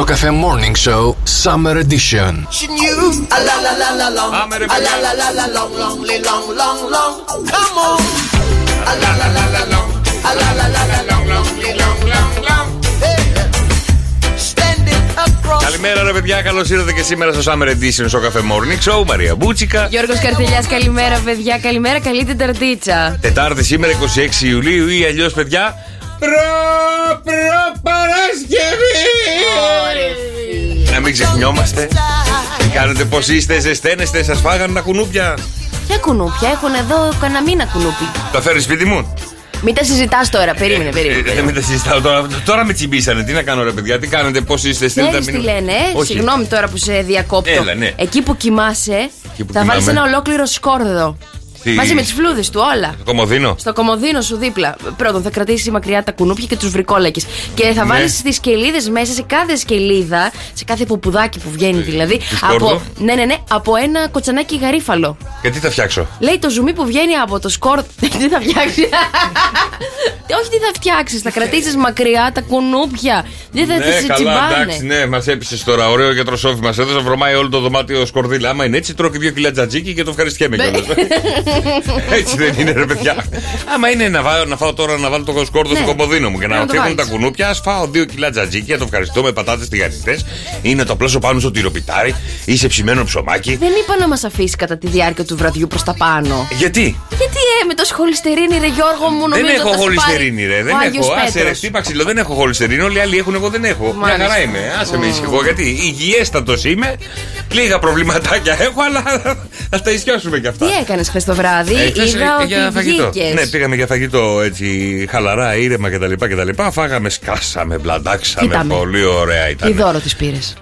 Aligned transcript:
Σοκαφέ 0.00 0.28
Morning 0.30 0.88
Show 0.88 1.14
Summer 1.42 1.76
Edition. 1.76 2.34
Πάμε 4.30 4.56
ρε 4.58 4.66
παιδιά. 4.66 4.90
Καλημέρα 15.62 16.02
ρε 16.02 16.12
παιδιά, 16.12 16.42
καλώ 16.42 16.58
ήρθατε 16.58 16.92
και 16.92 17.02
σήμερα 17.02 17.32
στο 17.32 17.52
Summer 17.52 17.68
Edition 17.68 18.04
στο 18.08 18.18
Cafe 18.18 18.38
Morning 18.38 18.90
Show. 18.90 19.04
Μαρία 19.06 19.34
Μπούτσικα. 19.34 19.86
Γιώργο 19.90 20.12
Καρτελιά, 20.22 20.64
καλημέρα, 20.68 21.20
παιδιά. 21.24 21.58
Καλημέρα, 21.58 22.00
καλή 22.00 22.24
Τεταρτίτσα. 22.24 23.18
Τετάρτη 23.20 23.64
σήμερα 23.64 23.92
26 24.42 24.44
Ιουλίου 24.44 24.88
ή 24.88 25.04
αλλιώ 25.04 25.30
παιδιά. 25.30 25.74
Προ, 26.20 27.20
προ 27.24 27.80
Παρασκευή! 27.82 28.94
Να 30.92 31.00
μην 31.00 31.12
ξεχνιόμαστε. 31.12 31.88
Τι 32.58 32.68
κάνετε, 32.68 33.04
πώς 33.04 33.28
είστε, 33.28 33.58
ζεσταίνεστε, 33.60 34.22
σας 34.22 34.40
φάγανε 34.40 34.72
τα 34.72 34.80
κουνούπια; 34.80 35.34
Ποια 35.86 35.96
κουνούπια 35.98 36.48
έχουν 36.50 36.74
εδώ 36.74 37.12
κανένα 37.20 37.42
μήνα 37.42 37.64
κουνούπι. 37.64 38.04
Τα 38.32 38.40
φέρεις 38.40 38.64
σπίτι 38.64 38.84
μου; 38.84 39.14
Μην 39.62 39.74
τα 39.74 39.84
συζητάς 39.84 40.28
τώρα, 40.30 40.54
περίμενε, 40.54 40.88
Ε, 40.88 40.92
περίμενε. 40.92 41.32
Δεν 41.34 41.44
με 41.44 41.52
τα 41.52 41.60
συζητάω 41.60 42.00
τώρα. 42.00 42.26
Τώρα 42.44 42.64
με 42.64 42.72
τσιμπήσανε. 42.72 43.22
Τι 43.22 43.32
να 43.32 43.42
κάνω, 43.42 43.62
ρε 43.62 43.70
παιδιά, 43.70 43.98
τι 43.98 44.06
κάνετε, 44.06 44.40
πώς 44.40 44.64
είστε, 44.64 44.88
στείλτε 44.88 45.08
Ξέρεις 45.08 45.26
τι 45.26 45.36
λένε, 45.38 45.72
ε; 45.72 45.76
Όχι. 45.98 46.12
συγγνώμη 46.12 46.44
τώρα 46.44 46.68
που 46.68 46.76
σε 46.76 46.92
διακόπτω. 47.06 47.50
Έλα, 47.50 47.74
ναι. 47.74 47.92
Εκεί 47.96 48.22
που 48.22 48.36
κοιμάσαι, 48.36 49.10
Εκεί 49.32 49.44
που 49.44 49.52
θα 49.52 49.64
βάλεις 49.64 49.84
κοιμάμαι. 49.84 50.00
ένα 50.00 50.08
ολόκληρο 50.08 50.46
σκόρδο. 50.46 51.16
Τι- 51.62 51.70
Μαζί 51.70 51.94
με 51.94 52.00
τις 52.00 52.12
φλούδες 52.12 52.50
του, 52.50 52.60
όλα. 52.76 52.94
Το 52.98 53.04
κομμωδίνο; 53.04 53.56
Στο 53.58 53.72
κομμωδίνο 53.72 54.20
σου 54.20 54.36
δίπλα. 54.36 54.76
Πρώτον, 54.96 55.22
θα 55.22 55.30
κρατήσει 55.30 55.70
μακριά 55.70 56.02
τα 56.02 56.12
κουνούπια 56.12 56.46
και 56.46 56.56
τους 56.56 56.70
βρικόλακες. 56.70 57.26
Και 57.54 57.64
θα 57.74 57.84
Ναι. 57.84 57.92
βάλεις 57.92 58.22
τις 58.22 58.36
σκελίδες 58.36 58.88
μέσα 58.88 59.12
σε 59.12 59.22
κάθε 59.22 59.56
σκελίδα, 59.56 60.32
σε 60.54 60.64
κάθε 60.64 60.84
ποπουδάκι 60.84 61.38
που 61.38 61.50
βγαίνει 61.50 61.80
δηλαδή. 61.82 62.20
σκόρδο. 62.36 62.66
Από, 62.66 62.82
ναι, 62.98 63.14
ναι, 63.14 63.24
ναι, 63.24 63.36
από 63.50 63.72
ένα 63.76 64.08
κοτσανάκι 64.08 64.58
γαρίφαλο. 64.62 65.16
Και 65.42 65.50
τι 65.50 65.58
θα 65.58 65.70
φτιάξω; 65.70 66.06
Λέει 66.20 66.38
το 66.38 66.50
ζουμί 66.50 66.72
που 66.72 66.86
βγαίνει 66.86 67.14
από 67.14 67.40
το 67.40 67.48
σκόρ. 67.48 67.82
τι 68.00 68.28
θα 68.28 68.40
φτιάξεις; 68.40 68.84
Όχι, 70.40 70.48
τι 70.50 70.56
θα 70.58 70.70
φτιάξεις. 70.74 71.20
Θα 71.20 71.30
κρατήσεις 71.30 71.76
μακριά 71.76 72.30
τα 72.34 72.40
κουνούπια. 72.40 73.26
Δεν 73.52 73.66
θα 73.66 73.76
ναι, 73.76 73.84
τις 73.84 73.94
καλά, 74.06 74.14
τσιμπάνε. 74.14 74.62
εντάξει, 74.62 74.84
ναι, 74.86 75.06
μας 75.06 75.26
έπεισες 75.26 75.64
τώρα. 75.64 75.90
Ωραίο 75.90 76.12
γιατροσόφι 76.12 76.60
μας 76.62 76.78
έδωσε. 76.78 76.98
Βρωμάει 76.98 77.34
όλο 77.34 77.48
το 77.48 77.58
δωμάτιο 77.60 78.06
σκορδίλα. 78.06 78.50
Άμα 78.50 78.64
είναι 78.64 78.76
έτσι, 78.76 78.94
τρώω 78.94 79.10
και 79.10 79.18
δύο 79.18 79.30
κιλά 79.30 79.50
τζατζίκι 79.50 79.94
και 79.94 80.02
το 80.02 80.10
ευχαριστιέμαι 80.10 80.56
Ναι. 80.56 80.62
κιόλας. 80.64 80.86
έτσι 82.18 82.36
δεν 82.36 82.54
είναι, 82.58 82.72
ρε 82.72 82.84
παιδιά. 82.84 83.24
Άμα 83.74 83.90
είναι 83.90 84.08
να, 84.08 84.22
βάω, 84.22 84.44
να 84.44 84.56
φάω 84.56 84.72
τώρα 84.74 84.98
να 84.98 85.10
βάλω 85.10 85.24
το 85.24 85.44
σκόρδο 85.44 85.72
Ναι. 85.72 85.78
στο 85.78 85.86
κομμωδίνο 85.94 86.30
μου 86.30 86.38
και 86.38 86.46
να 86.46 86.54
Να 86.54 86.60
το 86.60 86.68
φτιάχνουν 86.68 86.96
τα 86.96 87.02
βάλεις. 87.02 87.18
κουνούπια, 87.18 87.48
ας 87.48 87.60
φάω 87.64 87.86
δύο 87.86 88.04
κιλά 88.04 88.30
τζατζίκι, 88.30 88.72
να 88.72 88.78
το 88.78 88.84
ευχαριστώ 88.84 89.22
με 89.22 89.32
πατάτες 89.32 89.68
τηγανιτέ 89.68 90.18
ή 90.62 90.74
να 90.74 90.84
το 90.84 90.92
απλώσω 90.92 91.18
πάνω 91.18 91.40
στο 91.40 91.50
τυροπιτάρι 91.50 92.14
ή 92.44 92.56
σε 92.56 92.66
ψημένο 92.66 93.04
ψωμάκι. 93.04 93.56
Δεν 93.56 93.68
είπα 93.82 93.96
να 93.98 94.08
μας 94.08 94.24
αφήσει 94.24 94.56
κατά 94.56 94.78
τη 94.78 94.86
διάρκεια 94.86 95.24
του 95.24 95.36
βραδιού 95.36 95.66
προς 95.66 95.82
τα 95.82 95.94
πάνω. 95.94 96.48
Γιατί; 96.58 96.96
Γιατί 97.08 97.38
ε, 97.62 97.64
με 97.66 97.74
το 97.74 97.84
σχολιστερίνη, 97.84 98.58
ρε 98.60 98.66
Γιώργο 98.66 99.08
μου, 99.10 99.28
Δεν 99.28 99.28
νομίζω 99.40 99.54
έχω 99.60 99.68
θα 99.68 99.74
σου 99.74 99.80
χολυστερίνη, 99.80 100.42
πάρει 100.42 100.54
ρε. 100.54 100.62
Δεν 100.62 100.74
ο 100.74 100.78
Άγιος 100.78 101.06
έχω. 101.06 101.14
Άσε 101.14 101.38
ρε, 101.38 101.38
Πέτρος. 101.38 101.58
χτύπα 101.58 101.80
ξύλο. 101.80 102.04
Δεν 102.04 102.16
έχω 102.18 102.34
χολυστερίνη. 102.34 102.82
Όλοι 102.82 102.96
οι 102.96 103.00
άλλοι 103.00 103.18
έχουν, 103.18 103.34
εγώ 103.34 103.48
δεν 103.48 103.64
έχω. 103.64 103.84
Μια 103.84 103.94
Μάλιστα. 103.94 104.22
χαρά 104.22 104.40
είμαι. 104.42 104.58
Άσε 104.80 104.98
με 104.98 105.06
ησυχώ. 105.06 105.42
Γιατί 105.42 105.62
υγιέστατος 105.62 106.64
είμαι. 106.64 106.94
Λίγα 107.52 107.78
προβληματάκια 107.78 108.56
έχω, 108.60 108.82
αλλά 108.82 109.02
θα 109.70 109.80
τα 109.82 109.90
ισιώσουμε 109.90 110.38
κι 110.40 110.46
αυτά. 110.46 110.66
Τι 110.66 110.72
έκανες 110.80 111.08
χθες 111.08 111.24
το 111.24 111.34
βράδυ, 111.40 111.74
Ε, 111.74 111.90
χθες, 111.90 112.12
είδα 112.14 112.38
ε, 112.42 112.44
για 112.46 112.64
ότι 112.66 112.74
φαγητό. 112.74 113.10
βγήκες. 113.10 113.34
Ναι, 113.34 113.46
πήγαμε 113.46 113.74
για 113.76 113.86
φαγητό 113.86 114.40
έτσι 114.40 114.66
χαλαρά, 115.10 115.56
ήρεμα 115.56 115.90
κτλ. 115.90 116.12
κτλ. 116.12 116.62
Φάγαμε, 116.70 117.08
σκάσαμε, 117.08 117.78
μπλαντάξαμε. 117.78 118.46
Κοίταμε. 118.48 118.74
Πολύ 118.74 119.04
ωραία 119.04 119.44
Τι 119.46 119.50
ήταν. 119.52 119.74
δώρο 119.74 119.98
τη 119.98 120.10
πήρες. 120.18 120.54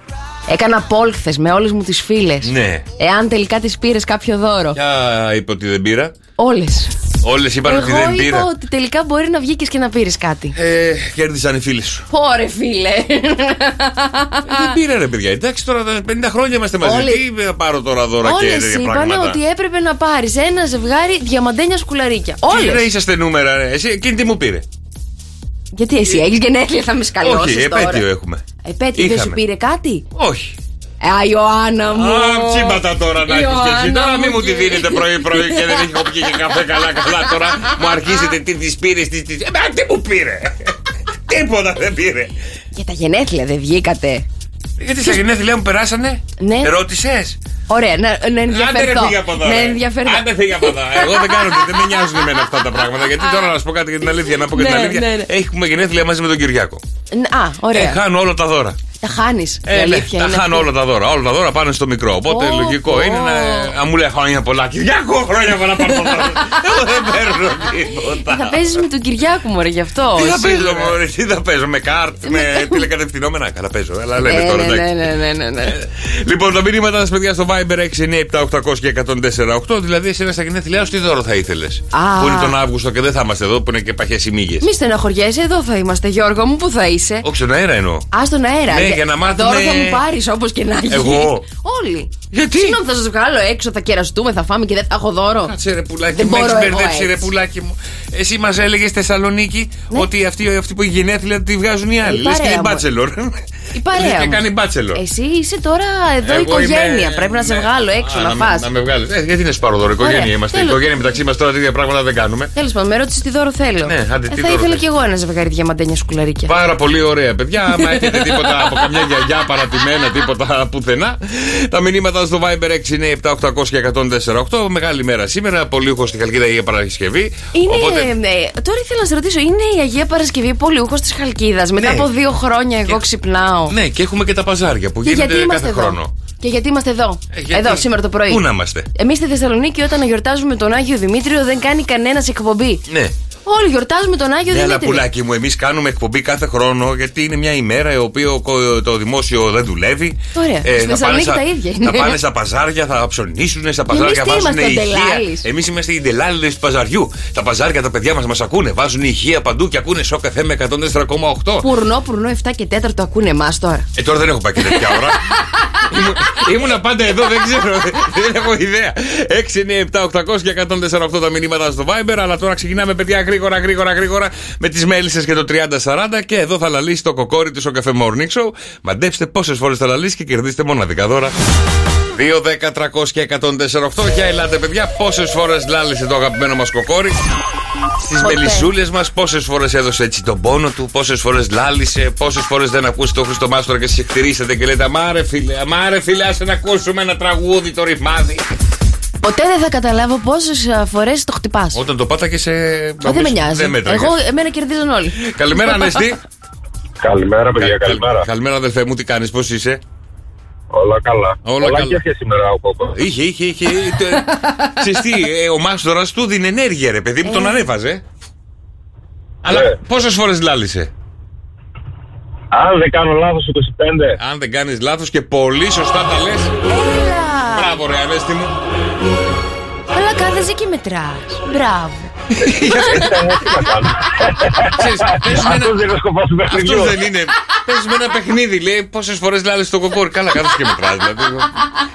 Έκανα 0.51 0.81
πόλ 0.81 1.13
χθε 1.13 1.33
με 1.37 1.51
όλε 1.51 1.71
μου 1.71 1.83
τις 1.83 2.01
φίλες. 2.01 2.49
Ναι. 2.49 2.83
Εάν 2.97 3.29
τελικά 3.29 3.59
τη 3.59 3.73
πήρες 3.79 4.03
κάποιο 4.03 4.37
δώρο. 4.37 4.73
Ποια 4.73 5.31
είπε 5.35 5.51
ότι 5.51 5.67
δεν 5.67 5.81
πήρα. 5.81 6.11
Όλες. 6.35 6.87
Όλες 7.23 7.55
είπαν 7.55 7.75
ότι 7.75 7.91
Εγώ 7.91 7.99
δεν 7.99 8.13
είπα 8.13 8.23
πήρα. 8.23 8.43
ότι 8.45 8.67
τελικά 8.67 9.03
μπορεί 9.03 9.29
να 9.29 9.39
βγήκες 9.39 9.67
και 9.69 9.77
να 9.77 9.89
πήρες 9.89 10.17
κάτι. 10.17 10.53
Ε, 10.55 10.91
κέρδισαν 11.15 11.55
οι 11.55 11.59
φίλοι 11.59 11.81
σου. 11.83 12.05
Πόρε, 12.09 12.47
φίλε. 12.47 12.89
Ε, 12.89 13.19
δεν 14.59 14.73
πήρα 14.73 14.97
ρε 14.97 15.07
παιδιά. 15.07 15.31
Εντάξει 15.31 15.65
τώρα 15.65 15.83
τα 15.83 16.01
50 16.09 16.11
χρόνια 16.29 16.55
είμαστε 16.55 16.77
μαζί. 16.77 16.95
Όλοι- 16.95 17.33
Τι 17.37 17.43
θα 17.43 17.53
πάρω 17.55 17.81
τώρα 17.81 18.07
δώρα 18.07 18.29
και 18.29 18.45
Όλες 18.45 18.53
τέτοια 18.63 18.79
είπαν 18.81 18.93
πράγματα; 18.93 19.21
ότι 19.29 19.47
έπρεπε 19.47 19.79
να 19.79 19.95
πάρεις 19.95 20.35
ένα 20.35 20.65
ζευγάρι 20.65 21.19
διαμαντένια 21.23 21.77
σκουλαρίκια. 21.77 22.33
Τι 22.33 22.39
Όλες. 22.63 22.73
ρε, 22.73 22.81
είσαστε 22.81 23.15
νούμερα, 23.15 23.57
ρε. 23.57 23.69
Εσύ 23.71 23.87
εκείνη 23.87 24.15
τι 24.15 24.23
μου 24.23 24.37
πήρε; 24.37 24.59
Γιατί 25.77 25.97
εσύ 25.97 26.17
έχεις 26.17 26.37
γενέθλια, 26.37 26.83
θα 26.83 26.93
με 26.93 27.03
σκαλώσεις. 27.03 27.55
Όχι, 27.55 27.63
επέτειο 27.65 28.07
έχουμε. 28.07 28.43
Επέτειο 28.63 29.03
δεν 29.07 29.07
σου 29.07 29.13
Είχαμε. 29.15 29.33
πήρε 29.35 29.55
κάτι; 29.55 30.05
Όχι. 30.11 30.55
Ε, 31.01 31.07
Α, 31.07 31.17
Ιωάννα 31.33 31.87
μου. 31.95 32.03
Α, 32.13 32.19
τσίμπατα 32.51 32.97
τώρα 33.03 33.25
να 33.25 33.35
έχεις 33.35 33.47
και 33.65 33.71
εσύ. 33.73 33.85
Ιωάννα 33.85 34.01
Τώρα 34.01 34.13
μου 34.15 34.19
μην 34.21 34.29
μου 34.33 34.39
τη 34.41 34.45
και- 34.47 34.53
δίνετε 34.59 34.89
πρωί-πρωί 34.97 35.47
και 35.57 35.65
δεν 35.69 35.75
έχει 35.83 35.91
κοπεί 35.97 36.11
και 36.27 36.33
καφέ 36.43 36.63
καλά-καλά. 36.73 37.19
Τώρα 37.33 37.47
μου 37.79 37.87
αρχίζετε 37.95 38.39
τι 38.39 38.53
τη 38.61 38.75
πήρε, 38.81 39.01
τι 39.13 39.19
τη. 39.27 39.33
Ε, 39.33 39.49
τι 39.75 39.81
μου 39.89 40.01
πήρε; 40.01 40.35
Τίποτα 41.31 41.71
δεν 41.77 41.93
πήρε. 41.93 42.23
Για 42.69 42.83
τα 42.89 42.93
γενέθλια 42.93 43.45
δεν 43.45 43.59
βγήκατε. 43.59 44.25
Γιατί 44.79 45.01
στα 45.01 45.11
γενέθλιά 45.13 45.55
μου 45.57 45.61
περάσανε; 45.61 46.21
Ναι. 46.39 46.61
Ρώτησες; 46.75 47.37
Ωραία, 47.67 47.95
να, 47.97 48.09
να 48.09 48.15
Άντε 48.15 48.29
ρε 48.33 48.41
ενδιαφερθώ. 48.41 49.03
φύγε 49.05 49.17
από 49.17 49.31
εδώ. 49.31 49.45
Να 49.47 49.53
ρε. 49.53 49.59
ενδιαφερθώ. 49.61 50.11
Άντε 50.19 50.33
φύγε 50.35 50.53
από 50.53 50.67
εδώ. 50.67 50.79
Εγώ 51.03 51.13
δεν 51.23 51.29
κάνω 51.35 51.49
δεν 51.67 51.75
με 51.79 51.85
νοιάζουν 51.87 52.17
εμένα 52.17 52.41
αυτά 52.41 52.61
τα 52.61 52.71
πράγματα. 52.71 53.05
Γιατί 53.05 53.23
τώρα 53.33 53.47
να 53.51 53.57
σου 53.57 53.63
πω 53.63 53.71
κάτι 53.71 53.89
για 53.89 53.99
την 53.99 54.09
αλήθεια. 54.09 54.37
Να 54.37 54.47
πω 54.47 54.55
και 54.57 54.63
την 54.63 54.73
Ναι, 54.73 54.79
αλήθεια. 54.79 54.99
ναι, 54.99 55.07
ναι. 55.15 55.23
Έχουμε 55.27 55.67
γενέθλια 55.67 56.05
μαζί 56.05 56.21
με 56.21 56.27
τον 56.27 56.37
Κυριάκο. 56.37 56.79
Α, 57.29 57.45
Ε, 57.45 57.51
ωραία. 57.59 57.91
χάνω 57.91 58.19
όλα 58.19 58.33
τα 58.33 58.45
δώρα. 58.47 58.75
Τα 59.01 59.07
χάνεις. 59.07 59.59
Ε, 59.65 59.75
ναι, 59.75 59.81
αλήθεια 59.81 60.19
τα 60.19 60.25
είναι 60.25 60.35
χάνω 60.35 60.55
αυτή. 60.55 60.67
όλα 60.67 60.79
τα 60.79 60.85
δώρα. 60.85 61.09
Όλα 61.09 61.23
τα 61.23 61.31
δώρα 61.31 61.51
πάνε 61.51 61.71
στο 61.71 61.87
μικρό. 61.87 62.15
Οπότε 62.15 62.45
Ω, 62.45 62.55
λογικό 62.61 62.93
ω. 62.97 63.01
είναι 63.01 63.17
να. 63.17 63.31
Αν 63.81 63.87
μου 63.89 63.95
λέει 63.97 64.09
χρόνια 64.09 64.41
πολλά, 64.41 64.67
Κυριάκο 64.67 65.15
χρόνια 65.29 65.55
πολλά 65.55 65.75
πάρω 65.75 65.93
το 65.93 66.03
δώρο. 66.09 66.23
Εγώ 66.69 66.83
δεν 66.91 67.01
παίρνω 67.13 67.49
τίποτα. 67.71 68.37
Θα 68.43 68.49
παίζεις 68.49 68.75
με 68.75 68.87
τον 68.87 68.99
Κυριάκο 68.99 69.47
μου, 69.49 69.61
ρε, 69.61 69.67
γι' 69.69 69.79
αυτό. 69.81 70.15
Τι 70.17 70.23
θα 70.29 70.37
σίγουρα. 70.37 70.73
παίζω, 70.73 70.89
μωρέ, 70.89 71.05
τι 71.05 71.23
θα 71.23 71.41
παίζω, 71.41 71.67
με 71.67 71.79
κάρτ, 71.79 72.15
με 72.29 72.67
τηλεκατευθυνόμενα. 72.69 73.49
Καλά 73.51 73.69
παίζω, 73.69 73.93
αλλά 74.01 74.19
λέμε 74.19 74.41
Ε, 74.41 74.45
τώρα 74.47 74.65
ναι, 74.65 74.73
εντάξει. 74.73 74.93
ναι, 74.93 75.13
ναι, 75.13 75.33
ναι, 75.33 75.49
ναι. 75.49 75.65
Λοιπόν, 76.25 76.53
τα 76.53 76.61
μηνύματα 76.61 76.99
σας, 76.99 77.09
παιδιά, 77.09 77.33
στο 77.33 77.45
Viber 77.49 77.77
697-800 77.77 78.79
και 78.79 78.93
104-8. 79.75 79.81
Δηλαδή, 79.81 80.09
εσένα 80.09 80.31
στα 80.31 80.43
γενέθλιά 80.43 80.85
σου, 80.85 80.91
τι 80.91 80.97
δώρο 80.97 81.23
θα 81.23 81.35
ήθελες; 81.35 81.83
Α. 81.89 82.21
Που 82.21 82.27
είναι 82.27 82.37
τον 82.41 82.55
Αύγουστο 82.55 82.89
και 82.91 83.01
δεν 83.01 83.11
θα 83.11 83.21
είμαστε 83.23 83.45
εδώ, 83.45 83.61
που 83.61 83.71
είναι 83.71 83.79
και 83.79 83.93
παχές 83.93 84.25
οι 84.25 84.31
μύγε. 84.31 84.57
Μη 84.61 84.73
στεναχωριέσαι, 84.73 85.41
εδώ 85.41 85.63
θα 85.63 85.75
είμαστε, 85.77 86.07
Γιώργο 86.07 86.45
μου, 86.45 86.55
πού 86.55 86.69
θα 86.69 86.87
είσαι. 86.87 87.21
Όχι 87.23 87.35
στον 87.35 87.51
αέρα 87.51 87.73
εννοώ. 87.73 87.95
Α 87.95 88.25
στον 88.25 88.43
αέρα. 88.45 88.73
Ναι, 88.89 88.95
για 88.95 89.05
να 89.05 89.17
μάθουμε- 89.17 89.43
Δώρο 89.43 89.59
θα 89.59 89.73
μου 89.73 89.89
πάρεις 89.91 90.27
όπως 90.27 90.51
και 90.51 90.63
να 90.65 90.77
έχει. 90.77 90.93
Εγώ; 90.93 91.43
Όλοι. 91.83 92.09
Γιατί; 92.31 92.57
Συγγνώμη, 92.59 92.85
θα 92.85 92.93
σας 92.93 93.09
βγάλω 93.09 93.39
έξω, 93.51 93.71
θα 93.71 93.79
κεραστούμε, 93.79 94.31
θα 94.33 94.43
φάμε 94.43 94.65
και 94.65 94.75
δεν 94.75 94.83
θα 94.89 94.95
έχω 94.95 95.11
δώρο. 95.11 95.45
Κάτσε 95.47 95.73
ρε 95.73 95.81
πουλάκι 95.81 96.15
Δεν 96.15 96.27
μου, 96.29 96.35
έχει 96.35 96.45
μπορώ 96.45 96.59
εγώ 96.59 96.69
μπερδέψει 96.75 97.05
ρε 97.05 97.11
έτσι. 97.13 97.25
πουλάκι 97.25 97.61
μου. 97.61 97.77
Εσύ 98.11 98.37
μας 98.37 98.57
έλεγες 98.57 98.89
στη 98.89 98.99
Θεσσαλονίκη 98.99 99.69
Ναι. 99.89 99.99
ότι 99.99 100.25
αυτοί, 100.25 100.55
αυτοί 100.55 100.73
που 100.73 100.81
έχει 100.81 100.91
γενέθλια 100.91 101.43
τη 101.43 101.57
βγάζουν 101.57 101.91
οι 101.91 102.01
άλλοι. 102.01 102.17
Η 102.17 102.21
Λες 102.21 102.31
και 102.31 102.37
παρέα 102.37 102.47
είναι 102.53 102.61
μου. 102.61 102.69
μπάτσελορ. 102.69 103.09
Η 103.73 103.79
παρέα 103.81 104.01
Λες 104.07 104.11
και 104.19 104.25
μου. 104.25 104.31
κάνει 104.31 104.49
μπάτσελορ. 104.49 104.97
Εσύ 104.97 105.21
είσαι 105.39 105.57
τώρα 105.61 105.89
εδώ 106.17 106.33
Εγώ 106.33 106.41
οικογένεια. 106.41 106.85
είμαι- 106.85 107.13
Πρέπει 107.15 107.31
να 107.31 107.43
σε 107.43 107.53
ναι. 107.53 107.59
βγάλω 107.59 107.91
έξω 107.91 108.17
Α, 108.19 108.21
να 108.21 108.35
με- 108.35 108.45
φας 108.45 108.61
Να 108.61 108.69
με 108.69 108.79
βγάλεις. 108.79 109.09
Ε, 109.09 109.21
γιατί 109.27 109.41
είναι 109.41 109.51
σπαροδόρο, 109.51 109.91
οικογένεια 109.91 110.21
Ωραία. 110.21 110.33
είμαστε. 110.33 110.57
Τέλος. 110.57 110.71
Οικογένεια 110.71 110.97
μεταξύ 110.97 111.23
μας 111.23 111.37
τώρα 111.37 111.51
τέτοια 111.51 111.71
πράγματα 111.71 112.03
δεν 112.03 112.13
κάνουμε. 112.13 112.49
Τέλος 112.53 112.71
πάντων, 112.71 112.89
με 112.89 112.97
ρώτησες 112.97 113.21
τι 113.21 113.29
δώρο 113.29 113.51
θέλω. 113.53 113.85
Ναι, 113.85 114.07
άντε, 114.13 114.27
Ε, 114.27 114.29
τι 114.29 114.41
θα 114.41 114.47
δώρο 114.47 114.53
ήθελα 114.59 114.71
θες. 114.73 114.79
κι 114.79 114.85
εγώ 114.85 115.01
ένα 115.03 115.15
ζευγάρι 115.15 115.49
διαμαντένια 115.49 115.95
σκουλαρίκια. 115.95 116.47
Πάρα 116.47 116.75
πολύ 116.75 117.01
ωραία, 117.01 117.35
παιδιά. 117.35 117.63
Άμα 117.73 117.91
έχετε 117.91 118.19
τίποτα 118.27 118.55
από 118.65 118.75
καμιά 118.75 119.01
γιαγιά 119.07 119.43
παρατημένα, 119.47 120.05
τίποτα 120.13 120.67
πουθενά. 120.71 121.17
Τα 121.69 121.81
μηνύματα 121.81 122.25
στο 122.25 122.39
Viber 122.43 122.69
6 122.71 122.93
είναι 122.95 123.07
7-800 123.07 123.69
και 123.69 123.77
104-8. 123.77 124.69
Μεγάλη 124.69 125.03
μέρα 125.03 125.27
σήμερα. 125.27 125.65
Πολύ 125.67 125.95
στη 126.05 126.17
Χαλκίδα 126.17 126.45
για 126.45 126.63
Παρασκευή. 126.63 127.33
Είναι, 127.51 127.75
Οπότε 127.75 127.99
ε, 127.99 128.61
τώρα 128.61 128.77
ήθελα 128.83 128.99
να 129.01 129.05
σε 129.07 129.13
ρωτήσω, 129.15 129.39
είναι 129.39 129.63
η 129.77 129.79
Αγία 129.81 130.05
Παρασκευή 130.05 130.53
πολιούχο 130.53 130.95
της 130.95 131.13
Χαλκίδας; 131.13 131.71
Μετά 131.71 131.87
Ναι. 131.93 131.99
από 131.99 132.07
δύο 132.09 132.31
χρόνια 132.31 132.79
εγώ 132.79 132.97
ξυπνάω. 132.97 133.58
Ναι, 133.67 133.87
και 133.87 134.03
έχουμε 134.03 134.23
και 134.23 134.33
τα 134.33 134.43
παζάρια 134.43 134.91
που 134.91 135.03
Και 135.03 135.09
γίνονται 135.09 135.33
γιατί 135.33 135.43
είμαστε 135.43 135.67
κάθε 135.67 135.79
εδώ; 135.79 135.89
χρόνο. 135.89 136.13
Και 136.39 136.47
γιατί 136.47 136.67
είμαστε 136.67 136.89
εδώ; 136.89 137.19
Ε, 137.29 137.39
γιατί- 137.41 137.65
Εδώ, 137.67 137.75
σήμερα 137.75 138.01
το 138.01 138.09
πρωί. 138.09 138.31
Πού 138.31 138.39
να 138.39 138.49
είμαστε; 138.49 138.83
Εμείς 138.97 139.17
στη 139.17 139.27
Θεσσαλονίκη, 139.27 139.81
όταν 139.81 140.03
γιορτάζουμε 140.03 140.55
τον 140.55 140.73
Άγιο 140.73 140.97
Δημήτριο, 140.97 141.43
δεν 141.45 141.59
κάνει 141.59 141.83
κανένας 141.83 142.27
εκπομπή. 142.27 142.81
Ναι. 142.91 143.07
Όλοι 143.43 143.69
γιορτάζουμε 143.69 144.15
τον 144.17 144.31
Άγιο 144.31 144.53
Ναι, 144.53 144.57
αλλά 144.59 144.67
Δημήτριο. 144.67 144.89
πουλάκι 144.89 145.23
μου, 145.23 145.33
εμείς 145.33 145.55
κάνουμε 145.55 145.89
εκπομπή 145.89 146.21
κάθε 146.21 146.45
χρόνο 146.47 146.93
γιατί 146.93 147.23
είναι 147.23 147.35
μια 147.35 147.53
ημέρα 147.53 147.93
η 147.93 147.97
οποία 147.97 148.31
ο- 148.31 148.81
το 148.83 148.97
δημόσιο 148.97 149.49
δεν 149.51 149.65
δουλεύει. 149.65 150.17
Ωραία. 150.33 150.57
Στη 150.59 150.61
θα 150.63 150.75
πάνε 150.75 150.87
Θεσσαλονίκη 150.87 151.23
στα- 151.23 151.33
τα 151.33 151.43
ίδια 151.43 151.71
είναι. 151.75 151.85
Θα 151.85 151.91
πάνε 151.91 152.17
στα 152.17 152.31
παζάρια, 152.31 152.85
θα 152.85 153.07
ψωνίσουν 153.07 153.73
στα 153.73 153.83
παζάρια, 153.85 154.23
τι 154.23 154.29
βάζουν 154.29 154.41
είμαστε, 154.51 154.61
ο 154.63 154.67
ηχεία. 154.67 154.83
Ντελάλης; 154.83 155.43
Εμείς 155.43 155.67
είμαστε 155.67 155.93
οι 155.93 156.01
ντελάλιδες 156.01 156.53
του 156.53 156.59
παζαριού. 156.59 157.11
Τα 157.33 157.43
παζάρια, 157.43 157.81
τα 157.81 157.89
παιδιά 157.91 158.13
μας 158.13 158.25
μας 158.25 158.41
ακούνε. 158.41 158.71
Βάζουν 158.71 159.01
ηχεία 159.03 159.41
παντού 159.41 159.67
και 159.67 159.77
ακούνε 159.77 160.03
σοκ 160.03 160.25
FM 160.25 160.43
με 160.43 160.53
104,8. 160.53 161.59
Πουρνό, 161.61 162.01
πουρνό, 162.05 162.29
7 162.29 162.51
και 162.55 162.65
4 162.65 162.93
το 162.93 163.03
ακούνε 163.03 163.29
εμάς 163.29 163.59
τώρα. 163.59 163.87
Ε, 163.95 164.01
τώρα 164.01 164.19
δεν 164.19 164.29
έχω 164.29 164.37
πάει 164.37 164.53
και 164.53 164.61
τέτοια 164.61 164.87
ώρα. 164.97 165.09
Ήμουν- 165.99 166.17
Ήμουνα 166.55 166.79
πάντα 166.79 167.03
εδώ, 167.05 167.23
δεν 167.27 167.37
ξέρω. 167.45 167.75
Δεν 168.23 168.35
έχω 168.35 168.53
ιδέα. 168.53 168.93
6, 169.27 169.59
9, 169.59 169.73
7, 169.73 170.03
800 170.03 170.41
και 170.41 170.49
148 170.49 171.19
τα 171.19 171.29
μηνύματα 171.29 171.71
στο 171.71 171.85
Viber. 171.87 172.15
Αλλά 172.17 172.37
τώρα 172.37 172.53
ξεκινάμε, 172.53 172.93
παιδιά, 172.93 173.21
γρήγορα. 173.21 173.37
Γρήγορα, 173.39 173.59
γρήγορα, 173.59 173.93
γρήγορα 173.93 174.29
με 174.59 174.69
τις 174.69 174.85
μέλισσες 174.85 175.25
και 175.25 175.33
το 175.33 175.43
30-40 175.47 175.55
και 176.25 176.39
εδώ 176.39 176.57
θα 176.57 176.69
λαλήσει 176.69 177.03
το 177.03 177.13
κοκόρι 177.13 177.51
του 177.51 177.59
στο 177.59 177.71
καφέ 177.71 177.91
Morning 177.93 178.39
Show. 178.39 178.53
Μαντέψτε 178.81 179.27
πόσες 179.27 179.57
φορές 179.57 179.77
θα 179.77 179.85
λαλήσει 179.85 180.15
και 180.15 180.23
κερδίστε 180.23 180.63
μοναδικά 180.63 181.07
δώρα. 181.07 181.31
2, 182.17 182.41
10, 182.41 182.71
300 182.71 183.09
και 183.11 183.27
148. 183.29 184.13
Για 184.13 184.25
ελάτε, 184.25 184.57
παιδιά, 184.57 184.87
πόσες 184.97 185.31
φορές 185.31 185.65
λάλησε 185.67 186.05
το 186.05 186.15
αγαπημένο 186.15 186.55
μας 186.55 186.71
κοκόρι. 186.71 187.11
Στις 188.05 188.21
μελισσούλες 188.21 188.89
μας, 188.89 189.11
πόσες 189.11 189.43
φορές 189.43 189.73
έδωσε 189.73 190.03
έτσι 190.03 190.23
τον 190.23 190.41
πόνο 190.41 190.69
του, 190.69 190.89
πόσες 190.91 191.21
φορές 191.21 191.51
λάλησε, 191.51 192.13
πόσες 192.17 192.43
φορές 192.43 192.69
δεν 192.69 192.85
ακούσει 192.85 193.13
το 193.13 193.23
Χριστομάστορα 193.23 193.79
και 193.79 193.87
συχτηρίσετε 193.87 194.55
και 194.55 194.65
λέτε 194.65 194.83
Αμάρε 194.83 195.23
φίλε, 195.23 195.59
αμάρε 195.59 195.99
φίλε, 195.99 196.23
άσε 196.23 196.43
να 196.43 196.53
ακούσουμε 196.53 197.01
ένα 197.01 197.17
τραγούδι, 197.17 197.71
το 197.71 197.83
ρυθμάδι. 197.83 198.35
Ποτέ 199.21 199.43
δεν 199.43 199.59
θα 199.59 199.69
καταλάβω 199.69 200.17
πόσες 200.23 200.67
φορές 200.85 201.23
το 201.23 201.31
χτυπάς. 201.33 201.75
Όταν 201.79 201.97
το 201.97 202.05
πάταγε 202.05 202.37
σε. 202.37 202.51
Δεν 202.97 203.21
με 203.21 203.29
νοιάζει. 203.29 203.53
Δεν 203.61 203.69
μέτραγες. 203.69 204.01
Εγώ, 204.03 204.13
εμένα 204.27 204.49
κερδίζουν 204.49 204.89
όλοι. 204.89 205.11
Καλημέρα, 205.37 205.73
Ανέστη. 205.73 206.15
Καλημέρα, 207.01 207.51
παιδιά, 207.51 207.77
καλημέρα. 207.77 208.21
Καλημέρα, 208.25 208.55
αδελφέ 208.55 208.85
μου, 208.85 208.93
τι 208.95 209.03
κάνεις, 209.03 209.31
πώς 209.31 209.49
είσαι; 209.49 209.79
Όλα 210.67 211.01
καλά. 211.01 211.37
Όλα 211.41 211.65
Πολλά 211.65 211.79
καλά. 211.79 211.99
και 212.01 212.13
σήμερα 212.17 212.49
ο 212.51 212.59
Κόκο. 212.59 212.91
Είχε, 212.95 213.23
είχε, 213.23 213.45
είχε. 213.45 213.65
Ξέρεις 214.79 214.99
τι, 215.01 215.11
ε, 215.43 215.49
ο 215.49 215.59
Μάστορα 215.59 216.05
του 216.13 216.25
δίνει 216.25 216.47
ενέργεια, 216.47 216.91
ρε 216.91 217.01
παιδί 217.01 217.23
μου, 217.23 217.31
τον 217.31 217.47
ανέβαζε. 217.47 218.03
Αλλά 219.41 219.61
Ναι. 219.61 219.75
πόσες 219.87 220.13
φορές 220.13 220.41
λάλησε; 220.41 220.91
Αν 222.49 222.79
δεν 222.79 222.89
κάνω 222.91 223.11
λάθος, 223.13 223.45
25. 223.47 224.17
Αν 224.31 224.39
δεν 224.39 224.51
κάνεις 224.51 224.81
λάθος 224.81 225.09
και 225.09 225.21
πολύ 225.21 225.71
σωστά 225.71 226.03
τα 226.03 226.19
λες. 226.23 226.41
Έλα! 226.63 227.15
Μπράβο, 227.59 227.87
ρε 227.91 227.97
Ανέστη 227.97 228.33
μου. 228.33 228.45
Αλλά 230.19 230.29
κάθεσαι 230.29 230.53
και 230.53 230.65
μετρά. 230.65 231.17
Μπράβο. 231.51 232.08
Τι 232.29 233.47
να 233.55 233.61
κάνω. 233.71 233.89
Ξέρεις, 234.77 234.99
παίζεις 235.23 235.43
με 235.43 235.53
ένα- 235.53 235.65
Αυτός 235.65 235.75
δεν 235.77 235.83
είναι 235.87 235.93
ο 235.93 235.97
σκοπός 236.03 236.25
του 236.29 236.35
παιχνιδιού. 236.35 236.73
Αυτό 236.79 236.89
δεν 236.91 236.99
είναι. 237.07 237.23
Παίζει 237.65 237.87
με 237.91 237.95
ένα 237.99 238.09
παιχνίδι, 238.13 238.59
λέει 238.59 238.83
πόσες 238.91 239.17
φορές 239.17 239.43
λάλησε 239.43 239.71
το 239.71 239.79
κοκόρι. 239.79 240.09
Καλά, 240.09 240.31
κάτω 240.31 240.49
και 240.57 240.65
μετράς, 240.71 240.95
δηλαδή. 240.97 241.23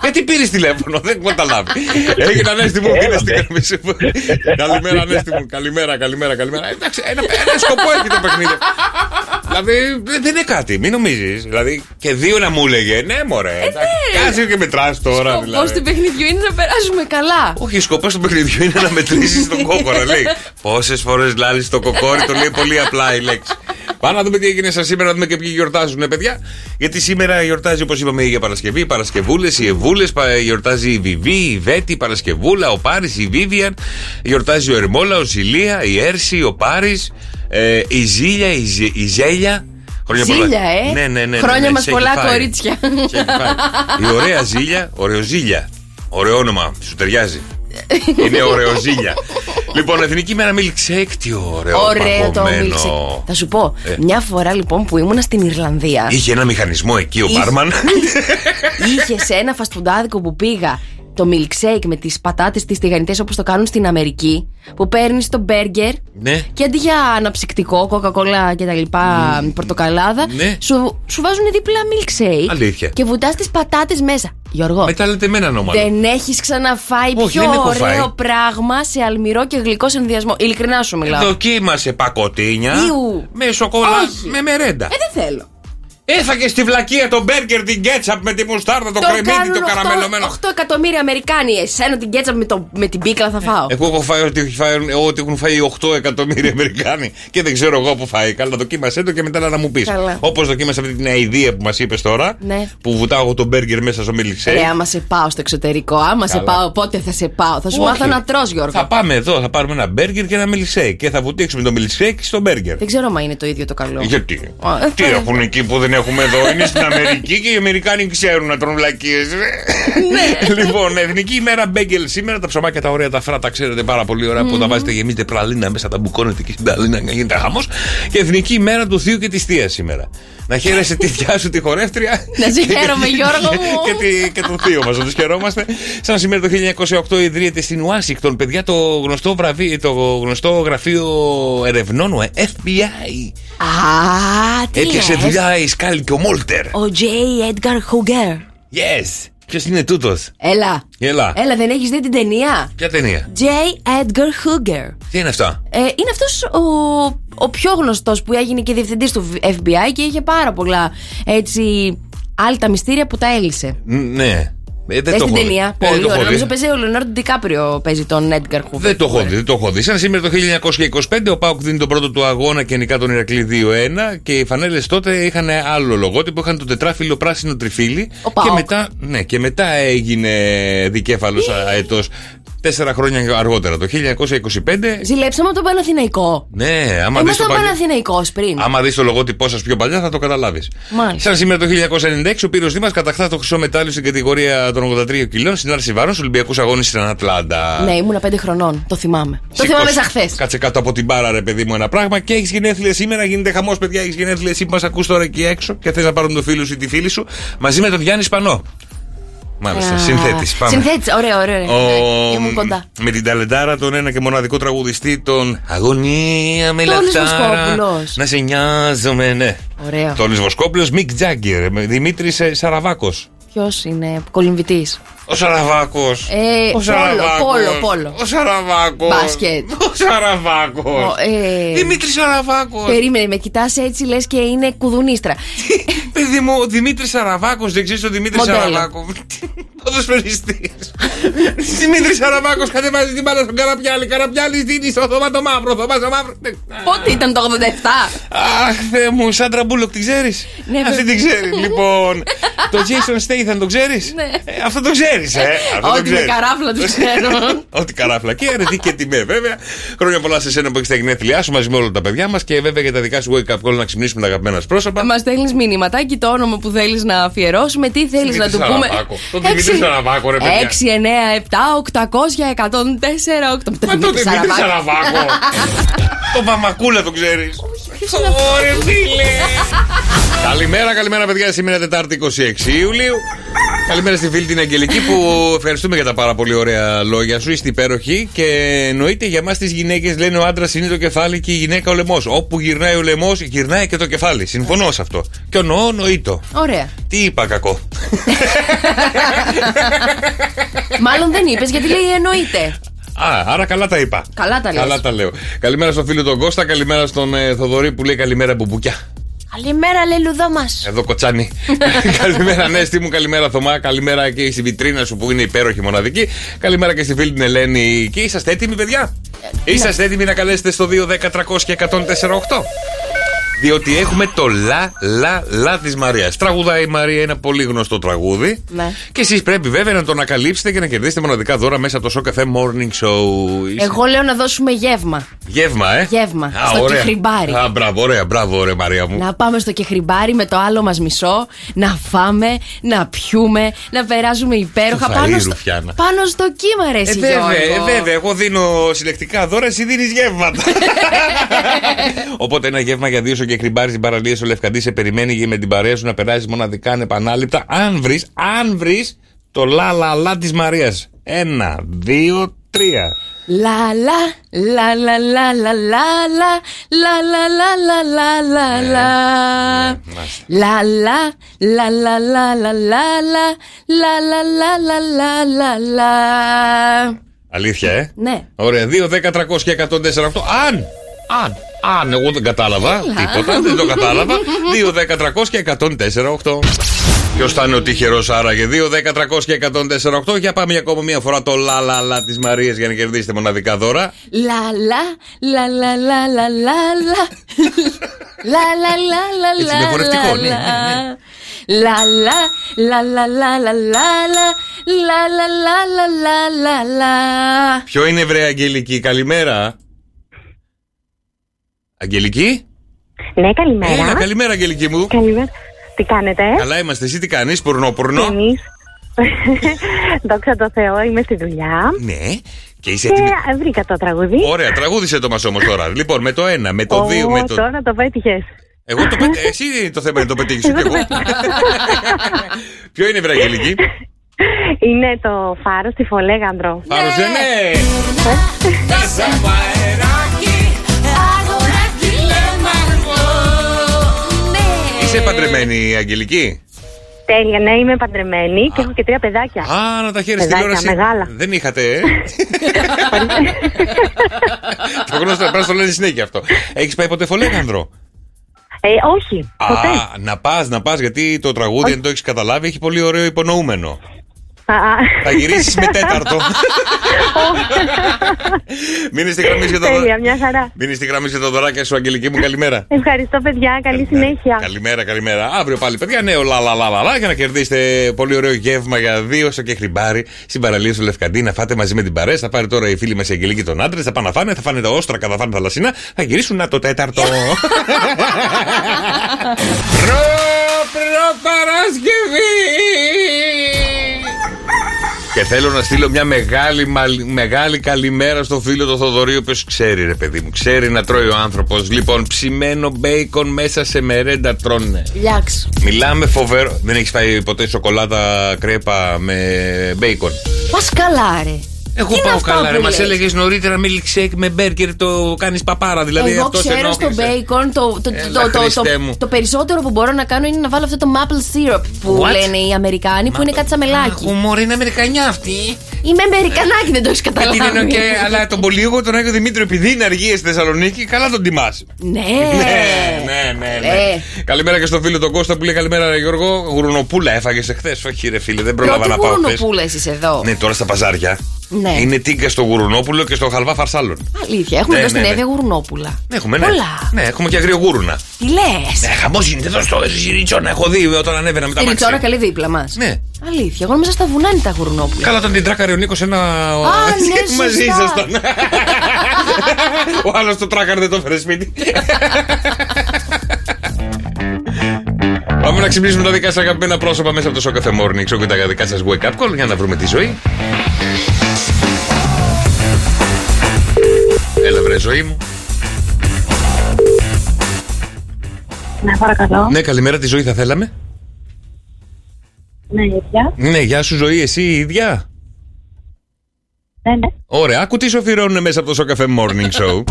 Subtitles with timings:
[0.03, 1.71] Γιατί πήρες τηλέφωνο, δεν έχω καταλάβει.
[2.17, 3.41] Έγινε Ανέστη μου, Έλα, είναι στην ναι.
[3.41, 3.79] γραμμή σου.
[4.63, 5.47] Καλημέρα, Ανέστη μου.
[5.47, 6.67] Καλημέρα, καλημέρα, καλημέρα.
[6.69, 8.57] Εντάξει, ένα, ένα σκοπό έχει το παιχνίδι.
[9.49, 11.43] Δηλαδή δεν- δεν είναι κάτι, μην νομίζεις.
[11.43, 13.59] Δηλαδή και δύο να μου έλεγε, ναι, μωρέ.
[13.69, 15.35] εντάξει, Κάτσε και μετράς τώρα.
[15.35, 15.73] Πώ δηλαδή.
[15.73, 17.43] του παιχνιδιού είναι να περάσουμε καλά.
[17.59, 20.24] Όχι, σκοπός του παιχνιδιού είναι να μετρήσεις τον κόκορα, λέει.
[20.63, 23.53] Πόσες φορές λάλησε το κοκόρι, το λέει πολύ απλά η λέξη.
[24.01, 26.41] Πάμε να δούμε τι έγινε σας σήμερα, να δούμε και ποιοι γιορτάζουν, ε, παιδιά.
[26.79, 30.05] Γιατί σήμερα γιορτάζει, όπως είπαμε, η Αγία Παρασκευή, οι Παρασκευούλες, οι Ευούλε,
[30.43, 33.75] γιορτάζει η Βιβί, η Βέτη, η Παρασκευούλα, ο Πάρης, η Βίβιαν,
[34.23, 37.13] γιορτάζει ο Ερμόλα, ο Ζηλία, η Έρση, ο Πάρης,
[37.49, 39.65] ε, η Ζήλια, η, Ζε- η Ζέλια.
[40.07, 40.43] Χρόνια πολλά.
[40.45, 41.27] Ζήλια, ε; Ναι, ναι, ναι.
[41.27, 42.31] ναι, Χρόνια ναι, μας σε έχει πολλά, φάει.
[42.31, 42.79] κορίτσια.
[42.81, 44.11] Σε έχει φάει.
[44.11, 45.69] Η ωραία Ζήλια, ωραιοζήλια.
[46.09, 47.41] Ωραίο όνομα, σου ταιριάζει.
[48.27, 49.15] Είναι ωραιοζήλια.
[49.75, 51.83] λοιπόν, Εθνική μέρα milkshake, τι ωραίο.
[51.83, 52.75] Ωραίο το παγωμένο.
[52.75, 53.23] milkshake.
[53.27, 53.95] Θα σου πω, Ε.
[53.99, 57.39] μια φορά λοιπόν που ήμουνα στην Ιρλανδία, Είχε ένα μηχανισμό εκεί ο Είχε.
[57.39, 57.73] μπάρμαν.
[58.99, 60.81] είχε σε ένα φαστφουντάδικο που πήγα
[61.15, 65.39] το milkshake με τις πατάτες τις τηγανιτές όπως το κάνουν στην Αμερική, που παίρνεις το
[65.39, 66.41] μπέργκερ ναι.
[66.53, 70.57] και αντί για αναψυκτικό, κοκακόλα και τα λοιπά, πορτοκαλάδα, Ναι.
[70.61, 72.47] σου, σου βάζουν δίπλα milkshake.
[72.51, 72.89] Αλήθεια.
[72.89, 74.31] Και βουτάς τις πατάτες μέσα.
[74.51, 75.73] Γιώργο, Με τα λέτε με έναν όνομα.
[75.73, 78.09] δεν έχεις ξαναφάει Όχι, πιο δεν έχω ωραίο φάει.
[78.17, 80.35] πράγμα σε αλμυρό και γλυκό συνδυασμό.
[80.39, 81.25] Ειλικρινά σου μιλάω.
[81.27, 82.73] Δοκίμασε πακοτίνια.
[82.73, 83.29] Ιου.
[83.33, 83.95] Με σοκολάτα.
[84.03, 84.29] Όχι.
[84.29, 84.85] Με μερέντα.
[84.85, 85.49] Ε, δεν θέλω.
[86.07, 90.27] Έφαγε στη βλακεία το μπέργκερ, την κέτσαπ με τη μουστάρδα, το, κρεμμύδι, το κάνουν καραμελωμένο.
[90.41, 91.53] 8, εκατομμύρια Αμερικάνοι.
[91.53, 93.67] Εσένα την κέτσα με, το, με την πίκλα θα φάω.
[93.69, 97.81] Εγώ έχω φάει ό,τι, έχει φάει, ό,τι έχουν φάει 8 εκατομμύρια Αμερικάνοι και δεν ξέρω
[97.81, 98.35] εγώ που φάει.
[98.35, 99.87] Καλά, δοκίμασέ το και μετά να μου πεις.
[99.87, 100.17] Καλά.
[100.21, 102.69] Όπως δοκίμασα αυτή την αηδία που μας είπες τώρα, Ναι.
[102.81, 104.53] που βουτάω εγώ το μπέργκερ μέσα στο milkshake.
[104.53, 106.45] Ρε, άμα σε πάω στο εξωτερικό, άμα σε Καλά.
[106.45, 107.91] πάω, πότε θα σε πάω; Θα σου Όχι.
[107.91, 108.71] μάθω να τρως Γιώργο.
[108.73, 112.19] Θα πάμε εδώ, θα πάρουμε ένα μπέργκερ και ένα milkshake και θα βουτήξουμε το milkshake
[112.21, 112.77] στο μπέργκερ.
[112.77, 114.03] Δεν ξέρω αν είναι το ίδιο το καλό.
[114.03, 116.51] Γιατί; Α, ε, Τι ε, έχουν εκεί που δεν έχουμε εδώ.
[116.53, 119.27] Είναι στην Αμερική και οι Αμερικάνοι ξέρουν να τρώνε βλακίες.
[119.33, 120.63] Ναι.
[120.63, 122.39] λοιπόν, Εθνική ημέρα μπέγκελ σήμερα.
[122.39, 125.71] Τα ψωμάκια τα ωραία τα φράτα ξέρετε πάρα πολύ ωραία που τα βάζετε γεμίζετε πραλίνα
[125.71, 127.69] μέσα, τα μπουκώνετε και στην πραλίνα και γίνεται χαμός.
[128.13, 130.11] Και Εθνική ημέρα του Θείου και της Θείας σήμερα.
[130.47, 132.25] Να χαίρεσαι τη θιά σου τη χορεύτρια.
[132.37, 133.81] Να σε Και- χαίρομαι, Γιώργο μου.
[133.85, 135.65] Και, τη- και το θείο μας, να τους χαιρόμαστε.
[136.01, 138.75] Σαν σήμερα το 1908 ιδρύεται στην Ουάσιγκτον, παιδιά, το
[139.05, 139.93] γνωστό, βραβείο, το
[140.23, 141.07] γνωστό γραφείο
[141.67, 143.33] ερευνών, ε, FBI.
[143.59, 146.67] Α, τι Έπιασε λες; δουλειά η Σκάλι και ο Μόλτερ.
[146.67, 147.01] Ο J.
[147.53, 148.37] Edgar Hoover.
[148.75, 149.29] Yes.
[149.47, 150.83] Ποιος είναι τούτος; Έλα.
[150.99, 151.33] Έλα.
[151.37, 153.43] Έλα, δεν έχεις δει την ταινία; Ποια ταινία; J.
[154.03, 154.95] Edgar Hoover.
[155.11, 155.63] Τι είναι αυτά.
[155.71, 156.61] Ε, είναι αυτός ο,
[157.35, 160.93] ο πιο γνωστός που έγινε και διευθυντής του FBI και είχε πάρα πολλά
[161.25, 161.97] έτσι
[162.35, 163.77] άλλα μυστήρια που τα έλυσε.
[163.85, 164.53] Ν- Ναι.
[164.89, 165.43] Ε, δεν Πες το την έχω δει.
[165.43, 165.65] ταινία.
[165.65, 166.19] Ε, δεν Πολύ το έχω ωραία.
[166.19, 166.25] δει.
[166.25, 168.79] Νομίζω παίζει ο Λεωνάρντο Ντικάπριο παίζει τον Edgar Hoover.
[168.79, 169.83] Δεν το έχω δει, δεν το έχω δει.
[169.83, 170.31] Σαν σήμερα το
[171.11, 174.45] 1925 ο Πάουκ δίνει τον πρώτο του αγώνα και νικά τον Ηρακλή 2-1 και οι
[174.45, 178.11] φανέλες τότε είχαν άλλο λογότυπο, είχαν το τετράφυλλο πράσινο τριφύλι.
[178.23, 178.53] Ο και, ΠΑΟΚ.
[178.55, 180.31] μετά, ναι, και μετά έγινε
[180.91, 182.09] δικέφαλος αετός
[182.65, 185.01] τέσσερα χρόνια αργότερα, το 1925.
[185.03, 186.49] Ζηλέψαμε από τον Παναθηναϊκό.
[186.51, 187.63] Ναι, άμα δεις το Ήμασταν παλιό.
[187.63, 188.61] Παναθηναϊκός πριν.
[188.61, 190.71] Άμα δεις το λογότυπό σας πιο παλιά, θα το καταλάβεις.
[190.91, 191.29] Μάλιστα.
[191.29, 195.29] Σαν σήμερα το 1996, ο Πύρρος Δήμας κατακτά το χρυσό μετάλλιο στην κατηγορία των 83
[195.29, 197.83] κιλών στην άρση βάρων στους Ολυμπιακούς Αγώνες στην Ατλάντα.
[197.85, 198.85] Ναι, ήμουνα πέντε χρονών.
[198.89, 199.41] Το θυμάμαι.
[199.57, 200.35] Το θυμάμαι σαν χθες.
[200.35, 202.19] Κάτσε κάτω από την μπάρα, ρε παιδί μου, ένα πράγμα.
[202.19, 204.01] Και έχεις γενέθλια σήμερα, γίνεται χαμός, παιδιά.
[204.01, 206.65] Έχεις γενέθλια εσύ που μας ακούς τώρα εκεί έξω και θες να πάρουν το φίλο
[206.65, 207.27] σου ή τη φίλη σου
[207.59, 208.63] μαζί με τον Γιάννη Σπανό.
[209.59, 210.55] Μάλιστα, συνθέτης.
[210.55, 210.73] Πάμε.
[210.73, 211.61] Συνθέτης, ωραία, ωραία.
[211.61, 211.99] ωραία.
[211.99, 212.33] Ο...
[212.35, 212.85] Ήμουν κοντά.
[213.01, 217.77] Με την ταλεντάρα τον ένα και μοναδικό τραγουδιστή, τον Αγωνία με Τόνις λαχτάρα.
[217.77, 218.17] Βοσκόπουλος.
[218.17, 219.57] Να σε νοιάζομαι, ναι.
[219.87, 220.15] Ωραίο.
[220.17, 223.29] Τόνι Βοσκόπουλος, Μικ Τζάγκερ, με Δημήτρης Σαραβάκος.
[223.53, 225.01] Ποιος είναι, κολυμβητής.
[225.27, 226.29] Ο Σαραβάκος.
[226.31, 228.15] Ε, ο πόλο, πόλο, πόλο.
[228.21, 229.09] Ο Σαραβάκος.
[229.09, 229.71] Μπάσκετ.
[229.73, 230.85] Ο Σαραβάκος.
[230.87, 232.85] Ο, ε, Δημήτρης Σαραβάκος.
[232.87, 235.35] Περίμενε, με κοιτάς έτσι λες και είναι κουδουνίστρα.
[236.13, 237.73] Παιδί μου, ο Δημήτρης Σαραβάκος.
[237.73, 238.57] Δεν ξέρεις τον Δημήτρη Μοντέλο.
[238.59, 239.07] Σαραβάκο.
[239.85, 240.91] Ποδοσφαιριστής.
[241.79, 244.07] Δημήτρης Σαραβάκος κατεβάζει την μπάλα στον Καραπιάλη.
[244.07, 246.17] Καραπιάλη δίνει στο Θωμά το Μαύρο.
[246.17, 246.35] Θωμά το Μαύρο.
[246.85, 248.11] Πότε ήταν το 87.
[248.69, 251.15] Αχ, Θεέ μου, Σάντρα Μπούλοκ, την ξέρεις; Ναι, Αυτή βέβαια.
[251.15, 251.53] την ξέρει.
[251.61, 252.23] λοιπόν,
[252.71, 254.31] το Jason Statham το ξέρεις; Ναι.
[254.67, 255.43] αυτό το ξέρει, ε.
[255.75, 256.33] Αυτό το Ό,τι με ξέρεις.
[256.35, 257.31] καράφλα τους ξέρω.
[257.81, 259.57] Ό,τι καράφλα και αρετή και τιμέ, βέβαια.
[259.99, 262.45] Χρόνια πολλά σε εσένα που έχεις τα γενέθλιά σου μαζί με όλα τα παιδιά μας
[262.45, 265.05] και βέβαια για τα δικά σου wake up call να ξυπνήσουμε τα αγαπημένα σου πρόσωπα.
[265.05, 268.87] Μα στέλνεις μηνυματάκι το όνομα που θέλεις να αφιερώσουμε, τι θέλεις να Δημήτρη του πούμε.
[268.87, 269.19] Σαραβάκο.
[269.33, 270.61] Το Δημήτρη Σαραβάκο, ρε παιδιά.
[270.61, 271.57] 6, 9, 7,
[271.93, 272.71] 800, 104,
[273.55, 273.87] 8.
[273.87, 275.23] Μα το Δημήτρη Σαραβάκο.
[276.35, 277.57] Το Βαμακούλα το ξέρεις.
[278.57, 279.25] Ωραία, φίλε.
[280.45, 281.53] Καλημέρα, καλημέρα, παιδιά.
[281.53, 283.15] Σήμερα Τετάρτη 26 Ιουλίου.
[283.89, 287.51] Καλημέρα στη φίλη την Αγγελική που ευχαριστούμε για τα πάρα πολύ ωραία λόγια σου.
[287.51, 288.45] Είστε υπέροχοι και
[288.89, 291.95] εννοείται για εμάς τις γυναίκες λένε ο άντρας είναι το κεφάλι και η γυναίκα ο
[291.95, 292.27] λαιμός.
[292.27, 294.47] Όπου γυρνάει ο λαιμός, γυρνάει και το κεφάλι.
[294.47, 295.25] Συμφωνώ σε αυτό.
[295.49, 296.41] Και ο νοώ νοήτο.
[296.53, 296.89] Ωραία.
[297.09, 297.81] Τι είπα κακό;
[301.01, 302.79] Μάλλον δεν είπες γιατί λέει εννοείται.
[303.15, 304.25] Α, άρα καλά τα είπα.
[304.35, 304.83] Καλά τα λες.
[304.83, 305.31] Καλά τα λέω.
[305.59, 309.14] Καλημέρα στον φίλο τον Κώστα, καλημέρα στον ε, Θοδωρή που λέει καλημέρα μπουμπουκιά.
[309.57, 310.87] Καλημέρα, λελουδό μας.
[310.87, 311.51] Εδώ κοτσάνι.
[312.23, 313.09] καλημέρα, Νέστη μου.
[313.09, 313.79] Καλημέρα, Θωμά.
[313.79, 316.29] Καλημέρα και στη βιτρίνα σου που είναι υπέροχη μοναδική.
[316.59, 318.11] Καλημέρα και στη φίλη την Ελένη.
[318.13, 319.15] Και είσαστε έτοιμοι, παιδιά;
[319.65, 321.95] Είσαστε έτοιμοι να καλέσετε στο 210 300 και 104
[323.65, 326.37] Διότι έχουμε το λα λα λα της Μαρίας.
[326.37, 328.65] Τραγουδάει η Μαρία ένα πολύ γνωστό τραγούδι.
[328.69, 328.93] Ναι.
[329.13, 332.21] Και εσείς πρέπει βέβαια να το ανακαλύψετε και να κερδίσετε μοναδικά δώρα μέσα από το
[332.25, 333.69] Show Cafe Morning Show.
[333.75, 335.27] Είσαι- Εγώ λέω να δώσουμε γεύμα.
[335.47, 336.97] Γεύμα, ε; Γεύμα, Α, στο ωραία.
[336.99, 337.53] κεχριμπάρι.
[337.53, 339.19] Α, μπράβο, ωραία, μπράβο, ωραία, Μαρία μου.
[339.19, 342.47] Να πάμε στο κεχριμπάρι με το άλλο μας μισό, να φάμε,
[342.81, 345.93] να πιούμε, να περάσουμε υπέροχα Του πάνω φαΐ, στο, Ρουφιάνα.
[345.95, 347.89] πάνω στο κύμα, ρε, Ε, εσύ, βέβαια, Γιώργο.
[347.91, 348.13] ε, βέβαια.
[348.15, 350.63] Εγώ δίνω συλλεκτικά δώρα, εσύ δίνεις γεύματα.
[352.45, 355.47] Οπότε ένα γεύμα για δύο στο και κρυμπάρι στην παραλία στο Λευκαντή σε περιμένει και
[355.47, 357.65] με την παρέα σου να περάσει μοναδικά ανεπανάληπτα.
[357.67, 359.07] Αν βρει, αν βρει
[359.51, 360.95] το λα λα λα τη Μαρία.
[361.23, 363.17] Ένα, δύο, τρία.
[363.47, 364.21] Λα λα
[364.75, 366.53] λα λα λα λα λα λα
[366.91, 370.45] λα λα λα λα λα λα ναι, μάλιστα.
[370.47, 373.13] Λα λα λα λα λα λα λα
[373.87, 378.13] λα λα λα λα λα λα λα λα Αλήθεια, ε.
[378.15, 378.47] Ναι.
[378.55, 379.93] Ωραία, 2, 10, 300 και 148.
[380.67, 380.85] Αν,
[381.45, 381.57] αν,
[382.01, 384.35] αν, εγώ δεν κατάλαβα τίποτα, δεν το κατάλαβα.
[384.85, 386.59] 2, 10, 300 και 104, 8.
[387.37, 390.41] Ποιο θα είναι ο τυχερό άραγε, 2, 10, 300 και 104, 8.
[390.41, 393.33] Για πάμε για ακόμα μία φορά το λα λα λα τη Μαρία για να κερδίσετε
[393.33, 394.15] μοναδικά δώρα.
[394.31, 395.03] Λα λα
[395.53, 397.23] λα λα λα λα λα λα
[398.45, 401.17] Λα λα λα λα Έτσι, λα είναι χορευτικό, λα ναι, ναι, ναι.
[401.67, 402.41] Λα λα
[402.77, 404.47] λα λα λα λα λα λα
[405.09, 409.79] Λα λα λα λα λα λα λα Ποιο είναι βρε Αγγελική, καλημέρα.
[411.97, 412.67] Αγγελική;
[413.35, 413.93] Ναι, καλημέρα.
[413.93, 415.07] Έλα, καλημέρα Αγγελική μου.
[415.07, 415.49] Καλημέρα.
[415.97, 418.61] Τι κάνετε, Καλά είμαστε, εσύ τι κάνεις, πουρνό, πουρνό; εμείς.
[420.29, 421.91] Δόξα τω Θεώ, είμαι στη δουλειά.
[422.01, 422.35] Ναι,
[422.81, 423.29] και είσαι έτοιμη.
[423.29, 424.37] Και βρήκα το τραγούδι.
[424.51, 425.89] Ωραία, τραγούδισε το μας όμως τώρα.
[425.89, 427.55] Λοιπόν, με το ένα, με το Ω, δύο, με το.
[427.55, 428.43] Τώρα το πέτυχες.
[428.85, 429.47] Εγώ το πετύχω.
[429.49, 430.95] Εσύ το θέμα είναι το πετύχεις, ούτε εγώ.
[432.93, 433.75] Ποιο είναι η Βραγγελική.
[434.89, 436.83] Είναι το φάρο στη Φολέγανδρο.
[436.89, 437.73] Φάρος, ε, ναι.
[445.15, 446.61] Είσαι παντρεμένη, Αγγελική;
[447.27, 449.63] Τέλεια, ναι, είμαι παντρεμένη και έχω και τρία παιδάκια.
[449.63, 450.87] Α, να τα χαίρεσαι Παιδάκια, τηλεόραση.
[450.87, 451.29] μεγάλα.
[451.31, 452.01] Δεν είχατε, ε;
[455.11, 456.43] το γνωστό, πρέπει να το λένε συνέχεια αυτό.
[456.73, 457.91] Έχεις πάει ποτέ φωλέγανδρο.
[458.81, 459.89] Ε, όχι, ποτέ.
[459.89, 463.25] Α, να πας, να πας, γιατί το τραγούδι, αν το έχεις καταλάβει, έχει πολύ ωραίο
[463.25, 464.01] υπονοούμενο.
[464.67, 464.79] Α, α.
[465.25, 466.37] Θα γυρίσεις με τέταρτο.
[469.13, 470.71] Μείνε στη γραμμή για το Τέλεια, μια χαρά.
[470.75, 472.85] Μείνε στη γραμμή για το δωράκι σου, Αγγελική μου, καλημέρα.
[472.89, 473.81] Ευχαριστώ, παιδιά.
[473.83, 474.59] Καλή συνέχεια.
[474.61, 475.51] Καλημέρα, καλημέρα.
[475.53, 478.99] Αύριο πάλι, παιδιά, νέο λα λα λα λα, λα για να κερδίσετε πολύ ωραίο γεύμα
[478.99, 482.37] για δύο στο και χρυμπάρι στην παραλία στο Λευκαντή να φάτε μαζί με την παρέα.
[482.37, 484.63] Θα πάρει τώρα η φίλη μας η Αγγελική τον άντρε, θα πάνε να φάνε, θα
[484.63, 487.23] φάνε τα όστρακα, θα φάνε τα λασινά, θα γυρίσουν να το τέταρτο.
[490.03, 490.21] Προ,
[490.93, 493.54] προ Παρασκευή!
[495.35, 499.65] Και θέλω να στείλω μια μεγάλη, μαλ- μεγάλη καλημέρα στο φίλο του Θοδωρή, ο οποίος
[499.65, 501.91] ξέρει, ρε παιδί μου, ξέρει να τρώει ο άνθρωπος.
[501.91, 505.03] Λοιπόν, ψημένο μπέικον μέσα σε μερέντα τρώνε.
[505.21, 505.69] Λιάξ.
[505.83, 506.81] Μιλάμε φοβερό.
[506.83, 509.35] Δεν έχεις φάει ποτέ σοκολάτα κρέπα με
[509.97, 510.31] μπέικον;
[510.71, 511.59] Πας καλά, ρε.
[511.97, 512.77] Εγώ Τι είναι πάω αυτά καλά, ρε.
[512.77, 516.05] που Μας λες; έλεγες νωρίτερα milkshake με μπέργκερ το κάνεις παπάρα.
[516.05, 519.17] Δηλαδή Εγώ αυτό ξέρω στο μπέικον το, το, Έλα, το, το, Χριστέ το, μου.
[519.19, 522.31] το περισσότερο που μπορώ να κάνω είναι να βάλω αυτό το maple syrup που What?
[522.31, 524.25] λένε οι Αμερικάνοι που είναι κάτι σαν μελάκι.
[524.25, 525.77] Χουμόρ είναι Αμερικανιά αυτή.
[526.03, 527.91] Είμαι Αμερικανάκι, δεν το έχεις Γιατί είναι καταλάβει.
[527.91, 531.85] και, αλλά τον Πολύγο, τον Άγιο Δημήτριο, επειδή είναι αργία στη Θεσσαλονίκη, καλά τον τιμάς.
[531.99, 532.85] Ναι, Ναι,
[533.25, 533.87] ναι, ναι, ναι.
[533.87, 534.43] Ε.
[534.45, 536.59] Καλημέρα και στο φίλο τον Κώστα που λέει καλημέρα, ρε Γιώργο.
[536.71, 538.05] Γουρνοπούλα έφαγες εχθές.
[538.05, 539.43] Όχι, ρε φίλε, δεν πρόλαβα Πρώτη να πάω χθες.
[539.43, 540.43] γουρνοπούλα εσείς εδώ.
[540.45, 541.39] Ναι, τώρα στα παζάρια.
[541.69, 542.01] Ναι.
[542.01, 544.29] Είναι τίγκα στο γουρνόπουλο και στο χαλβά φαρσάλων.
[544.45, 545.33] Αλήθεια, έχουμε Ναι, εδώ στην ναι, ναι.
[545.33, 546.19] Εύη γουρνόπουλα.
[546.33, 546.67] Έχουμε, ναι.
[546.67, 547.11] Πολλά.
[547.13, 548.19] Ναι, έχουμε και αγριογούρουνα.
[548.39, 550.01] Τι λες; Ναι, χαμός γίνεται εδώ στο
[550.33, 550.71] Ριτσόνα.
[550.71, 552.05] Έχω δει όταν ανέβαινα με τα Την μάξι.
[552.05, 552.95] Ιτσόρα καλή δίπλα μας.
[552.97, 553.21] Ναι.
[553.47, 555.27] Αλήθεια, εγώ μέσα στα βουνά είναι τα γουρνόπουλα.
[555.27, 556.37] Καλά, όταν την τράκαρε ο Νίκος ένα.
[556.77, 557.95] ναι, Μαζί σωστά.
[557.95, 558.43] ήσασταν.
[560.27, 561.73] ο άλλος το τράκαρε δεν το έφερε σπίτι.
[565.63, 568.47] Πάμε να ξυπνήσουμε τα δικά σας αγαπημένα πρόσωπα μέσα από το Σοκαφέ Morning Show και
[568.47, 570.37] τα δικά σας wake up call για να βρούμε τη ζωή.
[574.95, 575.37] Έλα, βρε ζωή μου.
[579.03, 579.69] Ναι, παρακαλώ.
[579.71, 580.93] Ναι, καλημέρα, τη ζωή θα θέλαμε.
[582.89, 583.53] Ναι, ίδια.
[583.57, 585.25] Ναι, γεια σου, ζωή, εσύ η ίδια.
[587.03, 587.29] Ναι, ναι.
[587.47, 590.05] Ωραία, άκου τι σου αφιερώνουν μέσα από το Σοκαφέ Morning Show.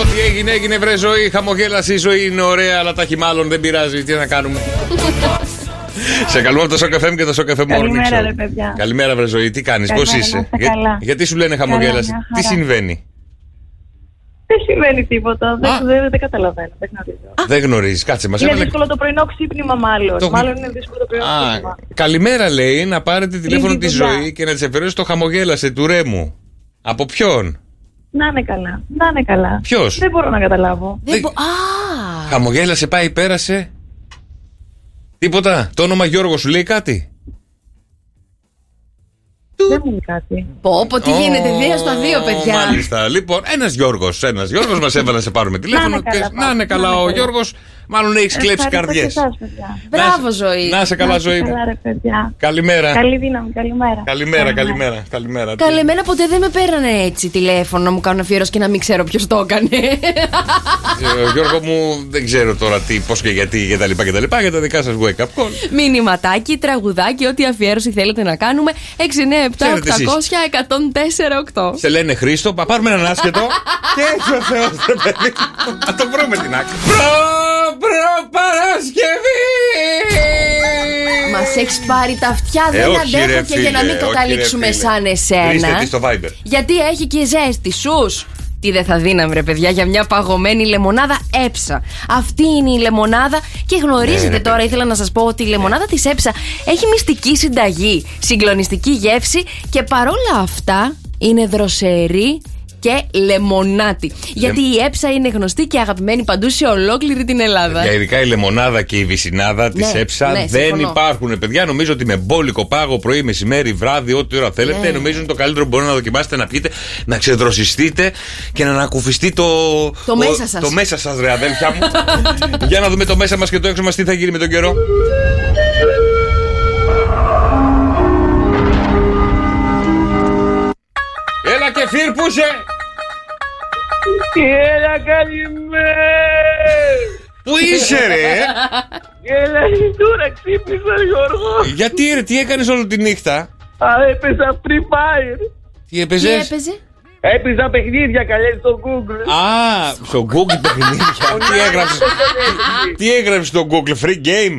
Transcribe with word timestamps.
Ό,τι 0.00 0.20
έγινε, 0.26 0.50
έγινε 0.50 0.78
βρε 0.78 0.96
ζωή. 0.96 1.30
Χαμογέλασε 1.30 1.94
η 1.94 1.96
ζωή 1.96 2.26
είναι 2.26 2.42
ωραία, 2.42 2.78
αλλά 2.78 2.92
τα 2.92 3.02
έχει 3.02 3.16
μάλλον 3.16 3.48
δεν 3.48 3.60
πειράζει. 3.60 4.04
Τι 4.04 4.12
να 4.12 4.26
κάνουμε. 4.26 4.60
Σε 6.26 6.42
καλούμε 6.42 6.62
από 6.62 6.70
το 6.70 6.76
Σοκαφέ 6.78 7.14
και 7.14 7.24
το 7.24 7.32
Σοκαφέ 7.32 7.62
Morning 7.62 7.68
Καλημέρα, 7.68 8.20
Show. 8.20 8.24
ρε, 8.24 8.32
παιδιά. 8.32 8.74
Καλημέρα, 8.78 9.16
βρε 9.16 9.26
ζωή. 9.26 9.50
Τι 9.50 9.62
κάνεις, 9.62 9.92
πώς 9.92 10.10
Καλημέρα, 10.10 10.18
είσαι. 10.26 10.36
να 10.36 10.42
είστε 10.42 10.56
Για- 10.56 10.68
καλά. 10.68 10.98
γιατί 11.00 11.24
σου 11.24 11.36
λένε 11.36 11.56
χαμογέλασε, 11.56 12.10
Καλά, 12.10 12.26
μια 12.30 12.40
τι 12.40 12.46
χαρά. 12.46 12.54
συμβαίνει; 12.56 13.04
Δεν 14.46 14.56
συμβαίνει 14.68 15.04
τίποτα. 15.06 15.50
Α. 15.50 15.56
Δεν, 15.56 15.86
δεν, 15.86 16.10
δεν 16.10 16.20
καταλαβαίνω. 16.20 16.72
Δεν 16.78 16.90
γνωρίζω. 16.92 17.34
Δεν 17.46 17.62
γνωρίζεις, 17.62 18.04
κάτσε 18.04 18.28
μας. 18.28 18.40
είναι 18.40 18.54
δύσκολο 18.54 18.86
το 18.86 18.96
πρωινό 18.96 19.24
ξύπνημα, 19.24 19.74
μάλλον. 19.74 20.18
Το- 20.18 20.30
Μάλλον 20.30 20.56
είναι 20.56 20.68
δύσκολο 20.68 20.98
το 20.98 21.06
πρωινό 21.06 21.24
Α, 21.24 21.50
ξύπνημα. 21.50 21.76
καλημέρα 21.94 22.50
λέει 22.50 22.84
να 22.84 23.02
πάρετε 23.02 23.38
τηλέφωνο 23.38 23.76
τη 23.76 23.86
δουλειά. 23.88 24.06
ζωή 24.12 24.32
και 24.32 24.44
να 24.44 24.52
της 24.52 24.62
αφιερώσει 24.62 24.94
το 24.94 25.04
χαμογέλασε 25.04 25.70
του 25.70 25.86
Ρέμου. 25.86 26.34
Από 26.82 27.04
ποιον; 27.06 27.58
Να 28.10 28.26
είναι 28.26 28.42
καλά. 28.42 28.82
Να 28.98 29.06
είναι 29.08 29.22
καλά. 29.26 29.58
Ποιος; 29.62 29.98
Δεν 29.98 30.10
μπορώ 30.10 30.30
να 30.30 30.38
καταλάβω. 30.40 31.00
Δεν 31.04 31.20
μπο- 31.20 31.28
Α! 31.28 31.32
Χαμογέλασε, 32.30 32.86
πάει, 32.86 33.10
πέρασε. 33.10 33.70
Τίποτα. 35.22 35.70
Το 35.74 35.82
όνομα 35.82 36.04
Γιώργος 36.04 36.40
σου 36.40 36.48
λέει 36.48 36.62
κάτι. 36.62 37.11
Δεν 39.68 40.00
κάτι. 40.06 40.46
Πω, 40.60 40.86
πω, 40.88 41.00
τι 41.00 41.10
γίνεται, 41.10 41.56
δύο 41.58 41.76
στα 41.76 41.94
δύο, 41.96 42.20
παιδιά. 42.24 42.54
Μάλιστα. 42.54 43.08
Λοιπόν, 43.08 43.40
ένας 43.52 43.74
Γιώργος, 43.74 44.22
ένας 44.22 44.50
Γιώργος 44.50 44.78
μας 44.78 44.94
έβαλε 44.94 45.16
να 45.16 45.22
σε 45.22 45.30
πάρουμε 45.30 45.58
τηλέφωνο. 45.58 46.02
Να 46.32 46.50
είναι 46.50 46.64
καλά 46.64 47.00
ο 47.00 47.10
Γιώργος. 47.10 47.52
Μάλλον 47.94 48.16
έχει 48.16 48.38
κλέψει 48.38 48.68
καρδιές. 48.68 49.14
Μπράβο, 49.90 50.30
ζωή. 50.30 50.68
Να 50.68 50.84
σε 50.84 50.96
καλά, 50.96 51.18
ζωή. 51.18 51.42
Καλημέρα. 52.36 52.92
Καλή 52.92 53.16
δύναμη, 53.16 53.52
καλημέρα. 53.52 54.02
Καλημέρα, 54.04 54.52
καλημέρα. 54.52 55.02
Καλημέρα. 55.10 55.54
Καλημέρα, 55.56 56.02
ποτέ 56.02 56.26
δεν 56.28 56.40
με 56.40 56.48
πέρανε 56.48 56.88
έτσι 57.04 57.28
τηλέφωνο 57.28 57.84
να 57.84 57.90
μου 57.90 58.00
κάνουν 58.00 58.20
αφιέρωση 58.20 58.50
και 58.50 58.58
να 58.58 58.68
μην 58.68 58.80
ξέρω 58.80 59.04
ποιος 59.04 59.26
το 59.26 59.38
έκανε. 59.38 59.68
Ε, 59.72 61.32
Γιώργο 61.32 61.60
μου, 61.62 62.06
δεν 62.08 62.24
ξέρω 62.24 62.56
τώρα 62.56 62.80
τι, 62.80 63.00
πώς 63.00 63.22
και 63.22 63.30
γιατί 63.30 63.66
κτλ. 63.66 63.78
τα 63.78 63.86
λοιπά 63.86 64.04
και 64.04 64.12
τα 64.12 64.20
λοιπά. 64.20 64.40
Για 64.40 64.52
τα 64.52 64.60
δικά 64.60 64.82
σας 64.82 64.94
wake 65.00 65.22
up 65.22 65.24
call. 65.24 65.70
Μηνυματάκι, 65.70 66.56
τραγουδάκι, 66.56 67.26
ό,τι 67.26 67.44
αφιέρωση 67.44 67.90
θέλετε 67.92 68.22
να 68.22 68.36
κάνουμε. 68.36 68.72
6, 68.96 69.02
9, 69.02 69.26
ναι, 69.26 69.44
8. 71.54 71.72
Σε 71.76 71.88
λένε 71.88 72.14
Χρήστο, 72.14 72.54
πάρουμε 72.54 72.90
έναν 72.90 73.06
άσχετο. 73.06 73.40
και 73.94 74.02
έτσι 74.14 74.32
ο 74.32 74.40
Θεός. 74.40 74.70
Θα 75.86 75.94
το 75.94 76.08
βρούμε 76.12 76.36
την 76.36 76.54
άκρη. 76.54 76.76
Προ, 76.86 77.76
προ, 77.78 78.40
Μας 81.32 81.56
έχεις 81.56 81.80
πάρει 81.86 82.16
τα 82.20 82.28
αυτιά, 82.28 82.68
ε, 82.72 82.76
δεν 82.76 82.88
όχι, 82.88 83.16
αντέχω 83.16 83.42
και 83.42 83.60
για 83.60 83.70
να 83.70 83.82
μην 83.84 83.90
όχι, 83.90 83.98
καταλήξουμε 83.98 84.72
σαν 84.72 85.04
εσένα. 85.04 85.84
Γιατί 86.42 86.78
έχει 86.78 87.06
και 87.06 87.24
ζέστη, 87.24 87.72
σου. 87.72 88.26
Τι 88.62 88.70
δεν 88.70 88.84
θα 88.84 88.98
δίναμε, 88.98 89.34
ρε 89.34 89.42
παιδιά, 89.42 89.70
για 89.70 89.86
μια 89.86 90.04
παγωμένη 90.04 90.66
λεμονάδα 90.66 91.18
έψα. 91.44 91.82
Αυτή 92.08 92.46
είναι 92.46 92.70
η 92.70 92.78
λεμονάδα 92.78 93.40
και 93.66 93.76
γνωρίζετε 93.76 94.28
Ναι, 94.28 94.36
ρε, 94.36 94.38
τώρα, 94.38 94.62
ήθελα 94.62 94.84
να 94.84 94.94
σας 94.94 95.12
πω 95.12 95.22
ότι 95.22 95.42
η 95.42 95.46
λεμονάδα 95.46 95.86
της 95.86 96.04
έψα 96.04 96.32
έχει 96.64 96.86
μυστική 96.86 97.36
συνταγή, 97.36 98.06
συγκλονιστική 98.18 98.90
γεύση 98.90 99.42
και 99.70 99.82
παρόλα 99.82 100.38
αυτά 100.40 100.94
είναι 101.18 101.46
δροσερή 101.46 102.40
και 102.82 103.18
λεμονάτη. 103.18 104.12
Γιατί 104.34 104.60
η 104.60 104.76
έψα 104.86 105.10
είναι 105.12 105.28
γνωστή 105.28 105.66
και 105.66 105.78
αγαπημένη 105.78 106.24
παντού 106.24 106.50
σε 106.50 106.66
ολόκληρη 106.66 107.24
την 107.24 107.40
Ελλάδα. 107.40 107.82
Για 107.82 107.92
ειδικά 107.92 108.20
η 108.20 108.26
λεμονάδα 108.26 108.82
και 108.82 108.96
η 108.96 109.04
βυσινάδα 109.04 109.70
της 109.70 109.92
Ναι, 109.92 110.00
έψα 110.00 110.30
ναι, 110.30 110.46
δεν 110.48 110.62
συμφωνώ. 110.62 110.88
υπάρχουν, 110.90 111.38
παιδιά. 111.38 111.64
Νομίζω 111.64 111.92
ότι 111.92 112.04
με 112.06 112.16
μπόλικο 112.16 112.66
πάγο 112.66 112.98
πρωί, 112.98 113.22
μεσημέρι, 113.22 113.72
βράδυ, 113.72 114.12
ό,τι 114.12 114.36
ώρα 114.36 114.50
θέλετε, 114.52 114.78
Ναι. 114.86 114.90
νομίζω 114.90 115.18
είναι 115.18 115.26
το 115.26 115.34
καλύτερο 115.34 115.64
που 115.64 115.70
μπορείτε 115.70 115.88
να 115.90 115.96
δοκιμάσετε 115.96 116.36
να 116.36 116.46
πιείτε, 116.46 116.70
να 117.04 117.18
ξεδροσιστείτε 117.18 118.12
και 118.52 118.64
να 118.64 118.70
ανακουφιστεί 118.70 119.32
το. 119.32 119.44
Το 119.90 120.12
ο- 120.12 120.16
μέσα 120.16 120.46
σας. 120.46 120.60
Το 120.60 120.70
μέσα 120.70 120.96
σας, 120.98 121.18
ρε 121.20 121.30
αδέλφια 121.32 121.70
μου. 121.70 121.80
Για 122.68 122.80
να 122.80 122.88
δούμε 122.88 123.04
το 123.04 123.16
μέσα 123.16 123.36
μας 123.36 123.50
και 123.50 123.58
το 123.58 123.68
έξω 123.68 123.82
μας 123.82 123.94
τι 123.94 124.04
θα 124.04 124.12
γίνει 124.12 124.30
με 124.30 124.38
τον 124.38 124.48
καιρό. 124.48 124.74
Έλα 131.54 131.70
και 131.72 131.86
φύρπουσε! 131.88 132.42
Έλα, 134.34 134.98
καλημέρα! 135.12 136.12
Πού 137.44 137.52
είσαι, 137.74 138.06
ρε! 138.06 138.22
Έλα, 139.22 139.60
τώρα 139.98 140.30
ξύπνησα, 140.34 140.94
Γιώργο. 141.08 141.50
Γιατί, 141.74 142.02
ρε, 142.14 142.22
τι 142.22 142.38
έκανες 142.38 142.68
όλη 142.68 142.86
τη 142.86 142.96
νύχτα; 143.02 143.36
Α, 143.78 143.88
έπαιζα 144.10 144.60
Free 144.62 144.82
Fire. 144.92 145.38
Τι 145.38 145.96
Τι 145.96 146.00
έπαιζε; 146.00 146.32
έπαιζε. 146.32 146.78
Έπαιζα 147.20 147.68
παιχνίδια 147.70 148.24
καλές 148.24 148.56
στο 148.58 148.80
Google. 148.84 149.30
Α, 149.32 149.92
στο 150.06 150.26
Google 150.32 150.58
παιχνίδια. 150.62 151.06
τι 151.50 151.58
έγραψες; 151.68 151.98
Τι 152.96 153.14
έγραψες 153.14 153.46
στο 153.46 153.66
Google; 153.70 154.06
Free 154.06 154.20
Game; 154.26 154.56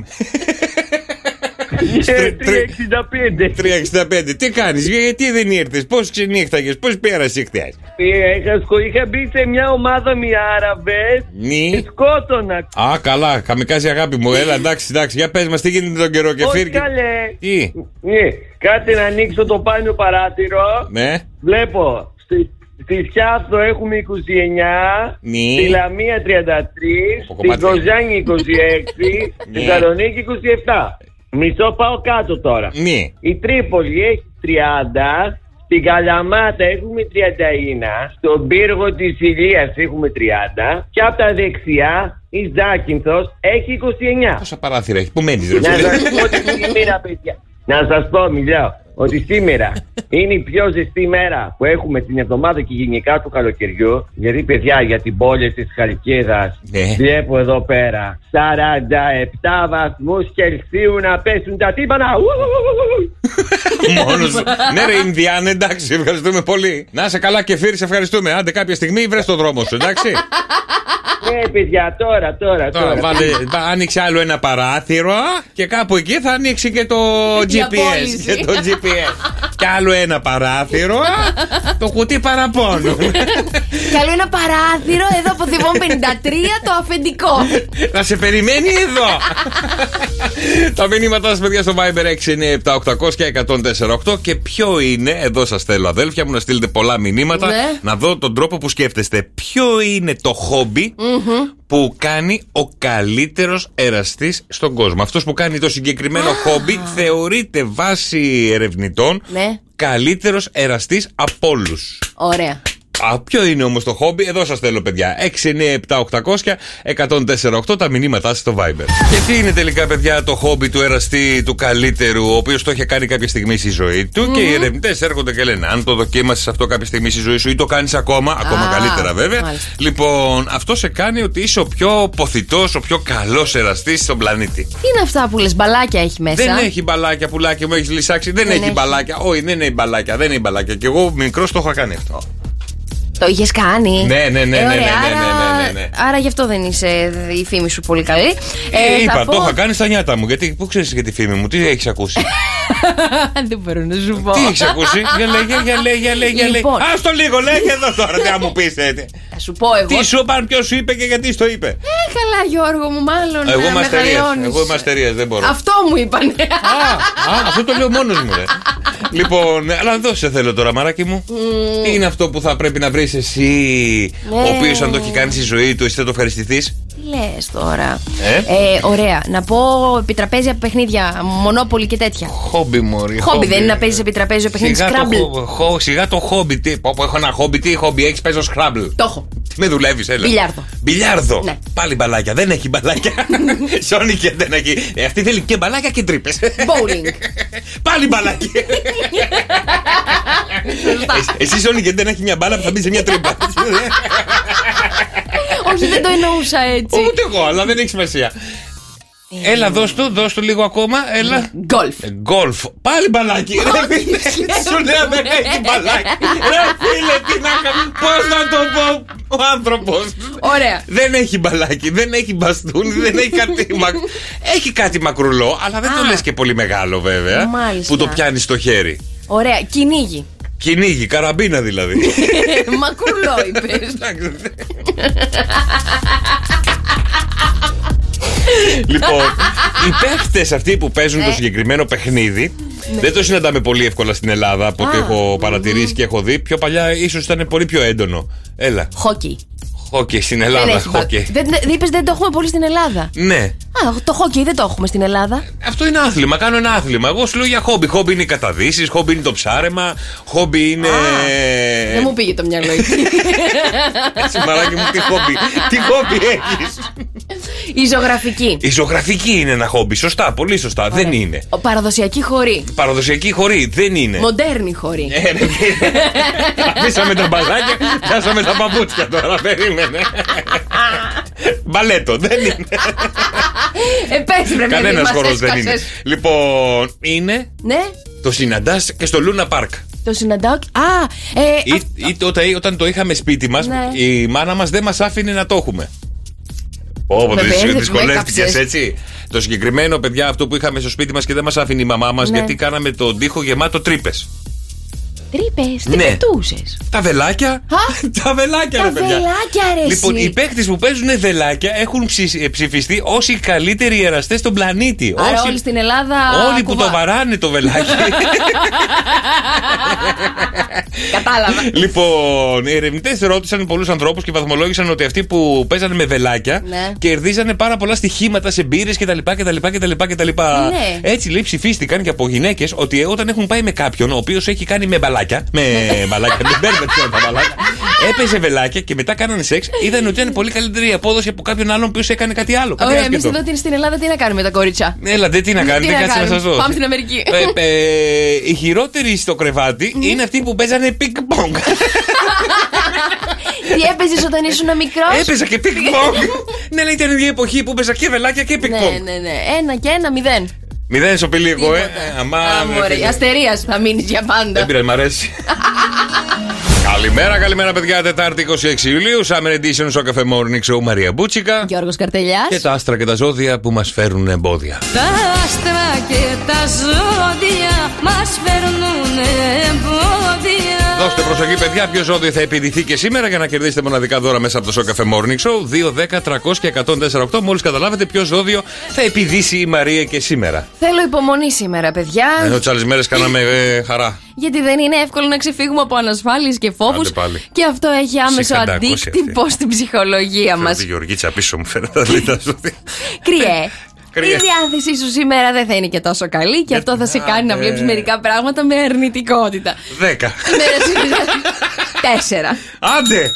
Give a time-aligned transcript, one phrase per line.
[2.06, 3.54] Ε, τρι- 365.
[3.56, 4.34] 365.
[4.38, 7.74] Τι κάνεις, γιατί δεν ήρθες, πώς ξενύχταγες, πώς πέρασε χθε.
[8.12, 11.70] Ε, Είχα, σκο- είχα μπει σε μια ομάδα με Άραβες Νι.
[11.72, 12.56] και σκότωνα.
[12.56, 14.34] Α, καλά, καμικάζει αγάπη μου.
[14.34, 16.78] Έλα, εντάξει, εντάξει, για πες μας τι γίνεται τον καιρό και Όχι φύρκε.
[16.78, 17.36] καλέ.
[17.40, 18.22] Τι, Ναι,
[18.58, 20.64] κάτσε να ανοίξω το πάνιο παράθυρο.
[20.92, 22.12] ναι, Βλέπω.
[22.24, 22.50] Στη,
[22.84, 25.38] στη Σιάφτο έχουμε 29, Ναι.
[25.58, 27.68] στη Λαμία 33, Από στην κομμάτια.
[27.70, 29.14] Κοζάνη 26, Ναι.
[29.42, 30.98] στη Θεσσαλονίκη 27.
[31.36, 32.70] Μισό πάω κάτω τώρα.
[32.74, 33.00] ναι.
[33.20, 35.40] Η Τρίπολη έχει 30,
[35.74, 42.54] στην Καλαμάτα έχουμε 31, στον πύργο της Ηλίας έχουμε 30 και από τα δεξιά η
[42.56, 43.80] Ζάκυνθος έχει
[44.34, 44.38] 29.
[44.38, 47.38] Πόσα παράθυρα έχει, πού μένεις, ρε Να φίλε; σας πω τη σήμερα παιδιά.
[47.66, 48.72] Να σας πω, μιλάω.
[48.96, 49.72] Ότι σήμερα
[50.10, 54.08] είναι η πιο ζεστή μέρα που έχουμε την εβδομάδα και γενικά του καλοκαιριού.
[54.14, 56.96] Γιατί, παιδιά, για την πόλη της Χαλκίδας Ναι.
[56.98, 62.06] βλέπω εδώ πέρα 47 βαθμούς Κελσίου να πέσουν τα τύπανα.
[62.18, 62.26] Ου!
[64.06, 64.44] Μόνος σου.
[64.74, 66.88] ναι, ρε Ινδιάνε, εντάξει, ευχαριστούμε πολύ.
[66.92, 68.34] Να σε καλά και φύρι, σε ευχαριστούμε.
[68.34, 70.12] Άντε κάποια στιγμή βρες το δρόμο σου, εντάξει.
[71.32, 73.02] Ναι, παιδιά, τώρα, τώρα, Τώρα τώρα.
[73.02, 75.14] βάλε, θα άνοιξε άλλο ένα παράθυρο
[75.54, 76.96] και κάπου εκεί θα ανοίξει και το
[77.40, 77.60] GPS.
[77.64, 78.36] απόλυση.
[78.36, 78.83] Και το GPS.
[79.56, 81.00] Και άλλο ένα παράθυρο,
[81.80, 82.96] το κουτί παραπάνω.
[83.90, 86.30] Κι άλλο ένα παράθυρο εδώ από Θηβών 53
[86.64, 87.32] το αφεντικό.
[87.92, 89.08] Θα σε περιμένει εδώ.
[90.76, 92.06] Τα μηνύματά σας, παιδιά, στο Viber
[93.04, 93.32] 697-800 και
[94.06, 94.18] 1048.
[94.22, 97.48] Και ποιο είναι, εδώ σας θέλω, αδέλφια μου, να στείλετε πολλά μηνύματα.
[97.48, 97.80] Ναι.
[97.82, 99.30] Να δω τον τρόπο που σκέφτεστε.
[99.36, 100.96] Ποιο είναι το χομπι
[101.68, 105.02] που κάνει ο καλύτερος εραστής στον κόσμο.
[105.02, 109.60] Αυτός που κάνει το συγκεκριμένο χόμπι θεωρείται βάσει ερευνητών Ναι.
[109.76, 112.00] καλύτερος εραστής από όλους.
[112.14, 112.62] Ωραία.
[113.12, 115.16] Α, ποιο είναι όμως το χόμπι, εδώ σας θέλω, παιδιά.
[117.68, 118.86] 697-800-1048 τα μηνύματά σας στο Viber.
[119.10, 122.86] Και τι είναι τελικά, παιδιά, το χόμπι του εραστή του καλύτερου, ο οποίος το είχε
[122.86, 126.48] κάνει κάποια στιγμή στη ζωή του και οι ερευνητές έρχονται και λένε: Αν το δοκίμασες
[126.48, 129.42] αυτό κάποια στιγμή στη ζωή σου ή το κάνεις ακόμα, ακόμα Α, καλύτερα βέβαια.
[129.42, 129.70] μάλιστα.
[129.78, 134.64] Λοιπόν, αυτό σε κάνει ότι είσαι ο πιο ποθητός, ο πιο καλός εραστής στον πλανήτη.
[134.64, 136.36] Τι είναι αυτά που λες, μπαλάκια έχει μέσα.
[136.44, 138.32] Δεν έχει μπαλάκια, πουλάκι μου, έχεις λυσάξει.
[138.32, 138.72] Δεν, Δεν έχει, έχει.
[138.72, 139.18] μπαλάκια.
[139.18, 140.76] Όχι, δεν έχει μπαλάκια, δεν έχει μπαλάκια.
[140.76, 142.22] Και εγώ μικρός το είχα κάνει αυτό.
[143.20, 144.06] Το είχες κάνει.
[144.06, 145.90] Ναι, ναι, ναι, Ε, ναι, ωραία, ναι, ναι, άρα- ναι, ναι, ναι.
[146.08, 148.28] Άρα γι' αυτό δεν είσαι η φήμη σου πολύ καλή.
[148.28, 150.26] Ε, θα είπα, πω- το είχα κάνει στα νιάτα μου.
[150.28, 152.22] Γιατί, πού ξέρεις για τη φήμη μου, τι έχεις ακούσει;
[153.48, 154.32] δεν μπορώ να σου πω.
[154.32, 156.32] τι έχεις ακούσει, για λέγε, για λέγε, για λέγε.
[156.34, 156.56] για λέγε.
[156.58, 156.82] Λοιπόν.
[156.82, 158.74] Α το λίγο, λέγε εδώ τώρα, τι να μου πεις.
[159.34, 159.88] Θα σου πω εγώ.
[159.88, 161.74] Τι σου είπαν, ποιος σου είπε και γιατί το είπε; Ε,
[162.18, 163.50] καλά, Γιώργο μου, μάλλον.
[163.50, 164.16] Εγώ να είμαι με αστερίας.
[164.18, 164.46] χαλιώνεις.
[164.48, 165.48] Εγώ είμαι αστερίας, δεν μπορώ.
[165.48, 166.34] Αυτό μου είπανε.
[166.40, 166.94] Α,
[167.32, 168.44] α, αυτό το λέω μόνος μου, ρε.
[169.20, 171.26] λοιπόν, αλλά εδώ σε θέλω τώρα, μαράκι μου.
[171.84, 173.52] Τι είναι αυτό που θα πρέπει να βρεις εσύ,
[174.32, 174.50] ο Ναι.
[174.58, 178.00] οποίος αν το έχει κάνει στη ζωή του, εσύ θα το ευχαριστηθείς; Τι λες τώρα;
[178.22, 179.24] Ε; Ε, ωραία.
[179.28, 179.58] Να πω
[180.00, 182.28] επιτραπέζια παιχνίδια, μονόπολη και τέτοια.
[182.28, 183.20] Χόμπι, Μωρή.
[183.22, 185.30] Χόμπι δεν είναι να παίζεις επιτραπέζιο παιχνίδι Σιγά το, Scrabble.
[185.32, 186.60] χο- χο- σιγά το χόμπι.
[186.60, 187.60] Τι, πω, πω, έχω ένα χόμπι.
[187.60, 188.90] Τι χόμπι έχεις, παίζω Scrabble.
[188.96, 189.28] Το έχω.
[189.50, 190.28] Τι με δουλεύεις, έλα.
[190.28, 190.64] Μπιλιάρδο.
[190.82, 191.42] Μπιλιάρδο.
[191.44, 191.58] Ναι.
[191.74, 192.34] Πάλι μπαλάκια.
[192.34, 193.12] Δεν έχει μπαλάκια.
[193.88, 194.92] Σόνι και δεν έχει.
[194.96, 196.40] Ε, αυτή θέλει και μπαλάκια και τρύπες.
[196.42, 197.14] Bowling.
[197.90, 198.50] Πάλι μπαλάκια.
[201.38, 203.38] Ε, εσύ, Σόνι, και δεν έχει μια μπάλα που θα μπει σε μια τρύπα.
[205.74, 207.00] Όχι, δεν το εννοούσα έτσι.
[207.08, 208.32] Ούτε εγώ, αλλά δεν έχει σημασία.
[209.44, 210.98] Έλα, δώσ' του, δώσ' του λίγο ακόμα.
[211.18, 211.50] Έλα.
[211.66, 212.04] Γκολφ.
[212.04, 212.64] Ε, Γκολφ.
[212.82, 213.54] Πάλι μπαλάκι.
[213.54, 214.18] Ρε φίλε,
[214.54, 216.10] σου λέω δεν έχει μπαλάκι.
[216.22, 217.92] Ρε φίλε, τι να κάνω.
[218.00, 219.06] Πώς να το πω
[219.38, 220.06] ο άνθρωπος.
[220.40, 220.84] Ωραία.
[220.88, 223.68] Δεν έχει μπαλάκι, δεν έχει μπαστούνι, δεν έχει κάτι.
[223.82, 223.88] Μα...
[224.56, 226.08] Έχει κάτι μακρουλό, αλλά δεν το Α.
[226.10, 227.48] λες και πολύ μεγάλο βέβαια.
[227.48, 227.94] Μάλιστα.
[227.94, 229.00] Που το πιάνεις στο χέρι.
[229.28, 229.62] Ωραία.
[229.72, 230.26] Κυνήγι.
[230.64, 231.94] Κυνήγι, καραμπίνα δηλαδή.
[232.80, 233.94] Μακρουλό είπες.
[233.94, 234.32] Εντάξει.
[238.94, 239.22] λοιπόν,
[239.88, 241.34] οι παίχτες αυτοί που παίζουν το Ναι.
[241.34, 242.54] συγκεκριμένο παιχνίδι
[243.02, 246.40] δεν το συναντάμε πολύ εύκολα στην Ελλάδα από ό,τι Α, έχω παρατηρήσει και έχω δει.
[246.40, 248.30] Πιο παλιά ίσως ήταν πολύ πιο έντονο.
[248.56, 248.88] Έλα.
[248.96, 249.38] Χόκι.
[249.96, 250.72] Χόκι στην Δεν Ελλάδα.
[250.72, 251.28] έχει μπα- Χόκι.
[251.32, 253.10] Δεν, δεν, είπες δεν το έχουμε πολύ στην Ελλάδα.
[253.14, 253.36] Ναι.
[253.86, 255.44] Α, το χόκι δεν το έχουμε στην Ελλάδα.
[255.68, 256.38] Αυτό είναι άθλημα.
[256.38, 257.08] Κάνω ένα άθλημα.
[257.10, 257.88] Εγώ σου λέω για χόμπι.
[257.88, 259.94] Χόμπι είναι οι καταδύσεις, χόμπι είναι το ψάρεμα,
[260.26, 260.88] χόμπι είναι.
[261.94, 262.92] Δεν μου πήγε το μυαλό εκεί.
[264.14, 265.34] Έτσι, μαράκι μου, τι χόμπι.
[265.70, 266.80] Τι χόμπι έχεις;
[267.74, 268.58] Η ζωγραφική.
[268.62, 269.96] Η ζωγραφική είναι ένα χόμπι.
[269.96, 270.90] Σωστά, πολύ σωστά.
[270.90, 271.44] Δεν είναι.
[271.50, 272.64] Ο παραδοσιακή χωρί.
[272.76, 273.72] Παραδοσιακή χωρί.
[273.74, 274.18] Δεν είναι.
[274.18, 275.08] Μοντέρνη χωρί.
[275.12, 275.92] Ε, ρε, φίλε.
[276.78, 277.76] Αφήσαμε τα μπαλάκια,
[278.08, 279.36] πιάσαμε τα παπούτσια τώρα.
[279.42, 279.83] Περίμενε.
[281.66, 282.56] Μπαλέτο, δεν είναι.
[284.10, 285.70] Ε, πες βρε Κανένας μας χώρο δεν είναι.
[285.70, 286.02] έσκασες.
[286.06, 287.52] Λοιπόν, είναι.
[287.64, 287.80] Ναι,
[288.22, 289.70] Το συναντάς και στο Λούνα Πάρκ.
[290.04, 290.60] το συναντάω.
[290.60, 291.04] και- Α,
[291.42, 293.90] ε, Ή, ή τότε, όταν το είχαμε σπίτι μας, Ναι.
[293.94, 295.90] η μάνα μας δεν μας άφηνε να το έχουμε.
[297.08, 298.62] Όπω Με μπέρδευε, με δυσκολεύτηκες έκαψες.
[298.62, 298.96] έτσι.
[299.30, 302.12] Το συγκεκριμένο, παιδιά, αυτό που είχαμε στο σπίτι μας και δεν μας άφηνε η μαμά
[302.12, 302.38] μας Ναι.
[302.38, 304.30] γιατί κάναμε τον τοίχο γεμάτο τρύπες.
[305.34, 306.04] Τρύπες, τι Ναι.
[306.04, 306.56] πετούσε.
[306.90, 307.50] Τα βελάκια.
[307.52, 307.78] Α,
[308.24, 309.08] τα βελάκια, τα ρε παιδιά.
[309.08, 310.26] βελάκια, ρε, Λοιπόν, εσύ.
[310.26, 315.16] οι παίκτες που παίζουν βελάκια έχουν ψη- ε, ψηφιστεί ως οι καλύτεροι εραστέ στον πλανήτη.
[315.18, 316.16] Άρα Όσοι- όλοι στην Ελλάδα.
[316.54, 316.86] Όλοι που κουβά.
[316.86, 317.78] το βαράνε το βελάκι.
[321.12, 321.62] Κατά Κατάλαβα.
[321.74, 326.92] Λοιπόν, οι ερευνητές ρώτησαν πολλούς ανθρώπους και βαθμολόγησαν ότι αυτοί που παίζανε με βελάκια Ναι.
[327.00, 329.18] κερδίζανε πάρα πολλά στοιχήματα σε μπύρες κτλ.
[329.24, 330.28] κτλ, κτλ, κτλ.
[330.28, 331.00] Ναι.
[331.02, 334.66] Έτσι λέει ψηφίστηκαν και από γυναίκες ότι όταν έχουν πάει με κάποιον ο οποίος έχει
[334.66, 335.44] κάνει με μπαλάκια.
[335.52, 335.62] Με
[336.10, 337.56] μπαλάκια, δεν μπέρδεψε τα μπαλάκια.
[338.10, 339.70] Έπαιζε βελάκια και μετά κάνανε σεξ.
[339.84, 342.76] Είδαν ότι ήταν πολύ καλύτερη η απόδοση από κάποιον άλλον ο οποίος έκανε κάτι άλλο.
[342.76, 343.38] κάτι Ωραία, εμείς άσχετο.
[343.48, 346.00] εδώ στην Ελλάδα τι να κάνουμε τα κορίτσια; Έλα, δεν τι να κάνετε, Τι να
[346.00, 346.58] κάτσε να κάνουμε; σας δώσω.
[346.58, 347.24] Πάμε στην Αμερική.
[347.56, 351.56] Ε, ε, οι χειρότεροι στο κρεβάτι είναι αυτοί που παίζανε πινγκ-πονγκ.
[353.76, 356.14] Τι έπαιζες όταν ήσουν μικρός; Έπαιζα και πινγκ-πονγκ.
[356.74, 359.02] ναι, αλλά ήταν η ίδια εποχή που παίζα και βελάκια και Ναι, πινγκ-πονγκ.
[359.04, 359.36] ναι, ναι.
[359.60, 360.50] Ένα και ένα, μηδέν.
[360.88, 361.80] Μηδέν σοπηλί εγώ, ε.
[361.80, 362.20] Τίποτα.
[362.20, 363.08] Αμά, Α, ναι, μωρέ, φίλε.
[363.08, 364.52] αστερία θα μείνεις για πάντα.
[364.52, 365.32] Δεν πειράζει, μ' αρέσει.
[366.94, 368.04] Καλημέρα, καλημέρα παιδιά.
[368.04, 369.26] Τετάρτη 26 Ιουλίου.
[369.28, 371.66] Summer Edition στο καφέ Morning Show Μαρία Μπούτσικα.
[371.68, 372.48] Γιώργος Καρτελιάς.
[372.50, 374.78] Και τα άστρα και τα ζώδια που μας φέρουν εμπόδια.
[374.94, 375.02] Τα
[375.44, 379.18] άστρα και τα ζώδια μας φέρνουν
[379.70, 379.93] εμπόδια
[381.04, 381.88] Δώστε προσοχή, παιδιά.
[381.88, 385.04] Ποιος ζώδιο θα επιδηθεί και σήμερα για να κερδίσετε μοναδικά δώρα μέσα από το Σοκαφέ
[385.14, 385.86] Morning Show.
[385.86, 386.74] 2, 10, 300 και
[387.32, 387.40] 148.
[387.42, 388.62] Μόλις καταλάβετε ποιος ζώδιο
[388.92, 390.68] θα επιδύσει η Μαρία και σήμερα.
[390.80, 392.28] Θέλω υπομονή σήμερα, παιδιά.
[392.44, 394.20] Ενώ τι άλλε μέρες κάναμε ε, χαρά.
[394.36, 397.08] Γιατί δεν είναι εύκολο να ξεφύγουμε από ανασφάλειες και φόβους.
[397.08, 397.44] Άντε πάλι.
[397.52, 399.54] Και αυτό έχει άμεσο Ψυχαντάκωση αντίκτυπο αυτή.
[399.54, 400.74] στην ψυχολογία μα.
[400.74, 402.74] Τη Γεωργίτσα πίσω μου φαίνεται τα λίγα ζώδια.
[403.24, 403.70] Κρυέ.
[404.14, 404.34] Κρυέ.
[404.36, 407.48] Η διάθεσή σου σήμερα δεν θα είναι και τόσο καλή και αυτό θα σε κάνει
[407.48, 407.64] να άντε.
[407.64, 409.76] βλέπεις μερικά πράγματα με αρνητικότητα.
[410.00, 410.34] Δέκα.
[410.54, 411.42] Ημέρα σου-
[412.02, 412.58] Τέσσερα.
[412.80, 413.32] Άντε!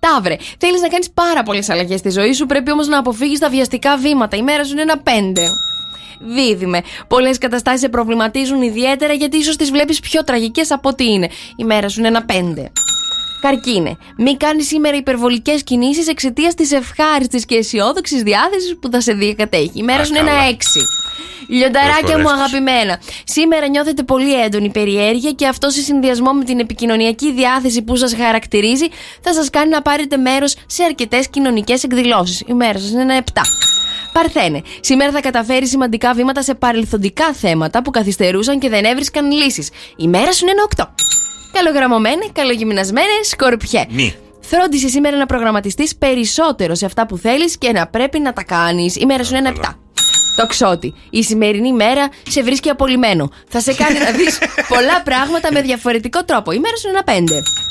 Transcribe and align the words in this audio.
Ταύρε, 0.00 0.36
θέλεις 0.58 0.80
να 0.80 0.88
κάνεις 0.88 1.10
πάρα 1.10 1.42
πολλές 1.42 1.68
αλλαγές 1.68 1.98
στη 1.98 2.10
ζωή 2.10 2.32
σου, 2.32 2.46
πρέπει 2.46 2.70
όμως 2.70 2.86
να 2.88 2.98
αποφύγεις 2.98 3.38
τα 3.38 3.48
βιαστικά 3.48 3.96
βήματα. 3.96 4.36
Η 4.36 4.42
μέρα 4.42 4.64
σου 4.64 4.72
είναι 4.72 4.82
ένα 4.82 4.98
πέντε. 4.98 5.42
Δίδυμε. 6.20 6.82
Πολλές 7.08 7.38
καταστάσεις 7.38 7.80
σε 7.80 7.88
προβληματίζουν 7.88 8.62
ιδιαίτερα 8.62 9.12
γιατί 9.12 9.36
ίσως 9.36 9.56
τις 9.56 9.70
βλέπεις 9.70 10.00
πιο 10.00 10.24
τραγικές 10.24 10.70
από 10.70 10.88
ό,τι 10.88 11.04
είναι. 11.12 11.28
Η 11.56 11.64
μέρα 11.64 11.88
σου 11.88 11.98
είναι 11.98 12.08
ένα 12.08 12.24
πέντε. 12.24 12.72
Καρκίνε. 13.40 13.96
Μην 14.16 14.36
κάνεις 14.36 14.66
σήμερα 14.66 14.96
υπερβολικές 14.96 15.62
κινήσεις 15.62 16.08
εξαιτίας 16.08 16.54
της 16.54 16.72
ευχάριστης 16.72 17.44
και 17.44 17.54
αισιόδοξης 17.54 18.22
διάθεσης 18.22 18.76
που 18.80 18.88
θα 18.90 19.00
σε 19.00 19.12
διακατέχει. 19.12 19.70
Η 19.74 19.82
μέρα 19.82 20.00
Α, 20.00 20.04
σου 20.04 20.10
είναι 20.10 20.20
ένα 20.20 20.30
καλά. 20.30 20.48
έξι. 20.48 20.80
Λιονταράκια 21.48 21.98
μου 22.00 22.22
Προσφορές. 22.22 22.32
αγαπημένα. 22.32 23.00
Σήμερα 23.24 23.68
νιώθετε 23.68 24.02
πολύ 24.02 24.40
έντονη 24.42 24.70
περιέργεια 24.70 25.30
και 25.30 25.46
αυτό 25.46 25.70
σε 25.70 25.80
συνδυασμό 25.80 26.32
με 26.32 26.44
την 26.44 26.58
επικοινωνιακή 26.58 27.32
διάθεση 27.32 27.82
που 27.82 27.96
σας 27.96 28.14
χαρακτηρίζει 28.14 28.86
θα 29.20 29.32
σας 29.34 29.50
κάνει 29.50 29.70
να 29.70 29.82
πάρετε 29.82 30.16
μέρος 30.16 30.54
σε 30.66 30.82
αρκετές 30.84 31.28
κοινωνικές 31.28 31.82
εκδηλώσεις. 31.84 32.42
Η 32.46 32.52
μέρα 32.52 32.78
σας 32.78 32.90
είναι 32.90 33.02
ένα 33.02 33.14
7. 33.14 33.40
Παρθένε. 34.12 34.62
Σήμερα 34.80 35.12
θα 35.12 35.20
καταφέρει 35.20 35.66
σημαντικά 35.66 36.12
βήματα 36.12 36.42
σε 36.42 36.54
παρελθοντικά 36.54 37.32
θέματα 37.32 37.82
που 37.82 37.90
καθυστερούσαν 37.90 38.58
και 38.58 38.68
δεν 38.68 38.84
έβρισκαν 38.84 39.30
λύσεις. 39.30 39.68
Η 39.96 40.08
μέρα 40.08 40.32
σου 40.32 40.44
είναι 40.46 40.50
ένα 40.50 40.62
8. 40.62 40.94
Καλογραμμωμένες, 41.52 42.28
καλογυμνασμένες, 42.32 43.28
σκορπιέ. 43.28 43.84
Μη. 43.90 44.14
Φρόντισε 44.40 44.88
σήμερα 44.88 45.16
να 45.16 45.26
προγραμματιστείς 45.26 45.96
περισσότερο 45.96 46.74
σε 46.74 46.86
αυτά 46.86 47.06
που 47.06 47.16
θέλεις 47.16 47.58
και 47.58 47.72
να 47.72 47.86
πρέπει 47.86 48.18
να 48.18 48.32
τα 48.32 48.42
κάνεις. 48.44 48.96
Η 48.96 49.06
μέρα 49.06 49.24
σου 49.24 49.34
είναι 49.36 49.48
ένα 49.48 49.56
7. 49.62 49.74
Το 50.36 50.46
ξότι. 50.46 50.94
Η 51.10 51.22
σημερινή 51.22 51.72
μέρα 51.72 52.08
σε 52.28 52.42
βρίσκει 52.42 52.68
απολυμμένο. 52.68 53.30
Θα 53.48 53.60
σε 53.60 53.74
κάνει 53.74 53.98
να 53.98 54.10
δεις 54.18 54.38
πολλά 54.68 55.02
πράγματα 55.02 55.52
με 55.52 55.62
διαφορετικό 55.62 56.24
τρόπο. 56.24 56.52
Η 56.52 56.58
μέρα 56.58 56.76
σου 56.76 56.88
είναι 56.88 56.98
ένα 57.06 57.26
5. 57.28 57.67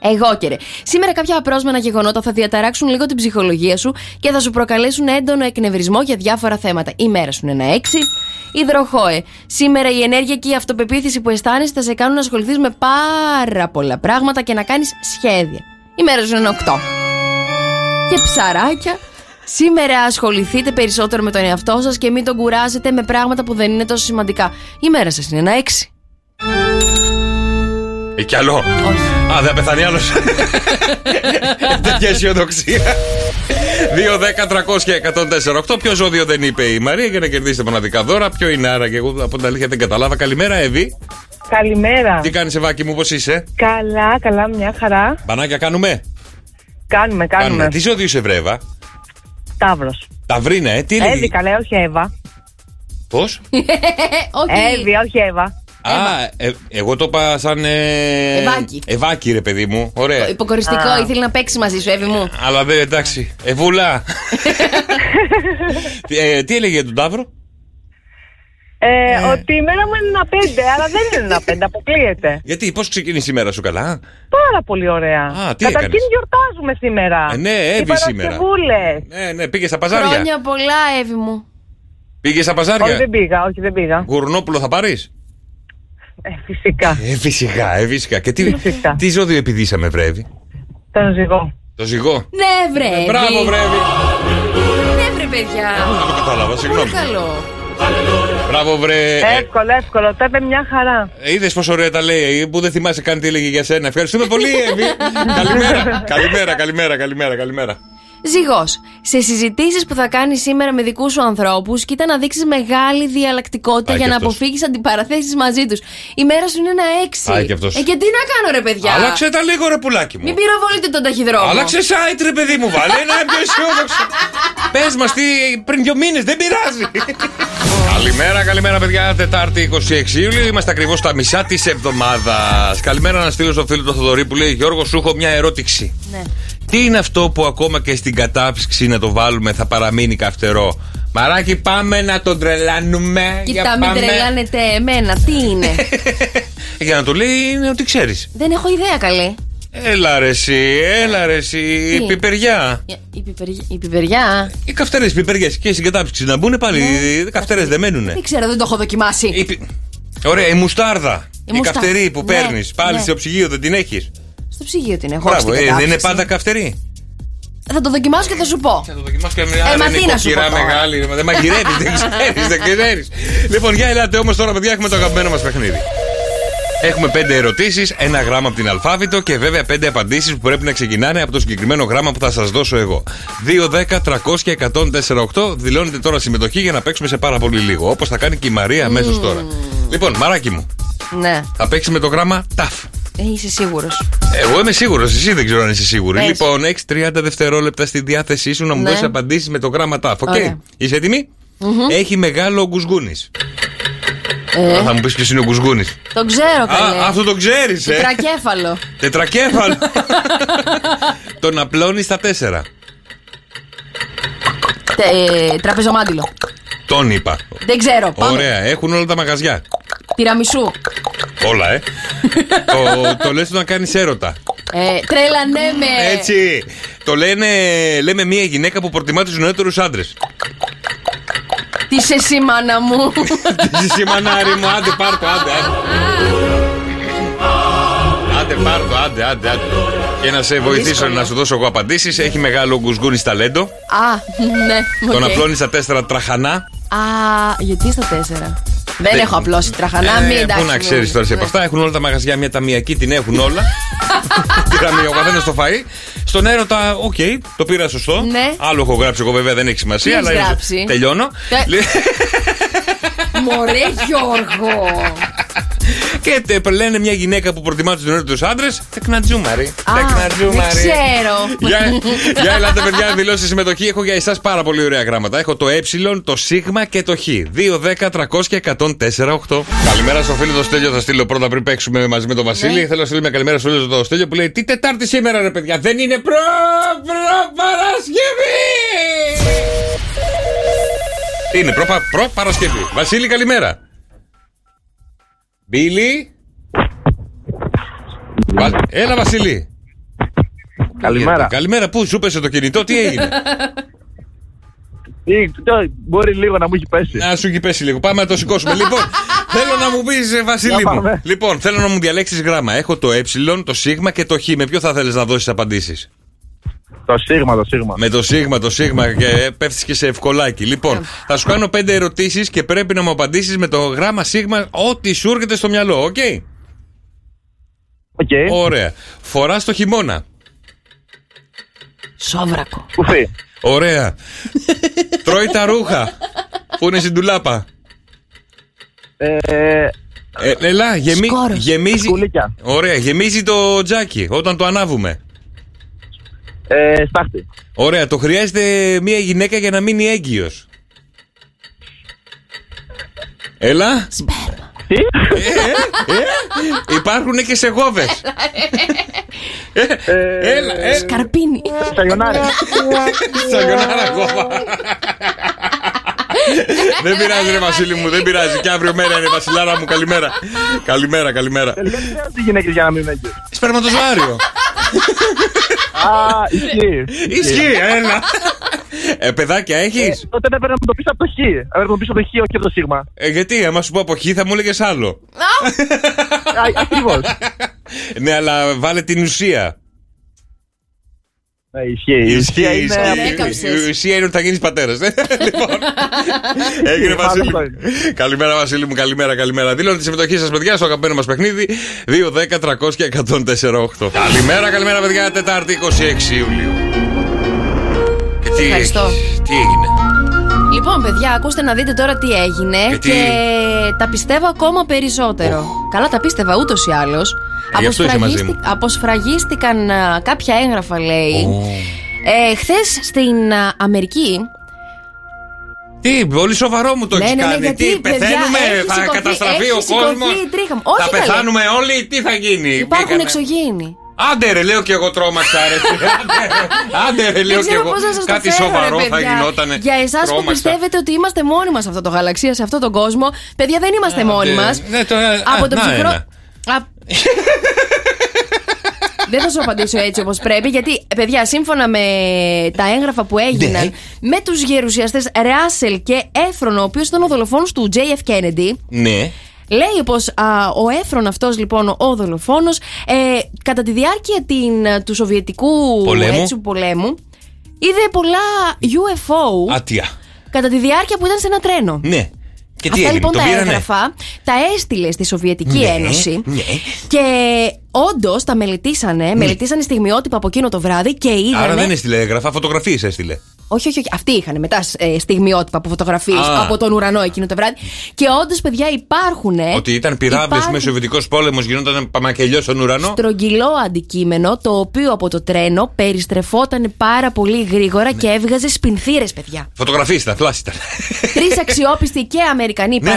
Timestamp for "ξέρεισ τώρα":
250.78-251.24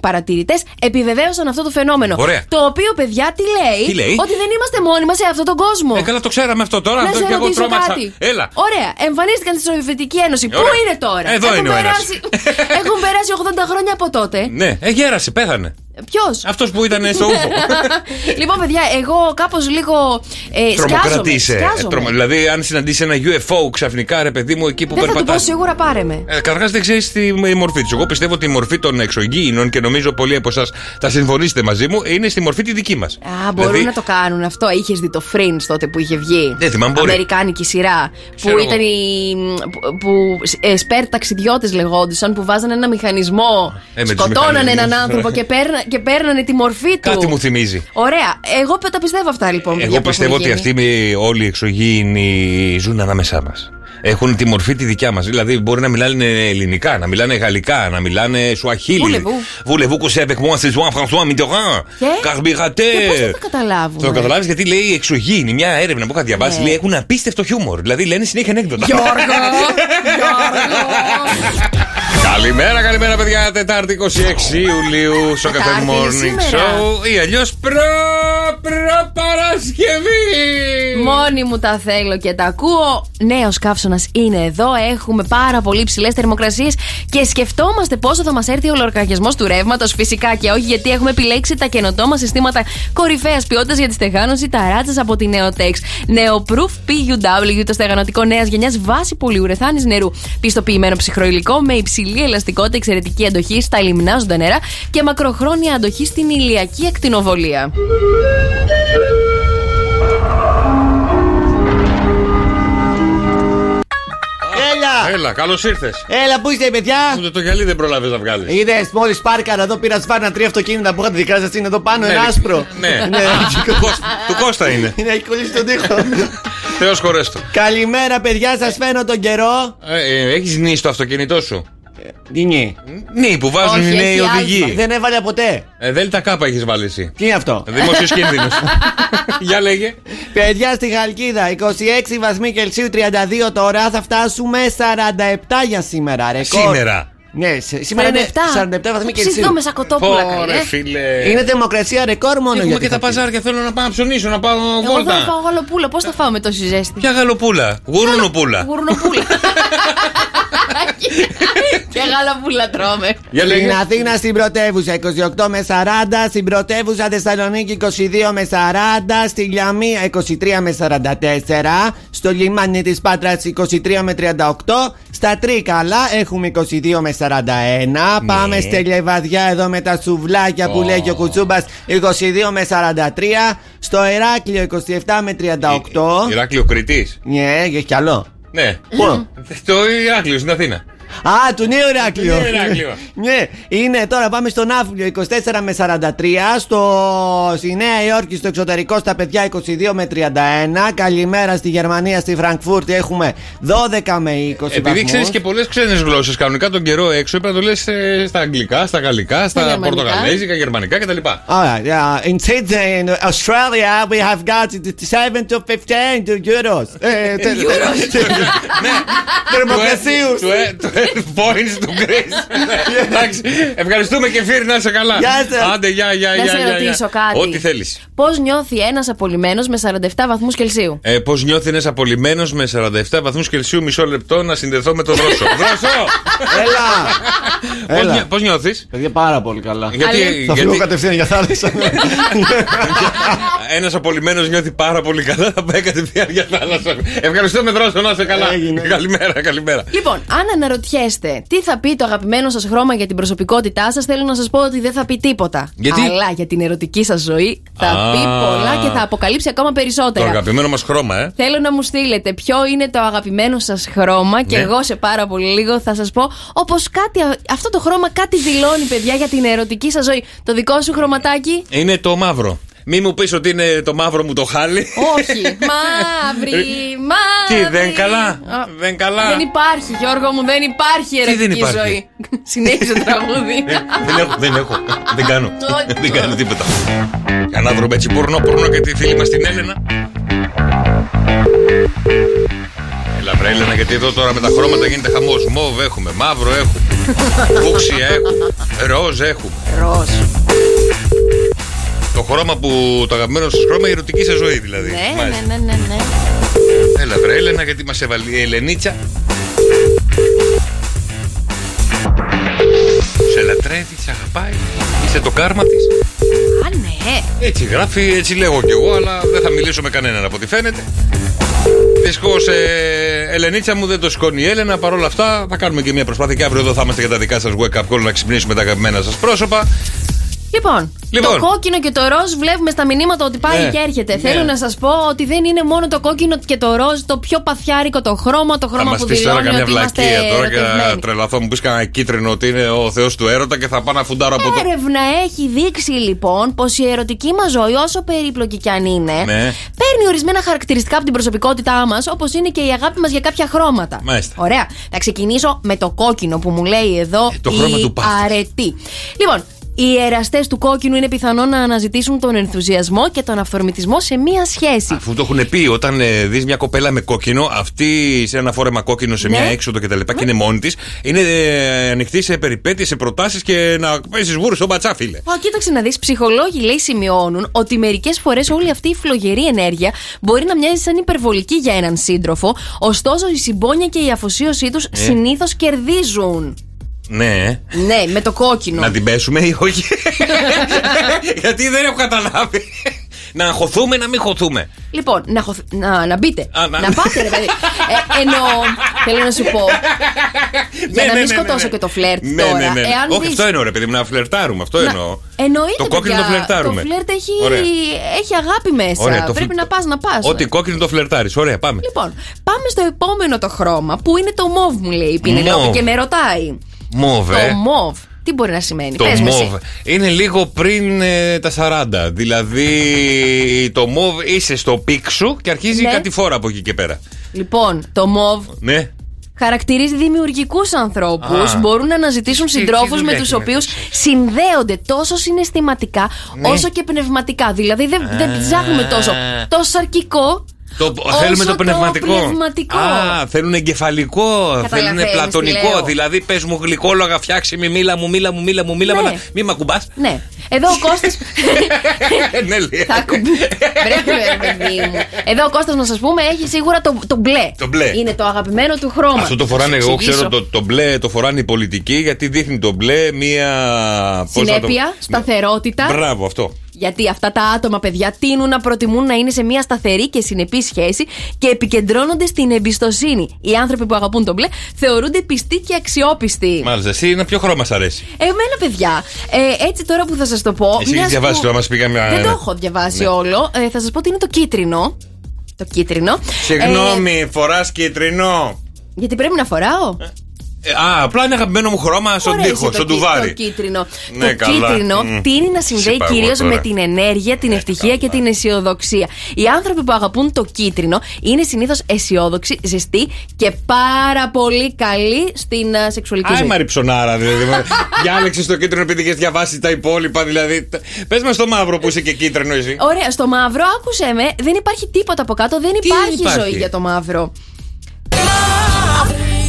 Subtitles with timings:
[0.00, 2.14] παρατηρητές επιβεβαίωσαν αυτό το φαινόμενο.
[2.18, 2.44] Ωραία.
[2.48, 5.56] Το οποίο, παιδιά, τι λέει, Τι λέει; Ότι δεν είμαστε μόνοι μας σε αυτόν τον
[5.56, 5.94] κόσμο.
[5.98, 7.02] Ε, καλά, το ξέραμε αυτό τώρα.
[7.02, 7.88] Να αυτό σε και εγώ ρωτήσω τρόμαξα.
[7.88, 8.12] κάτι.
[8.18, 8.50] Έλα.
[8.66, 8.90] Ωραία.
[9.08, 10.48] Εμφανίστηκαν στη Σοβιετική Ένωση.
[10.48, 10.72] Πού Ωραία.
[10.86, 11.82] είναι τώρα; Εδώ Έχουν είναι ο ένας.
[11.82, 12.20] περάσει,
[12.80, 13.30] Έχουν περάσει
[13.64, 14.48] 80 χρόνια από τότε.
[14.50, 15.74] Ναι, ε, γέρασε, πέθανε.
[16.04, 17.48] Ποιος; Αυτός που ήταν στο ούφο.
[18.40, 20.22] λοιπόν, παιδιά, εγώ κάπως λίγο.
[20.52, 21.38] Ε, Τρομοκρατήσε.
[21.52, 21.88] σκιάζομαι, Ε, σκιάζομαι.
[21.94, 25.12] τρομα- Δηλαδή, αν συναντήσει ένα UFO ξαφνικά, ρε παιδί μου, εκεί που Δεν θα του
[25.14, 25.42] πω περπατάς.
[25.44, 26.24] σίγουρα πάρε με.
[26.26, 27.88] Ε, Καταρχάς δεν ξέρεις τη η μορφή του.
[27.92, 30.70] Εγώ πιστεύω ότι η μορφή των εξωγήινων και νομίζω πολλοί από εσάς
[31.00, 33.18] θα συμφωνήσετε μαζί μου είναι στη μορφή τη δική μας.
[33.48, 34.70] Α, μπορούν να το κάνουν αυτό.
[34.70, 37.08] Είχες δει το Fringe τότε που είχε βγει; Δεν θυμάμαι, μπορεί.
[37.10, 38.10] Αμερικάνικη σειρά.
[38.36, 38.68] Ξέρω που εγώ.
[38.68, 39.34] ήταν οι.
[39.70, 43.72] που, που ε, σπέρ ταξιδιώτες λεγόντουσαν, που βάζανε ένα μηχανισμό.
[43.94, 44.84] Ε, με τους σκοτώνανε μηχανισμούς.
[44.84, 46.98] έναν άνθρωπο και, παίρνα, και παίρνανε τη μορφή του.
[47.00, 47.82] Κάτι μου θυμίζει.
[47.92, 48.40] Ωραία.
[48.60, 49.72] Εγώ τα πιστεύω αυτά λοιπόν.
[49.72, 50.60] παιδιά, Εγώ που πιστεύω έχουν ότι γίνει.
[50.60, 50.74] αυτοί
[51.10, 53.70] με- όλοι οι εξωγήινοι ζουν ανάμεσά μας.
[54.08, 55.26] Έχουν τη μορφή τη δικιά μας.
[55.26, 58.98] Δηλαδή, μπορεί να μιλάνε ελληνικά, να μιλάνε γαλλικά, να μιλάνε σουαχίλι.
[58.98, 59.30] Βουλεβού.
[59.64, 61.82] Βουλεβού coucher avec moi, c'est Jean François Mitterrand.
[61.98, 63.00] Και; Carbureteur.
[63.00, 64.00] Και πώς θα το καταλάβουν.
[64.00, 65.52] Θα το καταλάβεις γιατί λέει εξωγήινοι.
[65.52, 66.64] Μια έρευνα που είχα διαβάσει Ναι.
[66.64, 67.80] λέει έχουν απίστευτο χιούμορ.
[67.80, 68.86] Δηλαδή λένε συνέχεια ανέκδοτα.
[68.86, 69.04] Γιώργο!
[70.16, 70.58] Γιώργο!
[72.32, 73.50] Καλημέρα, καλημέρα, παιδιά.
[73.52, 76.48] Τετάρτη 26 Ιουλίου στο Cafe Τετάρτη είναι Morning σήμερα.
[76.50, 77.82] Show ή αλλιώς προ.
[78.60, 81.02] Προ Παρασκευή.
[81.04, 83.06] Μόνη μου τα θέλω και τα ακούω.
[83.24, 84.74] Νέος καύσωνας είναι εδώ.
[84.92, 86.74] Έχουμε πάρα πολύ ψηλές θερμοκρασίες
[87.10, 89.92] και σκεφτόμαστε πόσο θα μας έρθει ο λογαριασμό του ρεύματος.
[89.92, 94.68] Φυσικά και όχι, γιατί έχουμε επιλέξει τα καινοτόμα συστήματα κορυφαίας ποιότητας για τη στεγάνωση, τα
[94.68, 95.72] ράτσα από τη Neotex.
[96.08, 100.10] Neoproof PUW, το στεγανοτικό νέας γενιάς βάση πολυουρεθάνης νερού.
[100.40, 104.58] Πιστοποιημένο ψυχροηλικό με υψηλή ελαστικότητα, εξαιρετική αντοχή στα λιμνάζοντα νερά
[104.90, 107.72] και μακροχρόνια αντοχή στην ηλιακή ακτινοβολία.
[114.72, 115.14] Έλα!
[115.14, 116.04] Έλα, καλώς ήρθες.
[116.08, 116.96] Έλα, πού είστε, παιδιά!
[117.18, 118.54] Ούτε το γυαλί δεν προλάβει να βγάλεις.
[118.54, 122.06] Είδε, μόλις πάρκαρα εδώ πήρας σφάρνα τρία αυτοκίνητα που είχατε δικά σας είναι εδώ πάνω,
[122.06, 122.26] Ναι, ένα ρε.
[122.28, 122.66] άσπρο.
[122.80, 122.88] Ναι.
[123.10, 123.18] ναι.
[123.66, 124.92] Του Κώστα- Του Κώστα είναι.
[124.96, 125.94] Είναι, έχει κολλήσει τον τοίχο.
[126.78, 127.40] Θεός χωρέστο.
[127.52, 129.78] Καλημέρα, παιδιά, σας φαίνω τον καιρό.
[130.34, 131.64] Έχεις νύει στο αυτοκίνητό σου;
[132.32, 132.74] Τι είναι,
[133.14, 134.72] Νύει που βάζουν Όχι, οι νέοι έχει οδηγοί.
[134.72, 135.64] δεν έβαλε ποτέ.
[135.78, 137.12] Ε, Δέλτα κάπα έχεις βάλει εσύ.
[137.16, 138.52] Τι είναι αυτό; Δημόσιος κίνδυνος.
[139.40, 139.94] Για λέγε.
[140.32, 141.64] Παιδιά στη Χαλκίδα, 26
[142.20, 142.98] βαθμοί Κελσίου, 32
[143.52, 143.90] τώρα.
[143.90, 146.32] Θα φτάσουμε 47 για σήμερα.
[146.32, 146.60] Ρεκόρ.
[146.60, 147.12] Σήμερα.
[147.32, 149.32] Ναι, σε- σήμερα είναι 47 βαθμοί Κελσίου.
[149.32, 150.60] Ψηθώ με σακοτόπουλα Ωρε καλέ.
[150.64, 151.28] φίλε.
[151.30, 153.22] Είναι δημοκρασία ρεκόρ μόνο Έχουμε για και τη τα Χαλκίδα.
[153.22, 153.40] παζάρια.
[153.40, 155.14] Θέλω να πάω να ψωνίσω, να πάω Εγώ θα βόλτα.
[155.26, 155.88] φάω γαλοπούλα.
[155.88, 157.00] Πώς θα φάω με τόση ζέστη.
[157.00, 158.62] Ποια γαλοπούλα; Γουρούνοπούλα.
[158.68, 159.22] Γουρνοπούλα.
[161.92, 163.16] Και γαλοπούλα τρώμε.
[163.30, 163.72] Για Στην λέγε.
[163.72, 164.94] Αθήνα στην πρωτεύουσα
[165.36, 165.72] 28 με 40,
[166.28, 167.86] στην πρωτεύουσα Θεσσαλονίκη 22
[168.32, 168.54] με 40,
[169.28, 174.44] στη Λιαμία 23 με 44, στο λιμάνι της Πάτρας 23 με 38,
[175.10, 177.24] στα Τρίκαλα έχουμε 22 με 41,
[178.26, 183.56] πάμε στη Λεβαδιά εδώ με τα σουβλάκια που λέει και ο Κουτσούμπας 22 με 43,
[183.78, 184.66] στο Εράκλειο
[185.06, 186.30] 27 με 38.
[186.30, 187.18] Ηράκλειο Κρητής.
[187.24, 188.37] Ναι, έχει κι άλλο.
[188.50, 188.78] Ναι.
[188.88, 189.26] Πού;
[189.64, 190.84] Το Ηράκλειο στην Αθήνα.
[191.22, 192.34] Α, του νέου Ηράκλειο.
[192.36, 192.96] Του νέου Ηράκλειο.
[193.26, 196.24] ναι, είναι τώρα πάμε στο Ναύπλιο 24 με 43.
[196.58, 197.54] Στο...
[197.56, 199.58] Στη Νέα Υόρκη στο εξωτερικό στα παιδιά 22
[199.92, 200.18] με 31.
[200.94, 203.32] Καλημέρα στη Γερμανία, στη Φραγκφούρτη έχουμε
[204.06, 204.36] 12 με 20.
[204.36, 205.04] Επειδή βαθμούς.
[205.04, 207.86] ξέρεις και πολλές ξένες γλώσσες, κανονικά τον καιρό έξω πρέπει να το λες
[208.28, 209.88] στα αγγλικά, στα γαλλικά, στα γερμανικά.
[210.02, 211.16] πορτογαλέζικα, γερμανικά κτλ.
[211.48, 212.26] Alright, yeah.
[212.28, 216.86] In Sydney, in Australia, we have got 7 to 15 euros.
[216.98, 217.56] Ε, τε-
[218.82, 218.90] Ναι,
[220.98, 221.12] Θερμοκρασίου.
[221.12, 223.06] Του ε- του ε- points του Grace.
[223.06, 223.40] Εντάξει,
[223.74, 225.18] ευχαριστούμε και φίλοι να είσαι καλά.
[225.18, 225.72] Γεια σας.
[225.74, 226.50] Άντε, γεια, γεια, Να γεια.
[226.52, 227.08] σε γεια, ρωτήσω γεια.
[227.08, 227.38] κάτι.
[227.38, 228.07] Ό,τι θέλεις.
[228.18, 233.22] Πώς νιώθει ένας απολυμμένος με 47 βαθμούς Κελσίου; Ε, Πώς νιώθει ένας απολυμμένος με 47
[233.22, 235.44] βαθμούς Κελσίου, μισό λεπτό να συνδεθώ με τον Δρόσο.
[235.58, 235.94] Δρόσο!
[237.86, 238.24] Έλα!
[238.28, 239.90] Πώς νιώθεις; Παιδιά, πάρα πολύ καλά.
[239.94, 241.72] Γιατί, Θα φύγω γιατί κατευθείαν για θάλασσα.
[243.76, 246.96] ένας απολυμμένος νιώθει πάρα πολύ καλά, θα πάει κατευθείαν για θάλασσα.
[247.20, 248.52] Ευχαριστώ με Δρόσο, να είσαι καλά.
[248.52, 248.80] Έγινε.
[248.80, 249.84] Καλημέρα, καλημέρα.
[249.90, 254.24] Λοιπόν, αν αναρωτιέστε τι θα πει το αγαπημένο σας χρώμα για την προσωπικότητά σας, θέλω
[254.24, 255.72] να σας πω ότι δεν θα πει τίποτα.
[255.76, 258.07] Γιατί; Αλλά για την ερωτική σας ζωή θα Α.
[258.12, 260.28] πει πολλά και θα αποκαλύψει ακόμα Το περισσότερα.
[260.28, 261.32] αγαπημένο μας χρώμα, ε.
[261.36, 264.62] Θέλω να μου στείλετε ποιο είναι το αγαπημένο σας χρώμα και Ναι.
[264.62, 268.84] εγώ σε πάρα πολύ λίγο θα σας πω όπως κάτι, αυτό το χρώμα κάτι δηλώνει,
[268.84, 270.24] παιδιά, για την ερωτική σας ζωή.
[270.42, 272.58] Το δικό σου χρωματάκι; Είναι το μαύρο.
[272.90, 274.86] Μη μου πεις ότι είναι το μαύρο μου το χάλι.
[275.16, 275.42] Όχι.
[275.70, 276.64] Μαύρη,
[277.10, 277.64] μαύρη.
[277.64, 281.78] Τι, δεν καλά; Α, Δεν καλά; Δεν υπάρχει, Γιώργο μου, δεν υπάρχει δεν ερωτική υπάρχει;
[281.78, 282.08] ζωή.
[282.52, 283.56] Συνέχισε το τραγούδι.
[283.66, 283.76] Ε,
[284.06, 284.74] δεν έχω, δεν έχω.
[285.16, 285.48] δεν κάνω.
[285.76, 286.00] Όχι.
[286.00, 286.64] δεν κάνω τίποτα.
[287.48, 289.74] Για να βρούμε έτσι πουρνό, πουρνό και τη φίλη μας την Έλενα.
[293.18, 295.46] Έλα βρε Έλενα, γιατί εδώ τώρα με τα χρώματα γίνεται χαμός.
[295.50, 296.80] Μόβ έχουμε, μαύρο έχουμε.
[297.62, 298.46] Φούξια έχουμε.
[298.86, 299.52] Ροζ έχουμε.
[299.80, 300.37] Ροζ.
[302.18, 304.90] Το χρώμα που το αγαπημένο σας χρώμα, η ερωτική σας ζωή δηλαδή.
[304.90, 305.42] Ναι, Μάλιστα.
[305.46, 305.96] ναι, ναι, ναι, ναι.
[307.02, 308.96] Έλα βρε Έλενα, γιατί μας έβαλε η Ελενίτσα.
[313.34, 314.52] Σε λατρεύει, σε αγαπάει.
[315.06, 315.84] Είσαι το κάρμα της.
[316.66, 317.46] Α, ναι.
[317.46, 320.84] Έτσι γράφει, έτσι λέγω κι εγώ, αλλά δεν θα μιλήσω με κανέναν από ό,τι φαίνεται.
[322.04, 324.78] Δυστυχώς, ε, Ελενίτσα μου δεν το σηκώνει η Έλενα.
[324.78, 327.18] Παρ' όλα αυτά, θα κάνουμε και μια προσπάθεια και αύριο εδώ θα είμαστε για τα
[327.18, 329.68] δικά σας wake up call να ξυπνήσουμε τα αγαπημένα σας πρόσωπα.
[330.54, 331.40] Λοιπόν, Λοιπόν.
[331.40, 333.70] το κόκκινο και το ροζ βλέπουμε στα μηνύματα ότι πάει Ναι.
[333.70, 334.12] και έρχεται.
[334.14, 334.18] Ναι.
[334.20, 337.40] Θέλω να σας πω ότι δεν είναι μόνο το κόκκινο και το ροζ το πιο
[337.40, 340.32] παθιάρικο το χρώμα, το Θα χρώμα μας που πεις τώρα δηλώνει καμιά ότι είμαστε βλακεία
[340.34, 341.00] τώρα και θα ερωτευμένοι.
[341.00, 341.40] τρελαθώ.
[341.40, 344.34] Μου πεις κανένα κίτρινο ότι είναι ο Θεός του έρωτα και θα πάω να φουντάρω
[344.34, 344.54] από το.
[344.66, 349.42] Έρευνα έχει δείξει λοιπόν πως η ερωτική μας ζωή, όσο περίπλοκη κι αν είναι, Ναι.
[349.80, 353.46] παίρνει ορισμένα χαρακτηριστικά από την προσωπικότητά μας, όπως είναι και η αγάπη μας για κάποια
[353.46, 354.00] χρώματα.
[354.04, 354.34] Μάλιστα.
[354.38, 354.66] Ωραία.
[354.90, 358.12] Θα ξεκινήσω με το κόκκινο που μου λέει εδώ Ε, το χρώμα η του πάθους.
[358.24, 358.74] αρετή.
[359.20, 359.44] Λοιπόν,
[359.80, 364.44] οι εραστέ του κόκκινου είναι πιθανό να αναζητήσουν τον ενθουσιασμό και τον αυθορμητισμό σε μία
[364.44, 364.94] σχέση.
[364.94, 368.82] Αφού το έχουν πει, όταν ε, δεις μια κοπέλα με κόκκινο, αυτή σε ένα φόρεμα
[368.82, 369.48] κόκκινο σε μια Ναι.
[369.50, 370.00] έξοδο κτλ.
[370.00, 374.54] Και, είναι μόνη της, είναι ε, ανοιχτή σε περιπέτειες, σε προτάσεις και να παίζεις βούρου
[374.54, 375.18] στον πατσά, φίλε.
[375.18, 379.92] Α, κοίταξε να δεις, ψυχολόγοι λέει σημειώνουν ότι μερικές φορές όλη αυτή η φλογερή ενέργεια
[380.20, 384.86] μπορεί να μοιάζει σαν υπερβολική για έναν σύντροφο, ωστόσο η συμπόνια και η αφοσίωσή τους
[384.92, 386.56] συνήθως κερδίζουν.
[387.08, 387.60] Ναι.
[387.72, 388.80] Ναι, με το κόκκινο.
[388.80, 389.84] Να την πέσουμε ή όχι;
[391.42, 392.62] Γιατί δεν έχω καταλάβει.
[393.32, 394.70] Να αγχωθούμε, να μην χωθούμε.
[394.90, 396.42] Λοιπόν, να, χωθ- να, να μπείτε.
[396.52, 397.44] Α, να- να πάτε, ρε παιδί.
[397.44, 398.46] Ε, εννοώ,
[399.04, 399.64] θέλω να σου πω.
[400.94, 401.70] για Ναι, να ναι, μην ναι, σκοτώσω ναι.
[401.70, 402.58] και το φλερτ Ναι, τώρα.
[402.58, 402.80] ναι, ναι, ναι.
[402.80, 404.62] Εάν Όχι, δεις- αυτό εννοώ, ρε παιδί μου, να φλερτάρουμε.
[404.62, 405.18] Αυτό Να- εννοώ.
[405.36, 405.74] Εννοείται.
[405.82, 406.82] Το κόκκινο παιδιά, το φλερτάρουμε.
[406.82, 407.58] Το φλερτ έχει, Ωραία.
[408.20, 409.02] έχει αγάπη μέσα.
[409.02, 410.18] Ωραία, το Πρέπει φλ- να πας, να πας.
[410.22, 411.36] Ό,τι κόκκινο το φλερτάρεις.
[411.36, 411.80] Ωραία, πάμε.
[411.84, 415.74] Λοιπόν, πάμε στο επόμενο το χρώμα που είναι το μοβ, μου λέει η Πηνελόπη Μοβ.
[415.74, 416.58] και με ρωτάει.
[416.94, 417.48] Μόβε.
[417.48, 417.98] Το μοβ.
[418.22, 419.42] Τι μπορεί να σημαίνει, Το πες μου εσύ.
[419.44, 422.10] μοβ είναι λίγο πριν ε, τα 40.
[422.12, 425.90] Δηλαδή το μοβ είσαι στο peak σου και αρχίζει Ναι.
[425.90, 427.00] κατηφόρα από εκεί και πέρα.
[427.32, 428.90] Λοιπόν, το μοβ Ναι.
[429.38, 431.54] χαρακτηρίζει δημιουργικούς ανθρώπους.
[431.54, 431.58] Α.
[431.58, 433.78] Μπορούν να αναζητήσουν Τι- τι συντρόφους δουλειά με έχει τους με οποίους αυτό.
[433.90, 436.10] συνδέονται τόσο συναισθηματικά
[436.40, 436.48] Ναι.
[436.48, 437.52] όσο και πνευματικά.
[437.52, 439.12] Δηλαδή δεν, δεν ψάχνουμε τόσο
[439.48, 440.44] το σαρκικό.
[440.78, 442.06] Το, όσο θέλουμε το πνευματικό.
[442.06, 442.76] πνευματικό.
[442.78, 445.68] Α, θέλουν εγκεφαλικό, θέλουν Καταλαβαίνεις τι πλατωνικό.
[445.72, 445.82] λέω.
[445.82, 449.02] Δηλαδή, πες μου γλυκόλογα, φτιάξει με, μίλα μου, μίλα μου, μίλα μου, μίλα μου.
[449.02, 449.08] Ναι.
[449.08, 449.86] αλλά Μη με ακουμπάς.
[449.94, 450.20] Ναι.
[450.48, 451.18] Εδώ ο Κώστας
[452.48, 452.84] ναι, λέει.
[452.86, 453.24] Θα ακουμπ-
[454.04, 454.98] Βρε, ρε, παιδί μου.
[455.24, 457.50] Εδώ ο Κώστας να σας πούμε έχει σίγουρα το, το μπλε.
[457.58, 457.92] Το μπλε.
[457.96, 459.22] Είναι το αγαπημένο του χρώμα.
[459.22, 460.16] Αυτό το Θα φοράνε, σου εγώ εξηγήσω.
[460.16, 463.48] ξέρω το, το μπλε το φοράνε οι πολιτικοί γιατί δείχνει το μπλε μία.
[464.32, 465.86] πώς να το- Συνέπεια, σταθερότητα.
[465.92, 466.52] Μπράβο, αυτό.
[466.78, 470.62] Γιατί αυτά τα άτομα, παιδιά, τείνουν να προτιμούν να είναι σε μια σταθερή και συνεπή
[470.62, 471.04] σχέση
[471.38, 473.38] και επικεντρώνονται στην εμπιστοσύνη.
[473.40, 476.60] Οι άνθρωποι που αγαπούν τον μπλε θεωρούνται πιστοί και αξιόπιστοι.
[476.64, 480.42] Μάλιστα, εσύ είναι ποιο χρώμα σ' αρέσει; Εμένα, παιδιά, ε, έτσι τώρα που θα σας
[480.42, 480.78] το πω.
[480.80, 483.06] Εσύ μιας έχεις διαβάσει που- το, μας πει καμιά- Δεν το έχω διαβάσει Ναι.
[483.08, 483.50] όλο.
[483.54, 484.96] Ε, θα σας πω ότι είναι το κίτρινο.
[485.56, 486.12] Το κίτρινο.
[486.12, 488.58] Ε, Συγγνώμη, φοράς κίτρινο.
[488.94, 489.96] γιατί πρέπει να φοράω;
[490.68, 493.26] Ε, α, απλά είναι αγαπημένο μου χρώμα στον Ωραία, τοίχο, είσαι στον το, κι- τουβάρι.
[493.28, 493.86] Το κίτρινο.
[494.12, 494.68] Ναι, το καλά.
[494.68, 495.20] κίτρινο Μμ.
[495.20, 496.50] τείνει να συνδέει Σε παγώ κυρίω τώρα.
[496.54, 499.08] με την ενέργεια, την ευτυχία και την αισιοδοξία.
[499.34, 505.76] Οι άνθρωποι που αγαπούν το κίτρινο είναι συνήθως αισιόδοξοι, ζεστοί και πάρα πολύ καλοί στην
[505.76, 506.46] α, σεξουαλική Άι ζωή.
[506.48, 507.68] μαριψονάρα, δηλαδή.
[508.02, 510.24] Διάλεξε το κίτρινο επειδή είχες διαβάσει τα υπόλοιπα.
[510.24, 510.68] Δηλαδή.
[511.08, 512.76] Πες μας το μαύρο που είσαι και κίτρινο εσύ.
[512.80, 516.50] Ωραία, στο μαύρο, άκουσε με, δεν υπάρχει τίποτα από κάτω, δεν Τι υπάρχει, υπάρχει; ζωή
[516.50, 517.32] για το μαύρο.
[518.14, 519.48] Μαύρη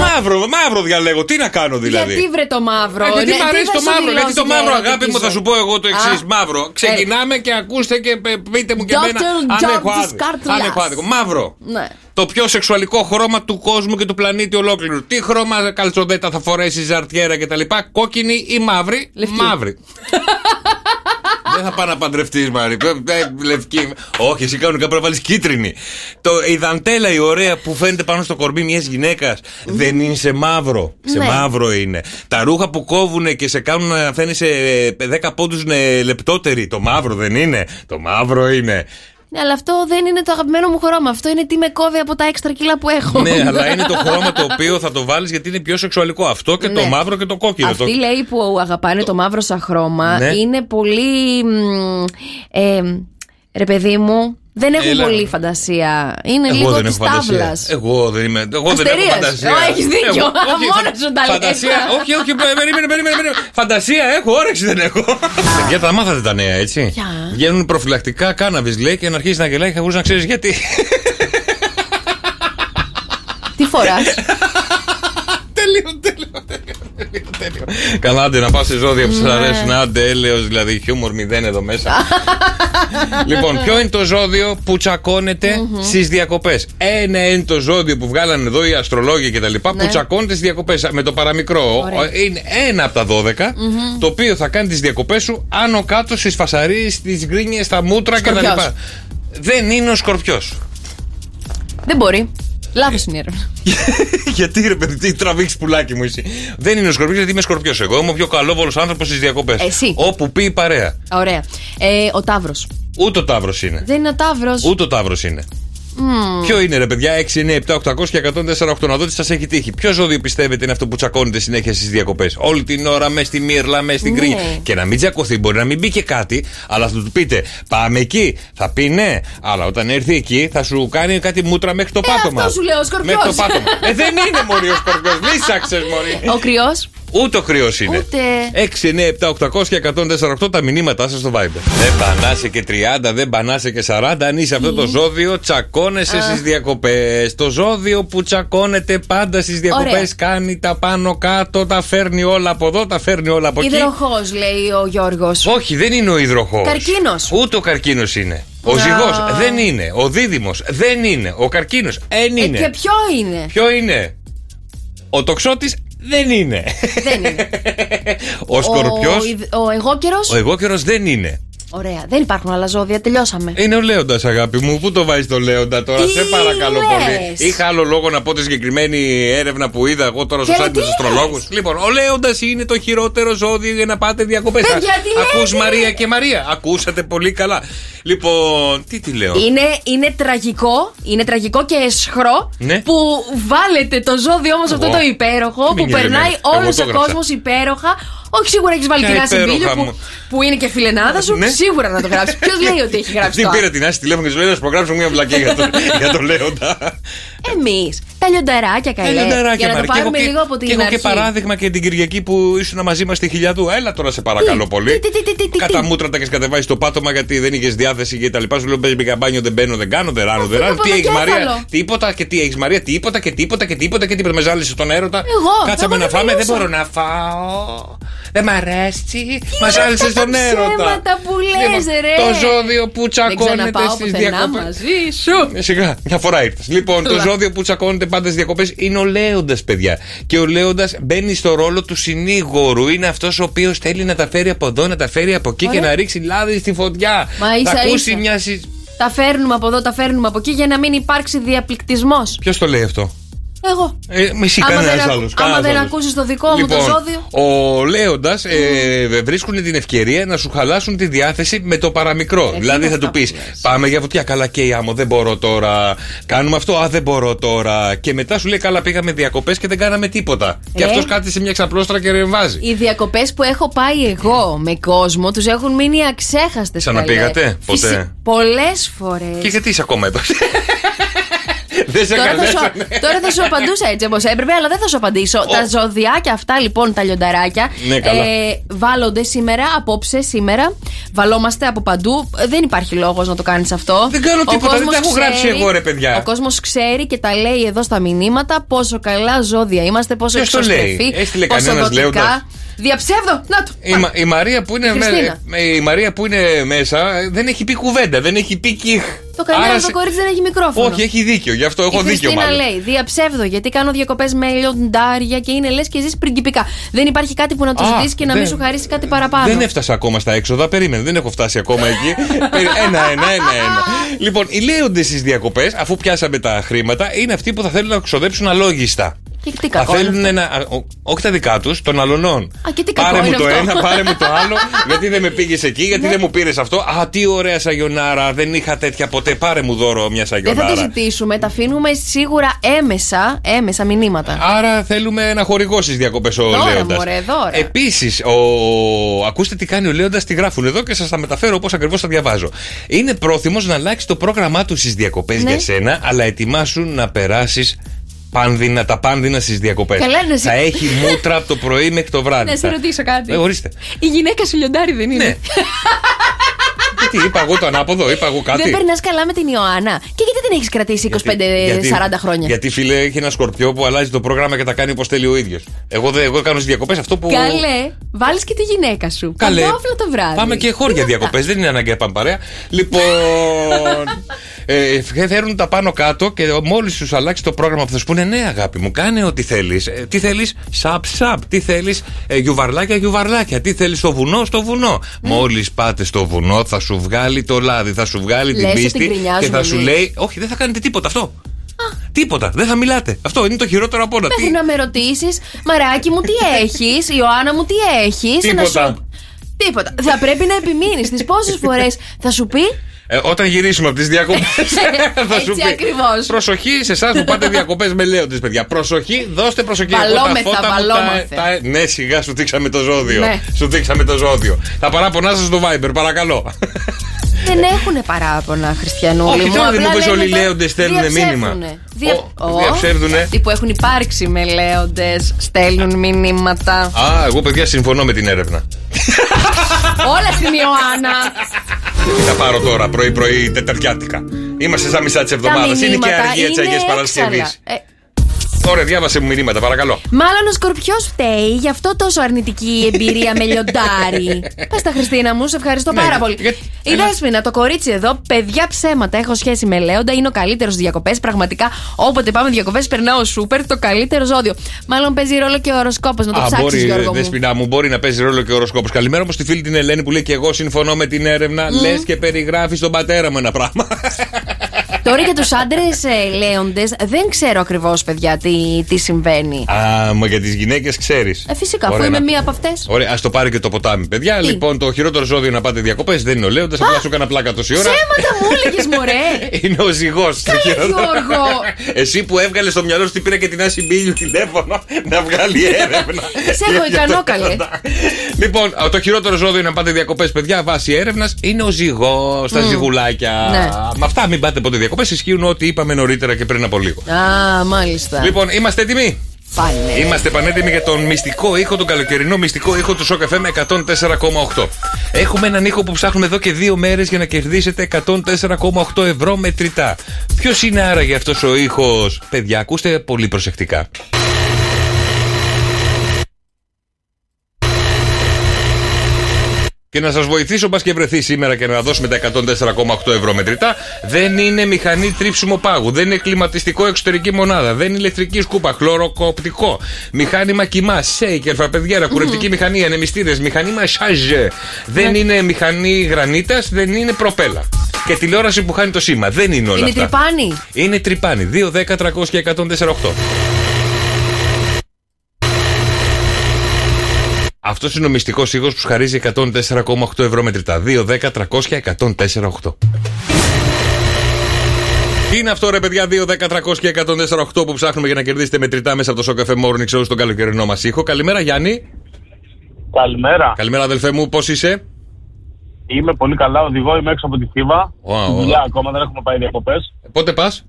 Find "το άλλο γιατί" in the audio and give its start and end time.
334.18-335.08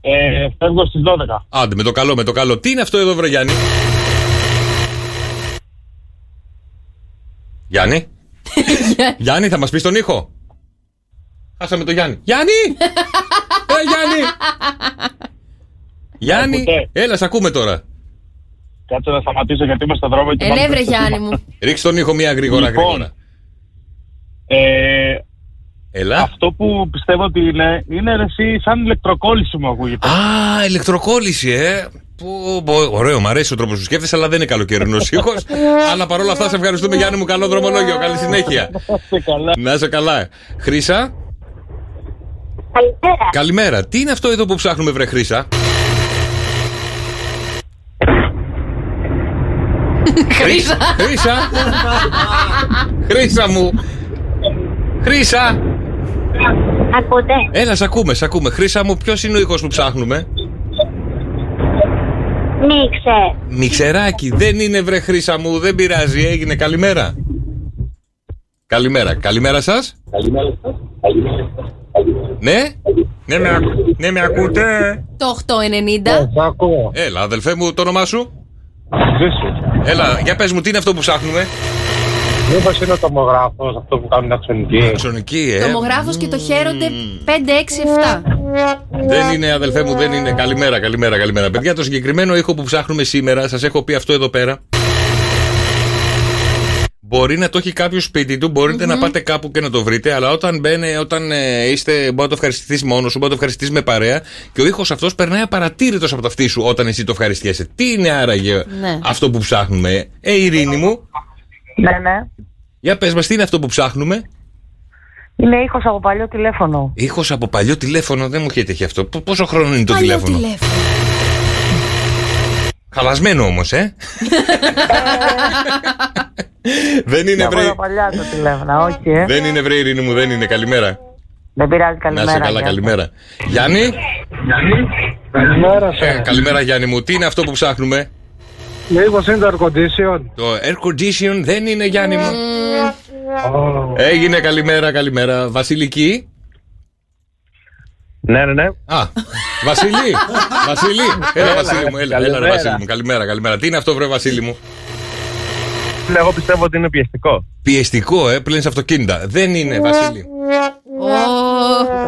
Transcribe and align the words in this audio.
Ε, 0.00 0.48
φεύγω 0.58 0.86
στις 0.86 1.02
12. 1.04 1.46
Άντε, 1.48 1.74
με 1.74 1.82
το 1.82 1.92
καλό, 1.92 2.16
με 2.16 2.22
το 2.22 2.32
καλό. 2.32 2.58
Τι 2.58 2.70
είναι 2.70 2.80
αυτό 2.80 2.98
εδώ, 2.98 3.14
βρε 3.14 3.28
Γιάννη; 7.72 8.06
Γιάννη. 8.96 9.16
Γιάννη, 9.24 9.48
θα 9.48 9.58
μας 9.58 9.70
πεις 9.70 9.82
τον 9.82 9.94
ήχο; 9.94 10.30
Χάσαμε 11.58 11.84
το 11.84 11.92
Γιάννη. 11.92 12.18
Γιάννη! 12.22 12.52
ε, 13.66 13.82
Γιάννη! 13.88 14.22
Γιάννη, 16.18 16.56
Ακούτε; 16.56 16.88
έλα, 16.92 17.16
σ' 17.16 17.22
ακούμε 17.22 17.50
τώρα. 17.50 17.82
Κάτσε 18.86 19.10
να 19.10 19.20
σταματήσω 19.20 19.64
γιατί 19.64 19.84
είμαι 19.84 19.94
στο 19.96 20.08
δρόμο 20.08 20.34
και 20.34 20.44
Ε, 20.44 20.48
πάμε 20.48 20.60
ναι, 20.60 20.66
βρε 20.68 20.80
στο 20.82 20.90
Γιάννη 20.90 21.14
σήμα. 21.16 21.28
μου. 21.28 21.42
Ρίξ 21.60 21.80
τον 21.82 21.96
ήχο 21.96 22.14
μία 22.14 22.32
γρήγορα, 22.32 22.68
Λοιπόν. 22.68 22.84
γρήγορα. 22.84 23.12
Ε, 24.46 25.14
Έλα. 25.90 26.20
αυτό 26.22 26.52
που 26.52 26.88
πιστεύω 26.90 27.24
ότι 27.24 27.40
είναι, 27.40 27.84
είναι 27.90 28.16
ρε, 28.16 28.22
εσύ 28.22 28.60
σαν 28.64 28.84
ηλεκτροκόλληση 28.84 29.56
μου 29.58 29.68
ακούγεται. 29.68 30.08
Α, 30.08 30.66
ηλεκτροκόλληση, 30.68 31.50
ε. 31.50 31.86
Που, 32.16 32.62
πω, 32.64 32.74
ωραίο, 32.90 33.20
μου 33.20 33.28
αρέσει 33.28 33.52
ο 33.52 33.56
τρόπος 33.56 33.78
που 33.78 33.84
σκέφτεσαι, 33.84 34.16
αλλά 34.16 34.28
δεν 34.28 34.36
είναι 34.36 34.44
καλοκαιρινός 34.44 35.10
ήχος. 35.10 35.44
αλλά 35.92 36.06
παρόλα 36.06 36.32
αυτά, 36.32 36.48
σε 36.48 36.56
ευχαριστούμε, 36.56 36.96
Γιάννη 36.96 37.18
μου. 37.18 37.24
Καλό 37.24 37.48
δρομολόγιο. 37.48 37.98
Καλή 37.98 38.16
συνέχεια. 38.16 38.70
Είστε 38.74 39.20
καλά. 39.20 39.52
Να 39.56 39.72
είσαι 39.72 39.88
καλά. 39.88 40.28
Χρήσα. 40.58 41.12
Καλημέρα. 42.72 43.28
Καλημέρα. 43.30 43.86
Τι 43.86 44.00
είναι 44.00 44.10
αυτό 44.10 44.28
εδώ 44.28 44.44
που 44.44 44.54
ψάχνουμε, 44.54 44.90
βρε 44.90 45.06
Χρήσα. 45.06 45.46
Χρήσα. 50.42 50.76
Χρήσα. 50.98 51.34
Χρήσα 53.08 53.48
μου. 53.48 53.70
Χρήσα. 55.02 55.60
Ακούτε. 56.98 57.34
Έλα, 57.50 57.74
σ' 57.74 57.82
ακούμε, 57.82 58.14
σ' 58.14 58.22
ακούμε. 58.22 58.50
Χρήσα 58.50 58.84
μου, 58.84 58.96
ποιος 58.96 59.24
είναι 59.24 59.36
ο 59.36 59.40
ήχος 59.40 59.60
που 59.60 59.66
ψάχνουμε; 59.66 60.26
Μίξε. 62.66 63.36
Μιξεράκι, 63.48 64.30
δεν 64.34 64.60
είναι 64.60 64.80
βρε 64.80 65.00
Χρήσα 65.00 65.38
μου, 65.38 65.58
δεν 65.58 65.74
πειράζει, 65.74 66.26
έγινε. 66.26 66.54
Καλημέρα. 66.54 67.14
Καλημέρα, 68.66 69.14
καλημέρα 69.14 69.60
σας. 69.60 69.96
Ναι, 72.40 72.74
ναι 73.26 73.38
με, 73.38 73.48
ακου- 73.48 73.98
ναι, 74.00 74.10
με 74.10 74.20
ακούτε; 74.20 74.62
Το 75.16 75.26
890. 75.26 76.28
ακούω. 76.46 76.90
Έλα, 76.94 77.20
αδελφέ 77.20 77.54
μου, 77.54 77.74
το 77.74 77.82
όνομά 77.82 78.04
σου; 78.04 78.32
Ζήσου. 79.18 79.90
Έλα, 79.90 80.20
για 80.24 80.36
πες 80.36 80.52
μου, 80.52 80.60
τι 80.60 80.68
είναι 80.68 80.78
αυτό 80.78 80.94
που 80.94 81.00
ψάχνουμε; 81.00 81.46
Μήπως 82.54 82.80
είναι 82.80 82.92
ο 82.92 82.98
τομογράφος, 82.98 83.76
αυτό 83.76 83.98
που 83.98 84.08
κάνουν 84.08 84.32
αξονική. 84.32 84.82
Αξονική, 84.88 85.56
ε. 85.60 85.66
Τομογράφος 85.66 86.16
και 86.16 86.28
το 86.28 86.38
χαίρονται 86.38 86.86
5-6-7. 87.24 88.22
Δεν 89.08 89.32
είναι, 89.34 89.52
αδελφέ 89.52 89.82
μου, 89.82 89.94
δεν 89.94 90.12
είναι. 90.12 90.32
Καλημέρα, 90.32 90.80
καλημέρα, 90.80 91.18
καλημέρα. 91.18 91.50
Παιδιά, 91.50 91.74
το 91.74 91.82
συγκεκριμένο 91.82 92.36
ήχο 92.36 92.54
που 92.54 92.62
ψάχνουμε 92.62 93.02
σήμερα, 93.02 93.48
σας 93.48 93.62
έχω 93.62 93.82
πει 93.82 93.94
αυτό 93.94 94.12
εδώ 94.12 94.28
πέρα. 94.28 94.58
Μπορεί 97.00 97.38
να 97.38 97.48
το 97.48 97.58
έχει 97.58 97.72
κάποιος 97.72 98.04
σπίτι 98.04 98.38
του, 98.38 98.48
μπορειτε 98.48 98.86
να 98.86 98.98
πάτε 98.98 99.20
κάπου 99.20 99.50
και 99.50 99.60
να 99.60 99.70
το 99.70 99.82
βρείτε, 99.82 100.12
αλλά 100.12 100.30
όταν 100.30 100.58
μπαίνει, 100.60 100.96
όταν 100.96 101.32
ε, 101.32 101.64
είστε, 101.70 101.92
μπορεί 101.92 102.14
να 102.14 102.28
το 102.28 102.34
ευχαριστηθείς 102.34 102.82
μόνος 102.84 103.12
σου, 103.12 103.18
μπορεί 103.18 103.32
να 103.32 103.38
το 103.38 103.44
ευχαριστηθείς 103.44 103.70
με 103.74 103.82
παρέα 103.82 104.22
και 104.52 104.60
ο 104.60 104.66
ήχος 104.66 104.90
αυτός 104.90 105.14
περνάει 105.14 105.40
απαρατήρητος 105.40 106.12
από 106.12 106.22
τα 106.22 106.28
αυτή 106.28 106.46
σου 106.48 106.62
όταν 106.66 106.86
εσύ 106.86 107.04
το 107.04 107.12
ευχαριστιέσαι. 107.12 107.68
Τι 107.74 107.92
είναι 107.92 108.10
άραγε 108.10 108.54
Ναι. 108.80 108.98
αυτό 109.04 109.30
που 109.30 109.38
ψάχνουμε, 109.38 110.06
Ε, 110.20 110.32
Ειρήνη 110.34 110.76
μου, 110.76 111.08
Ναι, 111.82 111.98
ναι. 112.10 112.20
για 112.80 112.98
πες 112.98 113.14
μας, 113.14 113.26
τι 113.26 113.34
είναι 113.34 113.42
αυτό 113.42 113.58
που 113.58 113.66
ψάχνουμε; 113.66 114.22
Είναι 115.36 115.62
ήχος 115.62 115.82
από 115.86 116.00
παλιό 116.00 116.28
τηλέφωνο. 116.28 116.92
Ήχος 116.94 117.30
από 117.30 117.48
παλιό 117.48 117.76
τηλέφωνο, 117.76 118.28
δεν 118.28 118.40
μου 118.40 118.46
έχει 118.50 118.64
τύχει 118.64 118.84
αυτό. 118.84 119.04
Π- 119.04 119.16
Πόσο 119.20 119.44
χρόνο 119.46 119.74
είναι 119.74 119.84
το 119.84 119.92
Παλιό 119.92 120.06
τηλέφωνο; 120.08 120.36
τηλέφωνο. 120.36 120.70
Χαλασμένο 122.94 123.44
όμως, 123.44 123.72
ε. 123.72 123.94
δεν 127.12 127.26
είναι 127.26 127.44
Από 127.44 127.56
βρε. 127.56 127.66
τα 127.66 127.74
παλιά 127.74 128.10
το 128.10 128.36
τηλέφωνο, 128.36 128.82
όχι, 128.84 129.10
ε. 129.10 129.24
Δεν 129.26 129.44
είναι 129.44 129.60
βρε, 129.60 129.74
Ειρήνη 129.74 130.00
μου, 130.00 130.12
δεν 130.12 130.30
είναι. 130.30 130.46
Καλημέρα. 130.46 130.98
Δεν 131.54 131.68
πειράζει, 131.68 131.92
Να 131.94 131.98
καλημέρα. 132.00 132.30
είσαι 132.30 132.38
καλά, 132.40 132.58
γεια. 132.58 132.66
καλημέρα. 132.68 133.08
Γιάννη; 133.48 133.92
Καλημέρα 135.30 135.88
Ε, 136.00 136.20
καλημέρα, 136.24 136.60
Γιάννη 136.60 136.86
μου. 136.86 137.02
Τι 137.02 137.14
είναι 137.14 137.24
αυτό 137.26 137.42
που 137.42 137.52
ψάχνουμε; 137.52 138.10
Μήπως 138.88 139.26
είναι 139.26 139.36
το 139.36 139.46
air 139.48 139.64
condition; 139.64 140.20
Το 140.34 140.44
air 140.54 140.88
condition 140.88 141.40
δεν 141.42 141.66
είναι, 141.66 141.84
Γιάννη 141.86 142.16
μου. 142.16 142.30
Έγινε 143.96 144.40
καλημέρα, 144.40 144.92
καλημέρα. 144.92 145.48
Βασιλική; 145.50 146.28
Ναι, 148.20 148.44
ναι, 148.44 148.52
ναι. 148.52 148.64
Α, 148.84 149.06
Βασίλη. 149.64 149.92
Βασίλη. 150.66 151.00
Έλα, 151.34 151.54
Βασίλη 151.54 151.90
μου, 151.90 151.96
έλα, 151.96 152.16
έλα, 152.16 152.26
ρε, 152.26 152.30
Καλημέρα. 152.30 152.52
Βασίλη 152.52 152.74
μου. 152.78 152.84
Καλημέρα, 152.84 153.26
καλημέρα. 153.26 153.56
Τι 153.58 153.66
είναι 153.66 153.76
αυτό, 153.76 153.94
βρε, 153.94 154.06
Βασίλη 154.06 154.40
μου; 154.40 154.56
Εγώ 156.16 156.32
πιστεύω 156.32 156.64
ότι 156.64 156.76
είναι 156.76 156.90
πιεστικό. 156.90 157.44
Πιεστικό, 157.62 158.28
ε, 158.28 158.40
πλένεις 158.40 158.66
αυτοκίνητα. 158.66 159.22
Δεν 159.26 159.54
είναι, 159.54 159.80
Βασίλη. 159.80 160.26
Ω, 161.00 161.06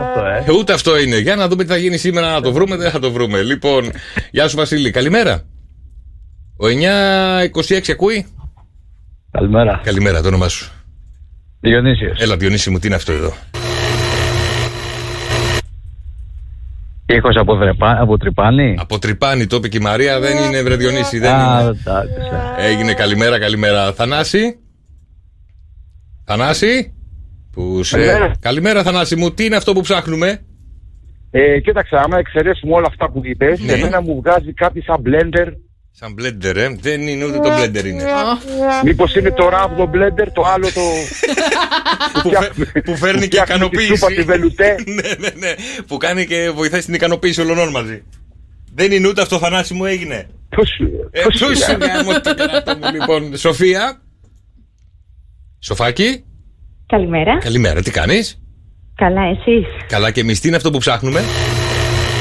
Αυτό, 0.01 0.25
ε. 0.25 0.45
Ε, 0.47 0.53
Ούτε 0.53 0.73
αυτό 0.73 0.99
είναι. 0.99 1.19
Για 1.19 1.37
να 1.37 1.49
δούμε 1.49 1.63
τι 1.65 1.71
θα 1.71 1.77
γίνει 1.77 1.97
σήμερα, 1.97 2.33
να 2.33 2.41
το 2.41 2.53
βρούμε, 2.53 2.77
δεν 2.77 2.91
θα 2.91 2.99
το 2.99 3.11
βρούμε. 3.13 3.43
Λοιπόν, 3.43 3.93
γεια 4.31 4.49
σου 4.49 4.57
Βασίλη, 4.57 4.91
καλημέρα. 4.91 5.43
Ο 6.57 6.67
926 6.67 7.91
ακούει; 7.91 8.27
Καλημέρα. 9.31 9.81
Καλημέρα, 9.85 10.21
το 10.23 10.29
όνομά 10.29 10.49
σου. 10.49 10.73
Διονύσιος. 11.61 12.21
Έλα, 12.21 12.37
Διονύση 12.37 12.71
μου, 12.71 12.79
τι 12.79 12.87
είναι 12.87 12.97
αυτό 12.97 13.13
εδώ; 13.13 13.33
Ήχος 17.07 17.37
από, 17.37 17.55
δρεπά, 17.57 17.97
από 18.01 18.17
τρυπάνι. 18.19 18.75
Από 18.79 18.99
τρυπάνι, 18.99 19.47
το 19.47 19.57
είπε 19.57 19.69
και 19.69 19.77
η 19.77 19.81
Μαρία, 19.81 20.21
δεν 20.21 20.37
είναι 20.37 20.63
βρε 20.63 20.77
Διονύση, 20.77 21.19
δεν 21.19 21.35
Α, 21.35 21.61
είναι. 21.61 21.71
εντάξει. 21.71 22.15
Έγινε 22.59 22.93
καλημέρα, 22.95 23.39
καλημέρα. 23.39 23.93
Θανάση; 23.93 24.59
Θανάση; 26.25 26.93
Που 27.53 27.83
σε... 27.83 27.97
Καλημέρα. 27.99 28.35
Καλημέρα, 28.41 28.83
Θανάση 28.83 29.17
μου, 29.17 29.31
τι 29.35 29.45
είναι 29.45 29.57
αυτό 29.57 29.73
που 29.73 29.81
ψάχνουμε; 29.81 30.41
Ε, 31.31 31.61
κοίταξε, 31.61 31.97
άμα 31.97 32.19
εξαιρέσουμε 32.19 32.75
όλα 32.75 32.87
αυτά 32.89 33.11
που 33.11 33.21
είπες, 33.25 33.61
Ναι. 33.61 33.73
εμένα 33.73 34.01
μου 34.01 34.21
βγάζει 34.21 34.53
κάτι 34.53 34.83
σαν 34.83 35.03
blender. 35.07 35.49
Σαν 35.97 36.15
blender, 36.21 36.57
ε. 36.57 36.69
Δεν 36.81 37.01
είναι 37.07 37.25
ούτε 37.25 37.39
το 37.39 37.49
blender 37.59 37.85
είναι. 37.85 38.05
Μήπως 38.85 39.15
είναι 39.15 39.31
το 39.31 39.49
ράβδο 39.49 39.91
blender, 39.95 40.27
το 40.33 40.43
άλλο 40.43 40.67
το. 40.73 40.81
που, 42.23 42.31
φε- 42.31 42.83
που 42.85 42.97
φέρνει 42.97 43.29
και 43.29 43.41
φτιάχνει 43.41 43.69
τη 43.69 43.77
ικανοποίηση. 43.77 43.97
σούπα, 43.97 44.07
τη 44.15 44.23
βελουτέ. 44.23 44.75
ναι, 44.95 45.09
ναι, 45.19 45.29
ναι. 45.47 45.55
Που 45.87 45.97
κάνει 45.97 46.27
και 46.27 46.51
βοηθάει 46.55 46.81
στην 46.81 46.95
ικανοποίηση 46.95 47.41
όλων 47.41 47.69
μαζί. 47.71 48.03
Δεν 48.75 48.93
είναι 48.93 49.09
ούτε 49.09 49.23
αυτό, 49.23 49.39
Θανάση 49.39 49.75
μου 49.75 49.85
έγινε. 49.85 50.27
Πώς 50.57 50.69
σου 50.69 51.09
Ε, 51.11 51.23
πώς 51.23 51.39
σου 51.39 51.47
πού 51.47 51.55
σου 51.57 51.79
λέει. 51.79 51.89
γάμο 51.89 52.21
το 52.21 52.35
κερατό 52.35 52.77
μου, 52.77 52.93
λοιπόν. 52.93 53.37
Σοφία. 53.37 54.03
Σοφάκι. 55.59 56.25
Καλημέρα. 56.87 57.39
Καλημέρα, 57.39 57.83
τι 57.83 57.91
κάνεις; 57.91 58.39
Καλά, 58.95 59.23
εσείς; 59.23 59.67
Καλά 59.89 60.11
και 60.11 60.21
εμείς, 60.21 60.41
τι 60.41 60.49
είναι 60.49 60.57
αυτό 60.57 60.71
που 60.71 60.79
ψάχνουμε; 60.79 61.21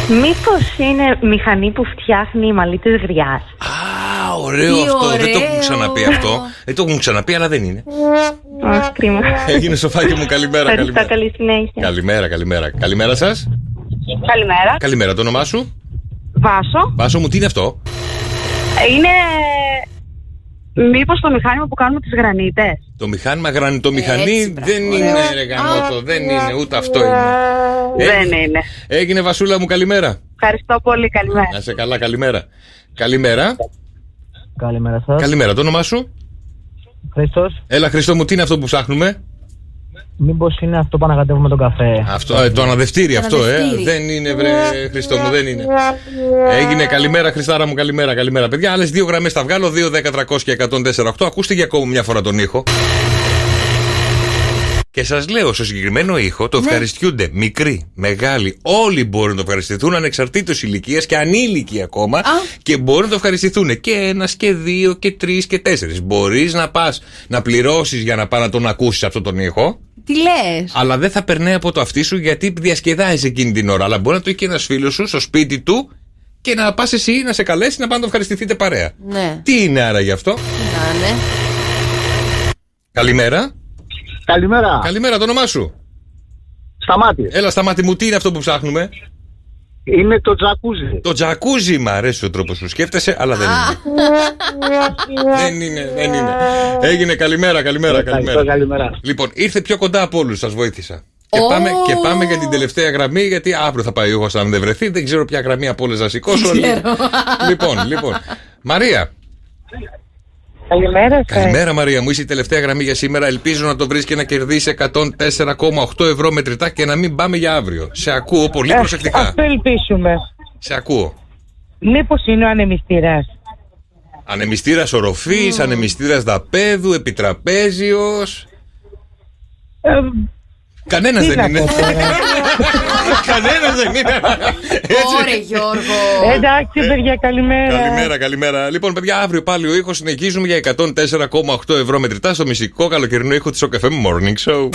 Μήπως 0.10 0.78
είναι 0.78 1.18
μηχανή 1.22 1.72
που 1.72 1.84
φτιάχνει 1.86 2.54
μαλλίτες 2.54 3.01
γριάς; 3.01 3.41
Α, 3.58 4.36
ωραίο 4.43 4.76
Τι 4.76 4.82
αυτό. 4.82 5.08
Δεν 5.08 5.18
το 5.20 5.24
ωραίο. 5.24 5.43
έχουν 5.43 5.60
ξαναπεί 5.60 6.04
αυτό. 6.06 6.41
Δεν 6.66 6.76
το 6.76 6.84
έχουν 6.88 6.99
ξαναπεί, 6.99 7.34
αλλά 7.36 7.47
δεν 7.47 7.64
είναι. 7.64 7.84
Αχ, 8.64 8.91
κρίμα. 8.91 9.20
Έγινε 9.47 9.76
σοφάκι 9.76 10.14
μου, 10.14 10.26
καλημέρα. 10.26 10.70
Ευχαριστώ, 10.70 10.93
καλημέρα. 10.93 11.06
καλή 11.08 11.34
συνέχεια. 11.36 11.82
Καλημέρα, 11.82 12.28
καλημέρα. 12.30 12.72
Καλημέρα 12.80 13.16
σας. 13.16 13.47
Καλημέρα. 14.28 14.76
Καλημέρα, 14.78 15.14
το 15.14 15.22
όνομά 15.22 15.43
σου. 15.43 15.74
Βάσο. 16.34 16.93
Βάσο 16.95 17.20
μου, 17.20 17.28
τι 17.28 17.38
είναι 17.38 17.45
αυτό; 17.45 17.82
Είναι. 18.89 19.08
Μήπως 20.76 21.19
το 21.19 21.32
μηχάνημα 21.32 21.67
που 21.67 21.76
κάνουμε 21.76 21.99
τις 21.99 22.11
γρανίτες; 22.13 22.74
Το 22.97 23.07
μηχάνημα 23.07 23.49
γρανιτομηχανή 23.49 24.32
Έτσι, 24.32 24.51
μπράβο, 24.51 24.71
δεν 24.71 24.82
ωραίο. 24.88 24.97
είναι 24.97 25.34
ρε 25.34 25.43
γαμότο, 25.43 26.01
δεν 26.01 26.24
είναι, 26.24 26.53
ούτε 26.59 26.78
αυτό 26.78 26.99
είναι. 26.99 27.17
Δεν 27.97 28.09
Έγινε- 28.21 28.47
είναι. 28.47 28.59
Έγινε 28.88 29.21
Βασούλα 29.21 29.59
μου, 29.59 29.65
καλημέρα. 29.65 30.19
Ευχαριστώ 30.41 30.80
πολύ, 30.84 31.09
καλημέρα. 31.09 31.49
Να 31.53 31.59
σε 31.59 31.74
καλά, 31.74 31.97
καλημέρα. 31.97 32.43
Καλημέρα. 32.93 33.55
Καλημέρα 34.57 35.03
σας. 35.05 35.21
Καλημέρα, 35.21 35.53
το 35.53 35.61
όνομά 35.61 35.84
σου; 35.84 36.13
Χρήστος, 37.13 37.63
Έλα, 37.67 37.89
Χριστό 37.89 38.15
μου, 38.15 38.26
τι 38.26 38.34
είναι 38.34 38.43
αυτό 38.43 38.57
που 38.59 38.65
ψάχνουμε; 38.65 39.24
Μήπως 40.18 40.59
είναι 40.61 40.78
αυτό 40.78 40.97
που 40.97 41.05
ανακατεύουμε 41.05 41.49
τον 41.49 41.57
καφέ; 41.57 42.05
Αυτό, 42.09 42.41
ε, 42.41 42.49
το 42.49 42.61
αναδευτήρι 42.61 43.16
αυτό, 43.16 43.38
ε. 43.45 43.55
αναδευτήρι. 43.55 43.84
Δεν 43.84 44.09
είναι, 44.09 44.34
βρε, 44.34 44.49
Χριστό 44.91 45.18
μου, 45.18 45.30
δεν 45.30 45.47
είναι. 45.47 45.66
Έγινε 46.59 46.86
καλημέρα, 46.86 47.32
Χριστάρα 47.32 47.68
μου, 47.68 47.74
καλημέρα, 47.74 48.16
καλημέρα. 48.16 48.47
Παιδιά, 48.47 48.72
άλλες 48.72 48.91
δύο 48.91 49.05
γραμμές 49.05 49.34
θα 49.34 49.43
βγάλω, 49.43 49.70
2, 49.70 49.89
10, 49.89 50.11
300 50.11 50.41
και 50.43 50.51
104, 50.51 51.07
8. 51.07 51.26
Ακούστε 51.26 51.53
για 51.53 51.64
ακόμα 51.64 51.86
μια 51.86 52.03
φορά 52.03 52.22
τον 52.22 52.39
ήχο. 52.39 52.64
Και 54.94 55.04
σας 55.04 55.30
λέω, 55.30 55.54
στο 55.54 55.66
συγκεκριμένο 55.66 56.18
ήχο 56.18 56.50
το 56.50 56.60
Ναι. 56.60 56.66
ευχαριστιούνται 56.66 57.30
μικροί, 57.32 57.91
μεγάλοι, 57.94 58.58
όλοι 58.62 59.04
μπορούν 59.04 59.30
να 59.30 59.36
το 59.36 59.41
ευχαριστηθούν 59.41 59.96
ανεξαρτήτως 59.96 60.64
ηλικίας 60.64 61.06
και 61.06 61.18
ανήλικοι 61.18 61.82
ακόμα 61.82 62.22
και 62.62 62.78
μπορούν 62.78 63.02
να 63.02 63.10
το 63.10 63.16
ευχαριστηθούν 63.16 63.80
και 63.80 63.91
ένας 63.91 64.36
και 64.36 64.54
δύο 64.54 64.94
και 64.94 65.12
τρεις 65.12 65.48
και 65.48 65.60
τέσσερις. 65.60 66.02
Μπορείς 66.02 66.54
να 66.54 66.70
πας 66.70 67.02
να 67.28 67.41
πληρώσεις 67.41 68.02
για 68.02 68.16
να 68.16 68.28
πά 68.28 68.39
να 68.39 68.50
τον 68.50 68.68
ακούσεις 68.68 69.04
αυτόν 69.04 69.24
τον 69.24 69.39
ήχο, 69.39 69.80
Τι 70.06 70.14
λες; 70.16 70.72
αλλά 70.74 70.98
δεν 70.98 71.10
θα 71.12 71.24
περνάει 71.24 71.54
από 71.54 71.72
το 71.72 71.82
αυτί 71.82 72.02
σου 72.02 72.18
γιατί 72.18 72.54
διασκεδάζει 72.60 73.28
εκείνη 73.28 73.52
την 73.52 73.70
ώρα. 73.70 73.84
Αλλά 73.84 73.98
μπορεί 74.00 74.16
να 74.16 74.22
το 74.22 74.30
έχει 74.30 74.38
και 74.38 74.46
ένας 74.46 74.66
φίλος 74.66 74.94
σου 74.94 75.08
στο 75.08 75.20
σπίτι 75.20 75.60
του 75.60 75.89
και 76.41 76.54
να 76.54 76.74
πας 76.74 76.94
εσύ 76.94 77.12
να 77.26 77.34
σε 77.34 77.44
καλέσει 77.44 77.80
να 77.80 77.88
πάνε 77.88 77.96
να 77.96 78.00
το 78.00 78.06
ευχαριστηθείτε 78.06 78.56
παρέα. 78.56 78.91
Ναι. 79.08 79.41
Τι 79.44 79.64
είναι 79.64 79.82
άρα 79.82 80.00
γι' 80.00 80.12
αυτό; 80.12 80.32
Να 80.32 81.00
ναι. 81.00 81.16
Καλημέρα. 82.91 83.62
Καλημέρα. 84.26 84.80
Καλημέρα, 84.84 85.17
το 85.17 85.24
όνομά 85.24 85.45
σου; 85.45 85.74
Σταμάτης. 86.78 87.34
Έλα, 87.34 87.49
σταμάτη 87.49 87.84
μου, 87.84 87.95
τι 87.95 88.05
είναι 88.05 88.15
αυτό 88.15 88.32
που 88.32 88.39
ψάχνουμε; 88.39 88.89
Είναι 89.84 90.21
το 90.21 90.36
τζακούζι. 90.36 90.99
Το 91.01 91.13
τζακούζι 91.13 91.78
μ' 91.78 91.88
αρέσει 91.88 92.26
ο 92.26 92.30
τρόπος 92.30 92.59
που 92.59 92.67
σκέφτεσαι, 92.67 93.15
αλλά 93.19 93.36
δεν 93.36 93.47
είναι. 93.49 93.78
δεν 95.36 95.61
είναι, 95.61 95.91
δεν 95.95 96.13
είναι. 96.13 96.36
Έγινε 96.82 97.15
καλημέρα, 97.15 97.63
καλημέρα, 97.63 97.97
Ευχαριστώ, 97.97 98.34
καλημέρα. 98.34 98.51
καλημέρα. 98.51 98.99
Λοιπόν, 99.03 99.30
ήρθε 99.34 99.61
πιο 99.61 99.78
κοντά 99.78 100.01
από 100.01 100.17
όλους, 100.17 100.39
σας 100.39 100.53
βοήθησα. 100.53 101.03
Και, 101.30 101.39
πάμε, 101.49 101.69
και 101.86 101.93
πάμε 102.03 102.26
για 102.26 102.38
την 102.38 102.49
τελευταία 102.49 102.89
γραμμή, 102.89 103.21
γιατί 103.21 103.53
αύριο 103.53 103.84
θα 103.84 103.91
πάει 103.91 104.09
ο 104.09 104.11
ήχος 104.11 104.36
αν 104.36 104.49
δεν 104.49 104.61
βρεθεί. 104.61 104.89
Δεν 104.89 105.05
ξέρω 105.05 105.26
ποια 105.26 105.39
γραμμή 105.39 105.67
από 105.67 105.84
όλες 105.84 105.99
να 105.99 106.09
σηκώσω. 106.09 106.53
λοιπόν, 107.49 107.88
λοιπόν. 107.88 108.13
Μαρία. 108.61 109.11
Καλημέρα 110.74 111.15
σας. 111.15 111.26
Καλημέρα, 111.26 111.74
Μαρία 111.74 112.01
μου. 112.01 112.09
Είσαι 112.09 112.21
η 112.21 112.26
τελευταία 112.26 112.59
γραμμή 112.59 112.84
για 112.84 112.95
σήμερα. 112.95 113.28
Ελπίζω 113.28 113.65
να 113.65 113.76
το 113.76 113.88
βρεις 113.88 114.05
και 114.05 114.15
να 114.15 114.24
κερδίσεις 114.24 114.67
104,8 114.67 116.05
ευρώ 116.05 116.32
μετρητά 116.32 116.69
και 116.69 116.86
να 116.86 116.95
μην 116.95 117.15
πάμε 117.15 117.38
για 117.38 117.55
αύριο. 117.55 117.89
Σε 117.91 118.11
ακούω 118.11 118.49
πολύ 118.49 118.71
Ε, 118.71 118.76
προσεκτικά. 118.76 119.19
Αυτό 119.19 119.41
ελπίσουμε. 119.41 120.15
Σε 120.59 120.74
ακούω. 120.74 121.13
Μήπως 121.80 122.26
είναι 122.26 122.45
ο 122.45 122.49
ανεμιστήρας. 122.49 123.26
Ανεμιστήρας 124.26 124.93
οροφής, 124.93 125.59
ανεμιστήρας 125.59 126.24
δαπέδου, 126.24 126.93
επιτραπέζιος. 126.93 128.47
Ε, 129.82 129.91
Κανένας 130.88 131.23
τι 131.23 131.29
δεν 131.29 131.38
να 131.38 131.45
είναι. 131.45 131.59
πω 131.59 131.65
τώρα. 131.73 131.88
Κανένας 133.31 133.75
δεν 133.75 133.95
είναι. 133.95 134.19
Ωρε 135.19 135.38
Γιώργο. 135.47 136.34
Εντάξει, 136.36 136.79
παιδιά, 136.88 137.15
καλημέρα. 137.21 137.77
Καλημέρα, 137.79 138.17
καλημέρα. 138.17 138.69
Λοιπόν, 138.69 138.93
παιδιά, 138.93 139.19
αύριο 139.19 139.43
πάλι 139.43 139.67
ο 139.67 139.75
ήχος 139.75 139.97
συνεχίζουμε 139.97 140.47
για 140.47 140.59
104,8 140.77 141.75
ευρώ 141.81 141.99
μετρητά 141.99 142.34
στο 142.34 142.45
μυστικό 142.45 142.88
καλοκαιρινό 142.88 143.34
ήχο 143.34 143.49
της 143.49 143.63
OKFM 143.65 143.89
Morning 144.07 144.51
Show. 144.51 144.69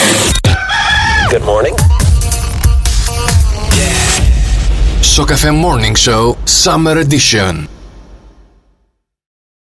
Good 1.32 1.42
morning. 1.42 1.74
Σοκαφέ 5.00 5.48
Morning 5.50 6.11
Show 6.11 6.34
Summer 6.64 7.04
Edition. 7.04 7.78